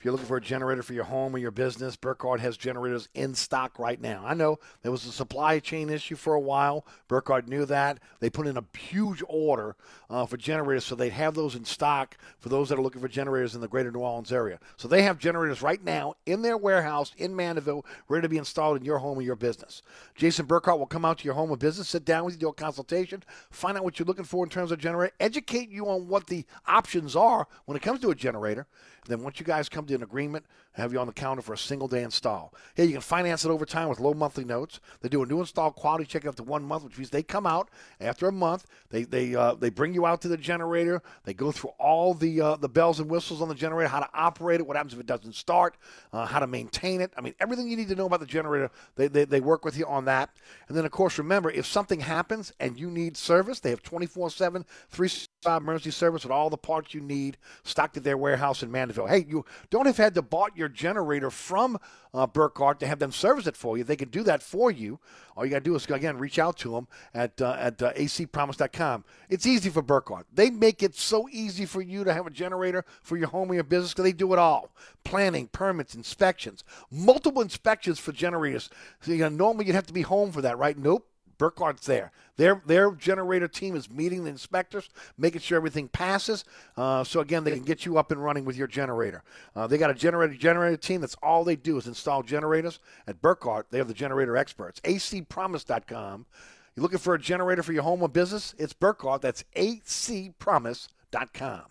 [0.04, 3.34] You're looking for a generator for your home or your business, Burkhardt has generators in
[3.34, 4.22] stock right now.
[4.22, 6.86] I know there was a supply chain issue for a while.
[7.08, 8.00] Burkhardt knew that.
[8.20, 9.76] They put in a huge order
[10.10, 13.08] uh, for generators so they'd have those in stock for those that are looking for
[13.08, 14.58] generators in the greater New Orleans area.
[14.76, 18.76] So they have generators right now in their warehouse in Mandeville ready to be installed
[18.76, 19.80] in your home or your business.
[20.14, 22.48] Jason Burkhardt will come out to your home or business, sit down with you, do
[22.48, 26.08] a consultation, find out what you're looking for in terms of generator, educate you on
[26.08, 28.66] what the options are when it comes to a generator.
[29.06, 31.58] Then once you guys come to an agreement, have you on the counter for a
[31.58, 32.52] single day install.
[32.74, 34.80] Hey, you can finance it over time with low monthly notes.
[35.00, 37.70] They do a new install quality check to one month, which means they come out
[38.00, 38.66] after a month.
[38.90, 41.00] They they uh, they bring you out to the generator.
[41.24, 44.08] They go through all the uh, the bells and whistles on the generator, how to
[44.14, 45.76] operate it, what happens if it doesn't start,
[46.12, 47.12] uh, how to maintain it.
[47.16, 49.78] I mean, everything you need to know about the generator, they, they they work with
[49.78, 50.30] you on that.
[50.68, 54.64] And then of course, remember if something happens and you need service, they have 24/7,
[54.90, 59.06] 365 emergency service with all the parts you need stocked at their warehouse in Mandeville.
[59.06, 61.78] Hey, you don't have had to bought your generator from
[62.12, 63.84] uh, Burkhardt to have them service it for you.
[63.84, 65.00] They can do that for you.
[65.36, 67.92] All you got to do is again reach out to them at uh, at uh,
[67.92, 69.04] acpromise.com.
[69.28, 70.26] It's easy for Burkhardt.
[70.32, 73.54] They make it so easy for you to have a generator for your home or
[73.54, 74.70] your business because they do it all:
[75.04, 78.70] planning, permits, inspections, multiple inspections for generators.
[79.00, 80.78] So, you know, normally you'd have to be home for that, right?
[80.78, 81.08] Nope.
[81.44, 82.10] Burkhardt's there.
[82.36, 84.88] Their their generator team is meeting the inspectors,
[85.18, 86.44] making sure everything passes.
[86.76, 89.22] Uh, so again, they can get you up and running with your generator.
[89.54, 91.02] Uh, they got a generator generator team.
[91.02, 92.80] That's all they do is install generators.
[93.06, 94.80] At Burkhardt, they have the generator experts.
[94.80, 96.26] acpromise.com.
[96.74, 98.54] You're looking for a generator for your home or business?
[98.58, 99.20] It's Burkhardt.
[99.20, 101.62] That's acpromise.com.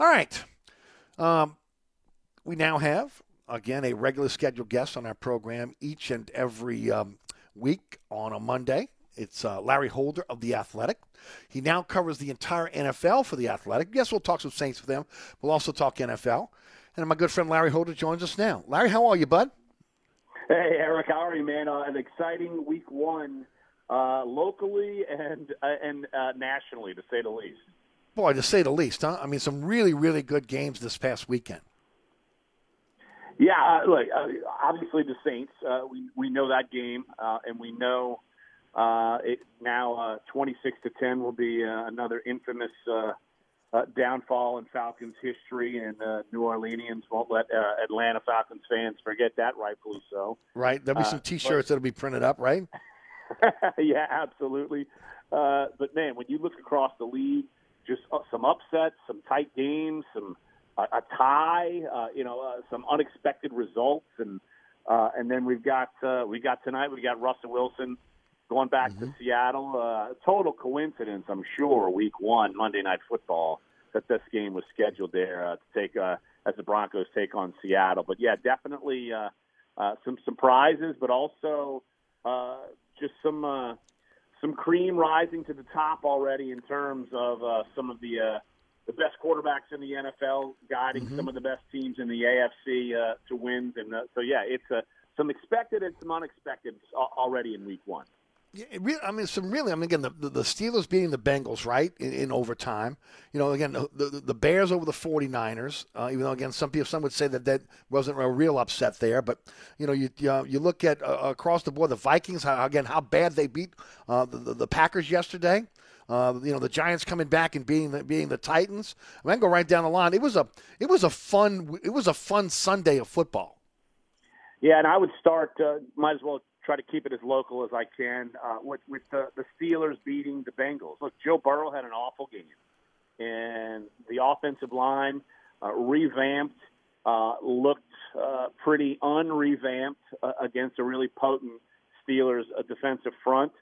[0.00, 0.44] All right.
[1.18, 1.56] Um,
[2.44, 7.18] we now have again a regular scheduled guest on our program each and every um,
[7.54, 8.88] week on a Monday.
[9.16, 10.98] It's uh, Larry Holder of The Athletic.
[11.48, 13.88] He now covers the entire NFL for The Athletic.
[13.92, 15.04] Yes, we'll talk some Saints with them.
[15.40, 16.48] We'll also talk NFL.
[16.96, 18.64] And my good friend Larry Holder joins us now.
[18.66, 19.50] Larry, how are you, bud?
[20.48, 21.68] Hey, Eric, how are you, man?
[21.68, 23.46] Uh, an exciting week one,
[23.88, 27.60] uh, locally and uh, and uh, nationally, to say the least.
[28.14, 29.18] Boy, to say the least, huh?
[29.22, 31.60] I mean, some really, really good games this past weekend.
[33.38, 34.26] Yeah, uh, look, uh,
[34.62, 35.52] obviously the Saints.
[35.66, 38.20] Uh, we we know that game, uh, and we know
[38.74, 39.94] uh, it now.
[39.94, 43.12] Uh, Twenty six to ten will be uh, another infamous uh,
[43.72, 48.96] uh, downfall in Falcons history, and uh, New Orleanians won't let uh, Atlanta Falcons fans
[49.02, 49.56] forget that.
[49.56, 50.38] Rightfully so.
[50.54, 50.84] Right?
[50.84, 52.66] There'll be some T-shirts that'll be printed up, right?
[53.78, 54.86] yeah, absolutely.
[55.30, 57.46] Uh, but man, when you look across the league,
[57.86, 60.36] just uh, some upsets, some tight games, some
[60.78, 64.40] a tie, uh, you know, uh, some unexpected results, and
[64.86, 67.96] uh, and then we've got uh, we got tonight we got Russell Wilson
[68.52, 69.72] going back to Seattle.
[69.80, 71.88] Uh, total coincidence, I'm sure.
[71.90, 73.60] Week one, Monday Night Football,
[73.94, 76.16] that this game was scheduled there uh, to take uh,
[76.46, 78.04] as the Broncos take on Seattle.
[78.06, 79.30] But yeah, definitely uh,
[79.78, 81.82] uh, some surprises, but also
[82.24, 82.58] uh,
[83.00, 83.74] just some uh,
[84.40, 88.38] some cream rising to the top already in terms of uh, some of the uh,
[88.86, 92.92] the best quarterbacks in the NFL guiding some of the best teams in the AFC
[92.94, 94.80] uh, to wins, and uh, so yeah, it's uh,
[95.16, 98.06] some expected and some unexpected already in Week One.
[98.54, 99.72] I mean, some really.
[99.72, 102.98] I mean, again, the, the, Steelers beating the Bengals, right, in, in overtime.
[103.32, 105.86] You know, again, the, the, Bears over the 49ers.
[105.94, 109.00] Uh, even though, again, some people, some would say that that wasn't a real upset
[109.00, 109.22] there.
[109.22, 109.38] But
[109.78, 112.42] you know, you you, uh, you look at uh, across the board, the Vikings.
[112.42, 113.72] How, again, how bad they beat
[114.06, 115.64] uh, the, the Packers yesterday.
[116.06, 118.96] Uh, you know, the Giants coming back and beating the, beating the Titans.
[119.24, 120.12] I mean, I go right down the line.
[120.12, 120.46] It was a
[120.78, 123.62] it was a fun it was a fun Sunday of football.
[124.60, 125.52] Yeah, and I would start.
[125.58, 128.80] Uh, might as well try to keep it as local as I can uh, with
[128.88, 130.96] with the, the Steelers beating the Bengals.
[131.00, 132.44] Look, Joe Burrow had an awful game,
[133.18, 135.22] and the offensive line
[135.62, 136.58] uh, revamped,
[137.06, 137.82] uh, looked
[138.20, 141.60] uh, pretty unrevamped uh, against a really potent
[142.08, 143.52] Steelers uh, defensive front.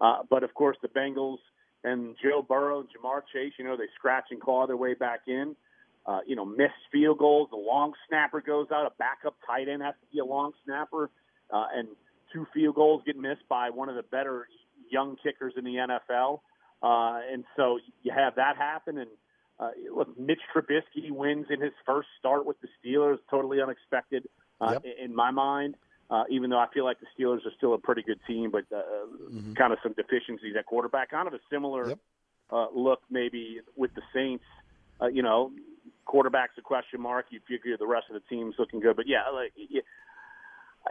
[0.00, 1.38] Uh, but of course, the Bengals
[1.84, 5.56] and Joe Burrow, Ja'Marr Chase, you know, they scratch and claw their way back in.
[6.04, 7.48] Uh, you know, missed field goals.
[7.50, 8.86] The long snapper goes out.
[8.86, 11.10] A backup tight end has to be a long snapper,
[11.52, 11.86] uh, and
[12.32, 14.46] two field goals get missed by one of the better
[14.90, 16.40] young kickers in the NFL.
[16.82, 18.98] Uh, and so you have that happen.
[18.98, 19.10] And
[19.58, 24.26] uh, look, Mitch Trubisky wins in his first start with the Steelers, totally unexpected
[24.60, 24.84] uh, Yep.
[25.04, 25.76] in my mind.
[26.10, 28.64] Uh, even though I feel like the Steelers are still a pretty good team, but
[28.76, 28.82] uh,
[29.54, 31.10] kind of some deficiencies at quarterback.
[31.10, 31.94] Kind of a similar
[32.50, 34.44] uh, look maybe with the Saints.
[35.00, 35.50] Uh, you know,
[36.04, 37.26] quarterback's a question mark.
[37.30, 39.80] You figure the rest of the team's looking good, but yeah, like, yeah.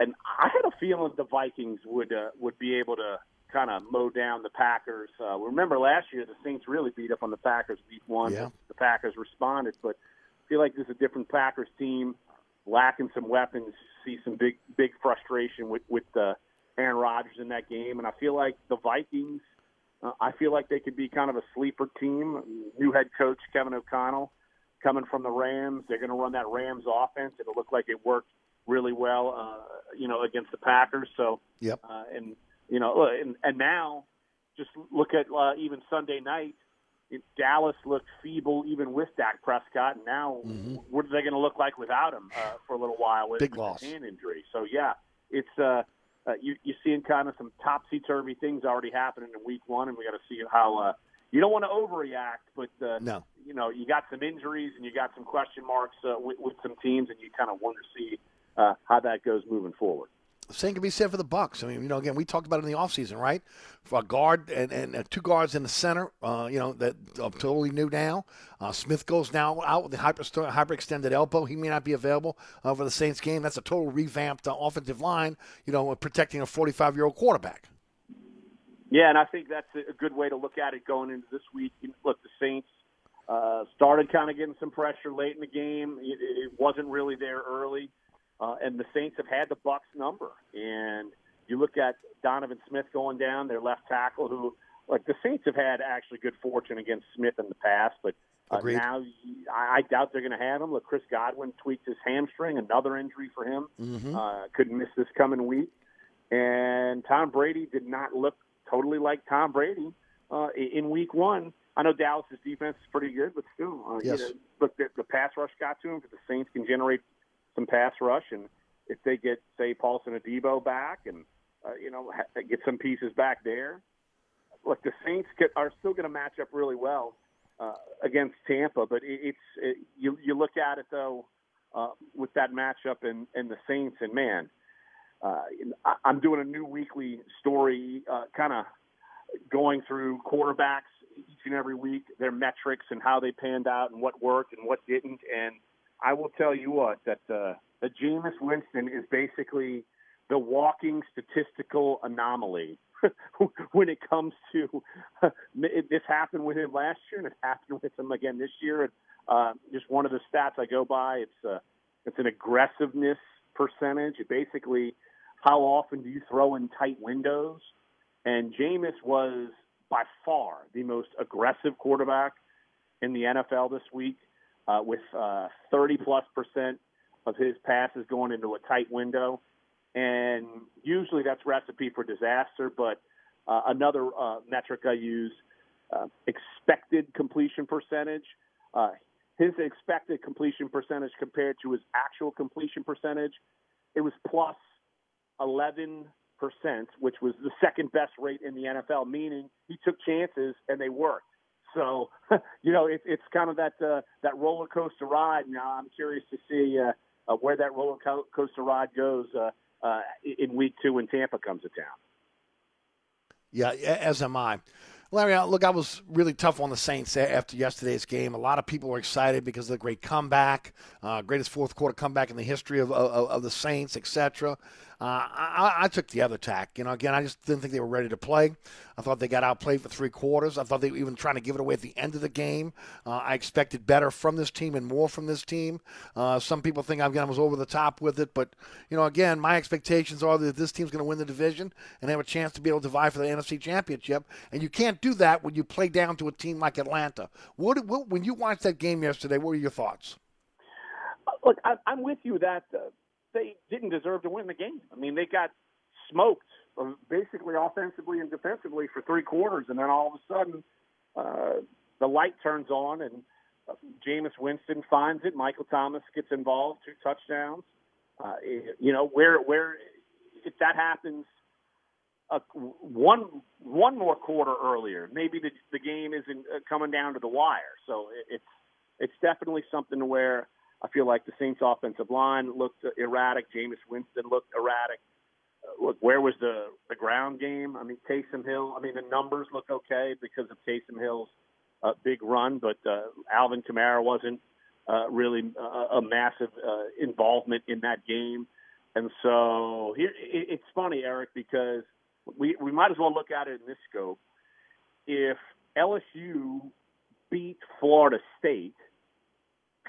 [0.00, 3.18] And I had a feling the Vikings would uh, would be able to
[3.52, 5.10] kind of mow down the Packers.
[5.20, 8.32] Uh, remember last year the Saints really beat up on the Packers week one.
[8.32, 8.48] Yeah.
[8.68, 12.14] The Packers responded, but I feel like this is a different Packers team,
[12.66, 13.74] lacking some weapons.
[14.04, 16.34] See some big big frustration with with uh,
[16.78, 19.42] Aaron Rodgers in that game, and I feel like the Vikings.
[20.02, 22.42] Uh, I feel like they could be kind of a sleeper team.
[22.78, 24.32] New head coach Kevin O'Connell
[24.82, 25.84] coming from the Rams.
[25.88, 27.34] They're going to run that Rams offense.
[27.38, 28.32] It'll look like it worked
[28.66, 29.56] really well, uh,
[29.96, 31.08] you know, against the Packers.
[31.16, 31.80] So, Yep.
[31.88, 32.36] uh, and
[32.68, 34.04] you know, and, and now
[34.56, 36.54] just look at uh, even Sunday night.
[37.10, 40.40] It, Dallas looked feeble even with Dak Prescott, and now
[40.90, 43.40] what are they going to look like without him uh, for a little while with,
[43.40, 43.82] Big loss.
[43.82, 44.44] hand injury?
[44.52, 44.94] So yeah,
[45.30, 45.82] it's uh,
[46.26, 49.88] uh, you you're seeing kind of some topsy turvy things already happening in Week One,
[49.88, 50.78] and we got to see how.
[50.78, 50.92] Uh,
[51.34, 53.24] you don't want to overreact, but uh, No.
[53.46, 56.54] you know you got some injuries and you got some question marks uh, with, with
[56.62, 58.18] some teams, and you kind of want to see
[58.56, 60.08] uh, how that goes moving forward.
[60.50, 61.64] Same can be said for the Bucs.
[61.64, 63.42] I mean, you know, again, we talked about it in the offseason, right?
[63.84, 66.94] For a guard and, and uh, two guards in the center, uh, you know, that
[67.20, 68.26] are totally new now.
[68.60, 71.44] Uh, Smith goes now out with the hyper, hyperextended elbow.
[71.44, 73.42] He may not be available uh, for the Saints game.
[73.42, 77.68] That's a total revamped uh, offensive line, you know, protecting a 45 year old quarterback.
[78.90, 81.26] Yeah, and I think that's a a good way to look at it going into
[81.32, 81.72] this week.
[82.04, 82.68] Look, the Saints
[83.26, 85.98] uh, started kind of getting some pressure late in the game.
[86.02, 87.88] It, it wasn't really there early,
[88.42, 90.30] uh, and the Saints have had the Bucs number.
[90.52, 91.12] And
[91.46, 94.54] you look at Donovan Smith going down, their left tackle, who
[94.88, 98.14] like the Saints have had actually good fortune against Smith in the past, but
[98.50, 98.74] uh, Agreed.
[98.76, 99.02] now
[99.54, 100.72] I, I doubt they're going to have him.
[100.72, 103.68] Look, Chris Godwin tweaked his hamstring, another injury for him.
[103.80, 104.14] Mhm.
[104.14, 105.70] Uh, couldn't miss this coming week.
[106.30, 108.36] And Tom Brady did not look
[108.68, 109.92] totally like Tom Brady
[110.30, 111.52] uh, in Week One.
[111.76, 114.18] I know Dallas's defense is pretty good, but still, uh, Yes.
[114.20, 116.00] you know, look, the, the pass rush got to him.
[116.00, 117.00] But the Saints can generate
[117.54, 118.44] some pass rush, and
[118.88, 121.24] if they get say Paulson Adebo back, and
[121.66, 123.80] uh, you know ha- get some pieces back there,
[124.64, 127.14] look, the Saints get, are still going to match up really well
[127.60, 128.86] uh, against Tampa.
[128.86, 131.26] But it, it's it, you you look at it though
[131.74, 134.50] uh, with that matchup and and the Saints, and man,
[135.22, 135.42] uh,
[136.04, 138.64] I'm doing a new weekly story, uh, kind of
[139.50, 144.00] going through quarterbacks each and every week, their metrics and how they panned out and
[144.00, 145.20] what worked and what didn't.
[145.34, 145.56] And
[146.04, 149.84] I will tell you what that uh, that Jameis Winston is basically
[150.28, 152.78] the walking statistical anomaly
[153.72, 154.82] when it comes to
[155.54, 158.82] this happened with him last year and it happened with him again this year.
[158.82, 158.92] And
[159.28, 161.58] uh, just one of the stats I go by, it's uh,
[162.06, 163.18] it's an aggressiveness
[163.54, 164.14] percentage.
[164.18, 164.94] It basically
[165.42, 167.60] how often do you throw in tight windows?
[168.24, 169.48] And Jameis was
[169.90, 172.32] by far the most aggressive quarterback
[173.02, 174.16] in the NFL this week,
[174.68, 176.78] uh, with uh, 30 plus percent
[177.26, 179.40] of his passes going into a tight window.
[179.94, 180.46] And
[180.82, 182.72] usually that's recipe for disaster.
[182.74, 183.00] But
[183.46, 185.32] uh, another uh, metric I use,
[186.26, 188.24] expected completion percentage.
[189.38, 193.32] His expected completion percentage compared to his actual completion percentage,
[193.94, 194.56] it was plus
[195.40, 196.04] 11
[196.38, 199.08] percent, which was the second best rate in the NFL.
[199.08, 201.31] Meaning he took chances and they worked.
[201.74, 202.10] So
[202.62, 205.44] you know it, it's kind of that uh, that roller coaster ride.
[205.48, 206.92] Now I'm curious to see uh,
[207.30, 209.50] uh, where that roller co- coaster ride goes uh,
[209.86, 210.00] uh,
[210.38, 211.86] in week two when Tampa comes to town.
[213.52, 214.60] Yeah, as am I.
[215.14, 218.32] Larry, uh, look, I was really tough on the Saints after yesterday's game.
[218.32, 220.72] A lot of people were excited because of the great comeback,
[221.02, 224.56] uh, greatest fourth quarter comeback in the history of, of, of the Saints, etc.
[225.02, 226.78] Uh, I, I took the other tack.
[226.78, 228.54] You know, again, I just didn't think they were ready to play.
[228.96, 230.58] I thought they got outplayed for three quarters.
[230.58, 232.28] I thought they were even trying to give it away at the end of the
[232.28, 232.72] game.
[233.04, 235.80] Uh, I expected better from this team and more from this team.
[236.14, 238.54] Uh, some people think I was over the top with it, but
[238.90, 242.08] you know, again, my expectations are that this team's going to win the division and
[242.08, 244.22] have a chance to be able to vie for the NFC Championship.
[244.52, 247.28] And you can't do that when you play down to a team like Atlanta.
[247.56, 249.38] What, what when you watched that game yesterday?
[249.38, 250.16] What were your thoughts?
[251.44, 252.90] Look, I, I'm with you that uh,
[253.34, 254.80] they didn't deserve to win the game.
[254.92, 255.50] I mean, they got
[256.10, 256.46] smoked
[256.80, 260.64] uh, basically offensively and defensively for three quarters, and then all of a sudden
[261.16, 261.60] uh,
[262.00, 263.22] the light turns on and
[263.68, 263.74] uh,
[264.06, 265.34] Jameis Winston finds it.
[265.36, 267.62] Michael Thomas gets involved, two touchdowns.
[268.22, 268.34] Uh,
[268.78, 269.76] you know where where
[270.44, 271.24] if that happens
[272.30, 277.20] uh, one one more quarter earlier, maybe the the game isn't uh, coming down to
[277.20, 277.76] the wire.
[277.86, 278.44] So it, it's
[278.98, 280.48] it's definitely something where
[280.82, 283.46] I feel like the Saints offensive line looked erratic.
[283.54, 285.00] Jameis Winston looked erratic.
[285.62, 287.76] Uh, look, where was the the ground game?
[287.76, 288.74] I mean, Taysom Hill.
[288.76, 291.28] I mean, the numbers look okay because of Taysom Hill's
[291.82, 293.02] uh, big run, but uh,
[293.32, 294.40] Alvin Kamara wasn't
[294.88, 298.46] uh, really uh, a massive uh, involvement in that game.
[298.94, 301.84] And so here, it, it's funny, Eric, because
[302.36, 304.18] we we might as well look at it in this scope.
[305.06, 305.38] If
[305.76, 306.60] LSU
[307.30, 308.74] beat Florida State,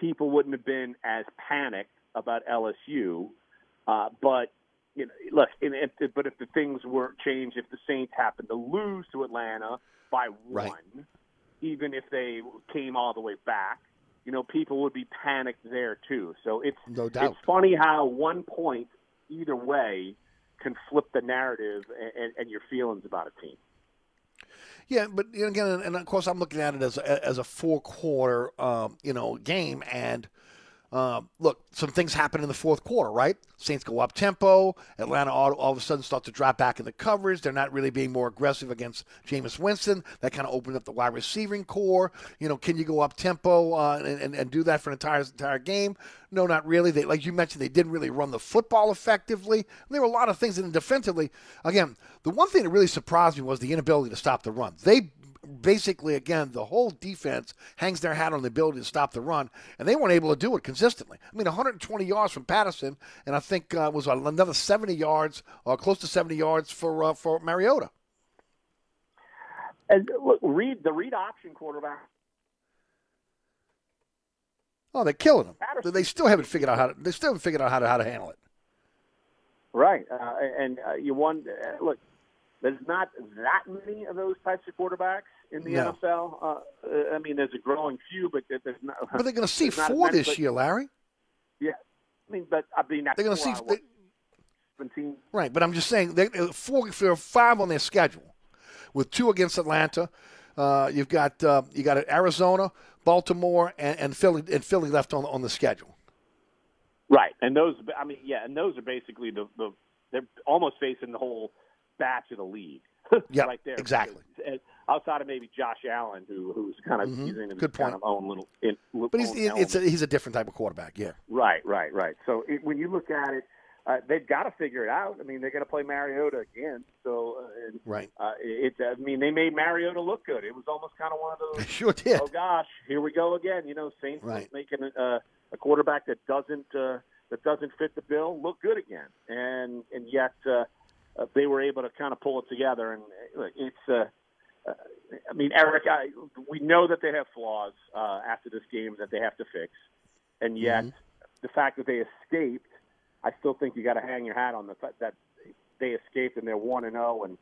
[0.03, 3.29] people wouldn't have been as panicked about LSU.
[3.87, 4.51] Uh, but
[4.95, 8.49] you know, look, and if, but if the things weren't changed, if the Saints happened
[8.49, 9.77] to lose to Atlanta
[10.11, 11.05] by one, Right.
[11.61, 13.79] even if they came all the way back,
[14.25, 16.35] you know, people would be panicked there too.
[16.43, 17.31] So it's No doubt.
[17.31, 18.87] it's funny how one point
[19.29, 20.15] either way
[20.61, 23.55] can flip the narrative and, and, and your feelings about a team.
[24.87, 27.81] Yeah, but again, and of course, I'm looking at it as a, as a four
[27.81, 29.83] quarter, um, you know, game.
[29.91, 30.27] And
[30.93, 33.35] um, look, some things happen in the fourth quarter, right?
[33.57, 34.75] Saints go up tempo.
[34.99, 37.41] Atlanta all, all of a sudden start to drop back in the coverage.
[37.41, 40.03] They're not really being more aggressive against Jameis Winston.
[40.21, 42.11] That kind of opened up the wide receiving core.
[42.39, 44.93] You know, can you go up tempo uh, and, and, and do that for an
[44.93, 45.97] entire entire game?
[46.29, 46.91] No, not really.
[46.91, 49.59] They, like you mentioned, they didn't really run the football effectively.
[49.59, 50.59] And There were a lot of things.
[50.59, 51.31] And defensively,
[51.65, 54.75] again, the one thing that really surprised me was the inability to stop the run.
[54.83, 55.09] They
[55.61, 59.49] basically, again, the whole defense hangs their hat on the ability to stop the run,
[59.77, 61.17] and they weren't able to do it consistently.
[61.21, 65.77] I mean, 120 yards from Patterson, and I think uh, was another 70 yards, or
[65.77, 67.89] close to 70 yards for uh, for Mariota.
[69.89, 72.07] And look, read the read option quarterback.
[74.95, 75.91] Oh, they're killing them.
[75.91, 76.95] They still haven't figured out how to.
[76.97, 78.37] They still haven't figured out how to how to handle it.
[79.73, 81.43] Right, uh, and uh, you won.
[81.47, 81.97] Uh, look,
[82.63, 85.21] there's not that many of those types of quarterbacks
[85.51, 85.91] in the No.
[86.01, 86.39] NFL.
[86.41, 88.95] Uh, I mean, there's a growing few, but there- there's not.
[89.11, 90.87] But they're going to see there's not as four this but- year, Larry.
[91.59, 91.73] Yeah,
[92.27, 93.79] I mean, but I mean, They're going to see what,
[94.77, 95.15] 17.
[95.31, 96.89] right, but I'm just saying they uh, four.
[96.89, 98.33] There are five on their schedule,
[98.93, 100.09] with two against Atlanta.
[100.57, 102.71] Uh, you've got uh, you got Arizona,
[103.05, 105.95] Baltimore, and, and Philly, and Philly left on on the schedule.
[107.09, 107.75] Right, and those.
[107.99, 109.71] I mean, yeah, and those are basically the the.
[110.11, 111.51] They're almost facing the whole
[111.97, 112.81] batch of the league.
[113.31, 113.75] yeah, right there.
[113.75, 114.21] exactly.
[114.37, 114.57] Because, uh,
[114.91, 117.27] Outside of maybe Josh Allen, who who's kind of Mhm.
[117.27, 117.95] using his Good kind point.
[117.95, 118.49] of own little.
[118.61, 120.97] In, But he's it's a, he's a different type of quarterback.
[120.99, 121.13] Yeah.
[121.29, 122.15] Right, right, right.
[122.25, 123.45] So it, when you look at it,
[123.87, 125.17] uh, they've got to figure it out.
[125.21, 126.83] I mean, they're going to play Mariota again.
[127.03, 128.11] So, uh, and, Right.
[128.19, 130.43] uh, it, I mean, they made Mariota look good.
[130.43, 131.65] It was almost kind of one of those.
[131.69, 132.19] Sure did.
[132.19, 133.65] Oh gosh, here we go again.
[133.65, 134.49] You know, Saints Right.
[134.51, 135.21] making a,
[135.53, 136.97] a quarterback that doesn't uh,
[137.29, 140.65] that doesn't fit the bill look good again, and and yet uh,
[141.17, 142.93] uh, they were able to kind of pull it together.
[142.93, 143.03] And
[143.35, 143.75] look, it's.
[143.87, 144.05] Uh,
[144.69, 144.73] uh,
[145.29, 146.07] I mean, Eric, I,
[146.49, 149.73] we know that they have flaws uh, after this game that they have to fix,
[150.41, 150.85] and yet
[151.41, 152.69] the fact that they escaped,
[153.23, 155.13] I still think you got to hang your hat on the fact that
[155.79, 157.37] they escaped and they're one and zero, and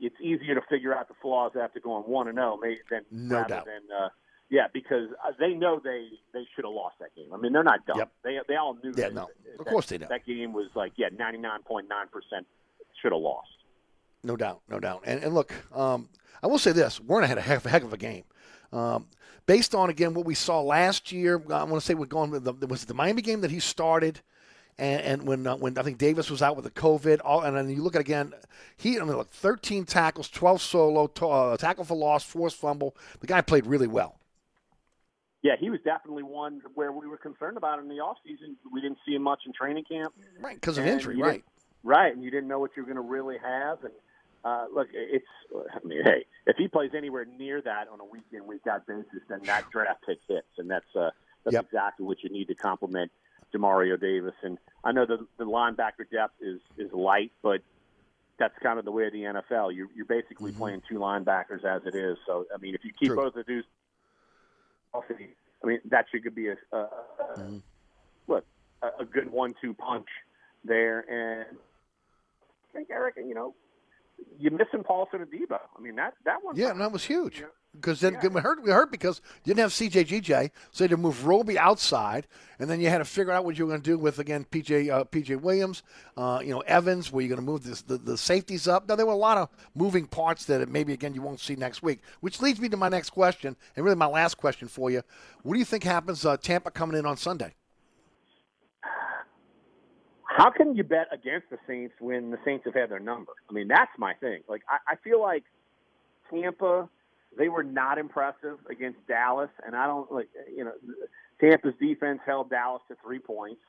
[0.00, 2.58] it's easier to figure out the flaws after going one and zero
[2.90, 3.66] than No rather doubt.
[3.66, 4.08] than uh,
[4.50, 7.32] yeah, because uh, they know they they should have lost that game.
[7.32, 7.98] I mean, they're not dumb.
[7.98, 8.10] Yep.
[8.24, 8.92] They they all knew.
[8.96, 9.24] Yeah, that, no.
[9.24, 10.06] Of that- course they know.
[10.08, 12.46] That game was like yeah, ninety nine point nine percent
[13.00, 13.48] should have lost.
[14.22, 15.02] No doubt, no doubt.
[15.04, 16.08] And, and look, um,
[16.42, 18.24] I will say this: Werner had a heck, a heck of a game.
[18.72, 19.08] Um,
[19.46, 22.30] based on again what we saw last year, I want to say we're going.
[22.30, 24.20] with The, was it the Miami game that he started,
[24.78, 27.56] and, and when uh, when I think Davis was out with the COVID, all, and
[27.56, 28.32] then you look at again,
[28.76, 32.96] he I mean, look, 13 tackles, 12 solo, t- uh, tackle for loss, forced fumble.
[33.20, 34.18] The guy played really well.
[35.42, 38.56] Yeah, he was definitely one where we were concerned about him in the off season.
[38.72, 40.56] We didn't see him much in training camp, right?
[40.56, 41.44] Because of injury, right?
[41.84, 43.78] Right, and you didn't know what you were going to really have.
[43.84, 43.92] And
[44.44, 45.24] uh, look, it's
[45.54, 48.86] I mean, hey, if he plays anywhere near that on a week in week out
[48.86, 51.10] basis, then that draft pick hits, and that's uh,
[51.44, 51.64] that's Yep.
[51.66, 53.10] exactly what you need to complement
[53.54, 54.34] Demario Davis.
[54.42, 57.60] And I know the the linebacker depth is is light, but
[58.38, 59.74] that's kind of the way of the NFL.
[59.74, 62.18] You're you're basically playing two linebackers as it is.
[62.26, 63.18] So I mean, if you keep Mm-hmm.
[63.18, 63.30] True.
[63.30, 63.64] both of these
[64.92, 65.28] healthy,
[65.62, 66.88] I mean that should be a, a, a
[67.38, 67.58] Mm-hmm.
[68.26, 68.44] look
[68.82, 70.06] a, a good one-two punch
[70.64, 71.00] there.
[71.08, 71.56] And
[72.72, 73.54] think Eric, you know,
[74.38, 75.58] you're missing Paulson and Debo.
[75.76, 76.56] I mean that that one.
[76.56, 77.42] Yeah, and that was huge.
[77.74, 80.96] Because then we hurt, we hurt because you didn't have CJGJ, so you had to
[80.96, 82.26] move Roby outside,
[82.58, 84.46] and then you had to figure out what you were going to do with again
[84.50, 85.82] PJ uh, PJ Williams,
[86.16, 87.12] uh, you know Evans.
[87.12, 88.88] Were you going to move this, the the safeties up?
[88.88, 91.82] Now there were a lot of moving parts that maybe again you won't see next
[91.82, 95.02] week, which leads me to my next question, and really my last question for you.
[95.42, 96.24] What do you think happens?
[96.24, 97.54] Uh, Tampa coming in on Sunday.
[100.38, 103.32] How can you bet against the Saints when the Saints have had their number?
[103.50, 104.42] I mean, that's my thing.
[104.48, 105.42] Like, I, I feel like
[106.32, 106.88] Tampa,
[107.36, 110.72] they were not impressive against Dallas, and I don't like, you know,
[111.40, 113.60] Tampa's defense held Dallas to three points.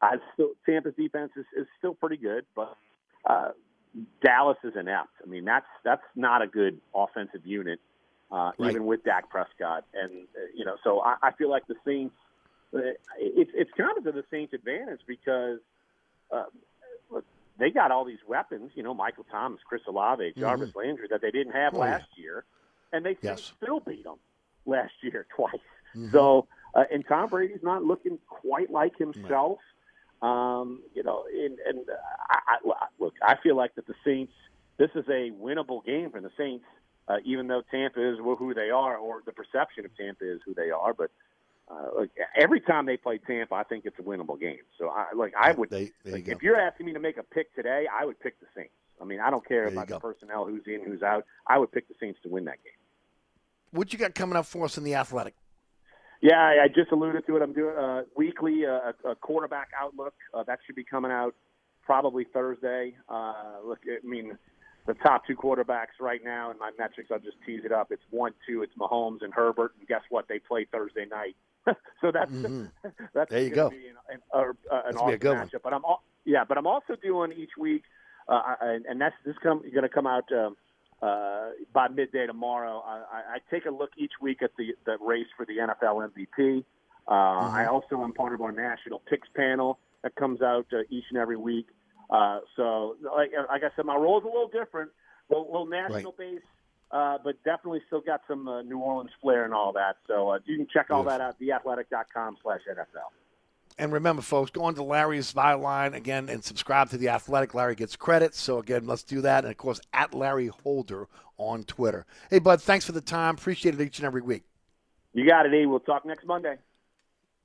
[0.00, 2.76] I still Tampa's defense is, is still pretty good, but
[3.28, 3.48] uh,
[4.24, 5.10] Dallas is inept.
[5.24, 7.80] I mean, that's that's not a good offensive unit,
[8.30, 8.70] uh, Right.
[8.70, 12.14] even with Dak Prescott, and uh, you know, so I, I feel like the Saints
[13.18, 15.58] it's it's kind of to the Saints' advantage because
[16.32, 16.44] uh,
[17.10, 17.24] look,
[17.58, 18.72] they got all these weapons.
[18.74, 20.78] You know, Michael Thomas, Chris Olave, Jarvis Mm-hmm.
[20.78, 21.92] Landry that they didn't have Oh, yeah.
[21.92, 22.44] last year,
[22.92, 23.52] and they Yes.
[23.62, 24.18] still beat them
[24.66, 25.52] last year twice.
[25.96, 26.12] Mhm.
[26.12, 29.58] So, uh, and Tom Brady's not looking quite like himself.
[30.22, 31.92] Um, you know, and, and uh,
[32.30, 34.32] I, I, look, I feel like that the Saints.
[34.76, 36.64] This is a winnable game for the Saints,
[37.06, 40.52] uh, even though Tampa is who they are, or the perception of Tampa is who
[40.52, 40.92] they are.
[40.92, 41.12] But
[41.70, 44.58] uh, look, every time they play Tampa, I think it's a winnable game.
[44.78, 45.70] So, I like I would.
[45.70, 48.38] there you like, if you're asking me to make a pick today, I would pick
[48.40, 48.74] the Saints.
[49.00, 51.24] I mean, I don't care There about the personnel, who's in, who's out.
[51.46, 52.72] I would pick the Saints to win that game.
[53.70, 55.34] What you got coming up for us in the athletic?
[56.20, 57.42] Yeah, I, I just alluded to it.
[57.42, 60.14] I'm doing uh, weekly uh, a quarterback outlook.
[60.32, 61.34] Uh, that should be coming out
[61.82, 62.94] probably Thursday.
[63.08, 64.38] Uh, look, I mean,
[64.86, 67.10] the top two quarterbacks right now in my metrics.
[67.12, 67.88] I'll just tease it up.
[67.90, 68.62] It's one, two.
[68.62, 69.72] It's Mahomes and Herbert.
[69.78, 70.28] And guess what?
[70.28, 71.36] They play Thursday night.
[72.00, 72.70] so that's Mhm.
[73.14, 73.70] that's There you go.
[73.70, 75.48] Be an, an, uh, an That's be a awesome good one.
[75.48, 75.62] matchup.
[75.62, 77.82] But I'm al- yeah, but I'm also doing each week,
[78.28, 80.30] uh, and, and that's this come going to come out.
[80.32, 80.56] Um,
[81.02, 85.26] uh, by midday tomorrow, I, I, take a look each week at the, the race
[85.36, 86.64] for the NFL MVP.
[87.06, 91.04] Uh, I also am part of our national picks panel that comes out uh, each
[91.10, 91.66] and every week.
[92.08, 94.92] Uh, so, like, like I said, my role is a little different,
[95.28, 96.40] a little, little national base,
[96.94, 99.96] uh, but definitely still got some uh, New Orleans flair and all that.
[100.06, 103.10] So uh, you can check all that out, theathletic.com slash NFL.
[103.76, 107.52] And remember, folks, go on to Larry's Byline again and subscribe to The Athletic.
[107.52, 108.36] Larry gets credit.
[108.36, 109.42] So, again, let's do that.
[109.42, 112.06] And, of course, at Larry Holder on Twitter.
[112.30, 113.34] Hey, Bud, thanks for the time.
[113.34, 114.44] Appreciate it each and every week.
[115.12, 115.66] You got it, E.
[115.66, 116.58] We'll talk next Monday.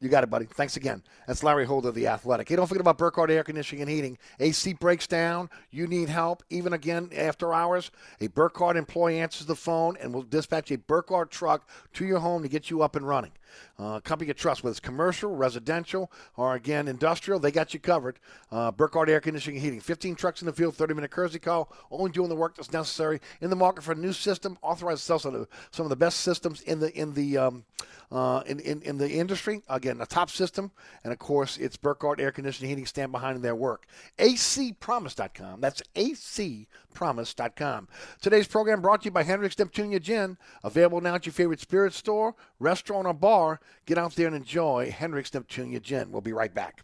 [0.02, 0.46] You got it, buddy.
[0.46, 1.04] Thanks again.
[1.28, 2.48] That's Larry Holder, The Athletic.
[2.48, 4.18] Hey, don't forget about Burkhardt Air Conditioning and Heating.
[4.40, 5.50] AC breaks down.
[5.72, 7.92] You need help, even again after hours.
[8.22, 12.44] A Burkhardt employee answers the phone and will dispatch a Burkhardt truck to your home
[12.44, 13.32] to get you up and running.
[13.78, 18.20] Uh, company you trust, whether it's commercial, residential, or again industrial, they got you covered.
[18.52, 19.80] Uh, Burkhardt Air Conditioning and Heating.
[19.80, 23.20] 15 trucks in the field, 30 minute courtesy call, only doing the work that's necessary.
[23.42, 26.62] In the market for a new system, authorized sell some of the, of best systems
[26.62, 27.64] in the in the um,
[28.12, 29.62] uh, in, in in the industry.
[29.70, 30.72] Again, a top system,
[31.04, 33.88] and of course, it's Burkhardt Air Conditioning and Heating stand behind their work.
[34.18, 35.62] ACPromise.com.
[35.62, 37.88] That's ACPromise.com.
[38.22, 41.94] Today's program brought to you by Hendricks Neptunia Gin, available now at your favorite spirit
[41.94, 43.39] store, restaurant, or bar.
[43.86, 46.11] Get out there and enjoy Hendricks Neptunia Gin.
[46.11, 46.84] We'll be right back.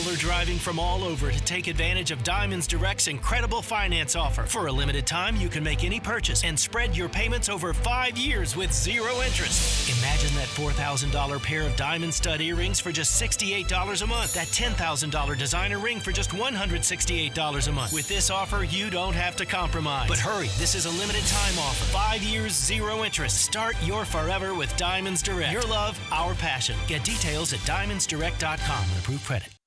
[0.00, 4.44] People are driving from all over to take advantage of Diamonds Direct's incredible finance offer.
[4.44, 8.16] For a limited time, you can make any purchase and spread your payments over five
[8.16, 9.90] years with zero interest.
[9.98, 14.32] Imagine that $4,000 pair of diamond stud earrings for just $68 a month.
[14.32, 17.92] That $10,000 designer ring for just $168 a month.
[17.92, 20.08] With this offer, you don't have to compromise.
[20.08, 21.84] But hurry, this is a limited time offer.
[21.92, 23.42] Five years, zero interest.
[23.42, 25.52] Start your forever with Diamonds Direct.
[25.52, 26.76] Your love, our passion.
[26.86, 29.59] Get details at diamondsdirect.com approved credit.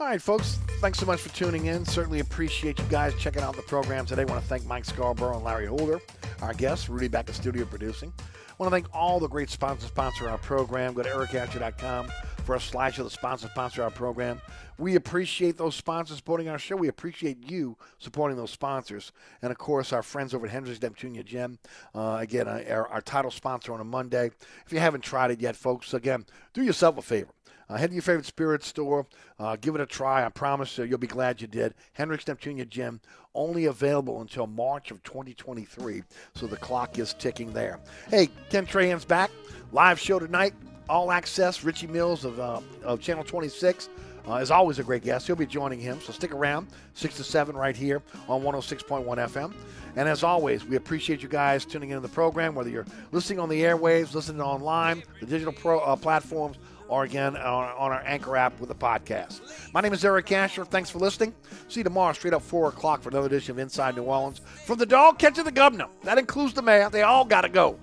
[0.00, 0.58] All right, folks.
[0.80, 1.84] Thanks so much for tuning in.
[1.84, 4.24] Certainly appreciate you guys checking out the program today.
[4.24, 6.00] want to thank Mike Scarborough and Larry Holder,
[6.42, 6.88] our guests.
[6.88, 8.12] Rudy back in studio producing.
[8.58, 10.94] want to thank all the great sponsors sponsor our program.
[10.94, 12.08] Go to ericasher.com
[12.44, 14.40] for a slideshow of the sponsor sponsor our program.
[14.78, 16.74] We appreciate those sponsors supporting our show.
[16.74, 19.12] We appreciate you supporting those sponsors.
[19.42, 21.56] And of course, our friends over at Hendricks Neptunia Gin.
[21.94, 24.32] Uh, again, uh, our, our title sponsor on a Monday.
[24.66, 27.30] If you haven't tried it yet, folks, again, do yourself a favor.
[27.68, 29.06] Uh, head to your favorite spirit store.
[29.38, 30.24] Uh, give it a try.
[30.24, 31.74] I promise you, you'll be glad you did.
[31.92, 33.00] Hendricks Neptunia Gin,
[33.34, 36.02] only available until March of 2023.
[36.34, 37.80] So the clock is ticking there.
[38.08, 39.30] Hey, Ken Trahan's back.
[39.72, 40.54] Live show tonight.
[40.88, 41.64] All access.
[41.64, 43.88] Richie Mills of, uh, of Channel 26.
[44.26, 45.26] Uh, is always a great guest.
[45.26, 49.52] He'll be joining him, so stick around, 6 to 7 right here on 106.1 FM.
[49.96, 53.50] And as always, we appreciate you guys tuning into the program, whether you're listening on
[53.50, 56.56] the airwaves, listening online, the digital pro, uh, platforms,
[56.88, 59.40] or again on, our Anchor app with the podcast.
[59.72, 60.64] My name is Eric Asher.
[60.64, 61.34] Thanks for listening.
[61.68, 64.40] See you tomorrow, straight up 4 o'clock for another edition of Inside New Orleans.
[64.66, 67.48] From the dog catcher to the governor, that includes the mayor, they all got to
[67.48, 67.78] go.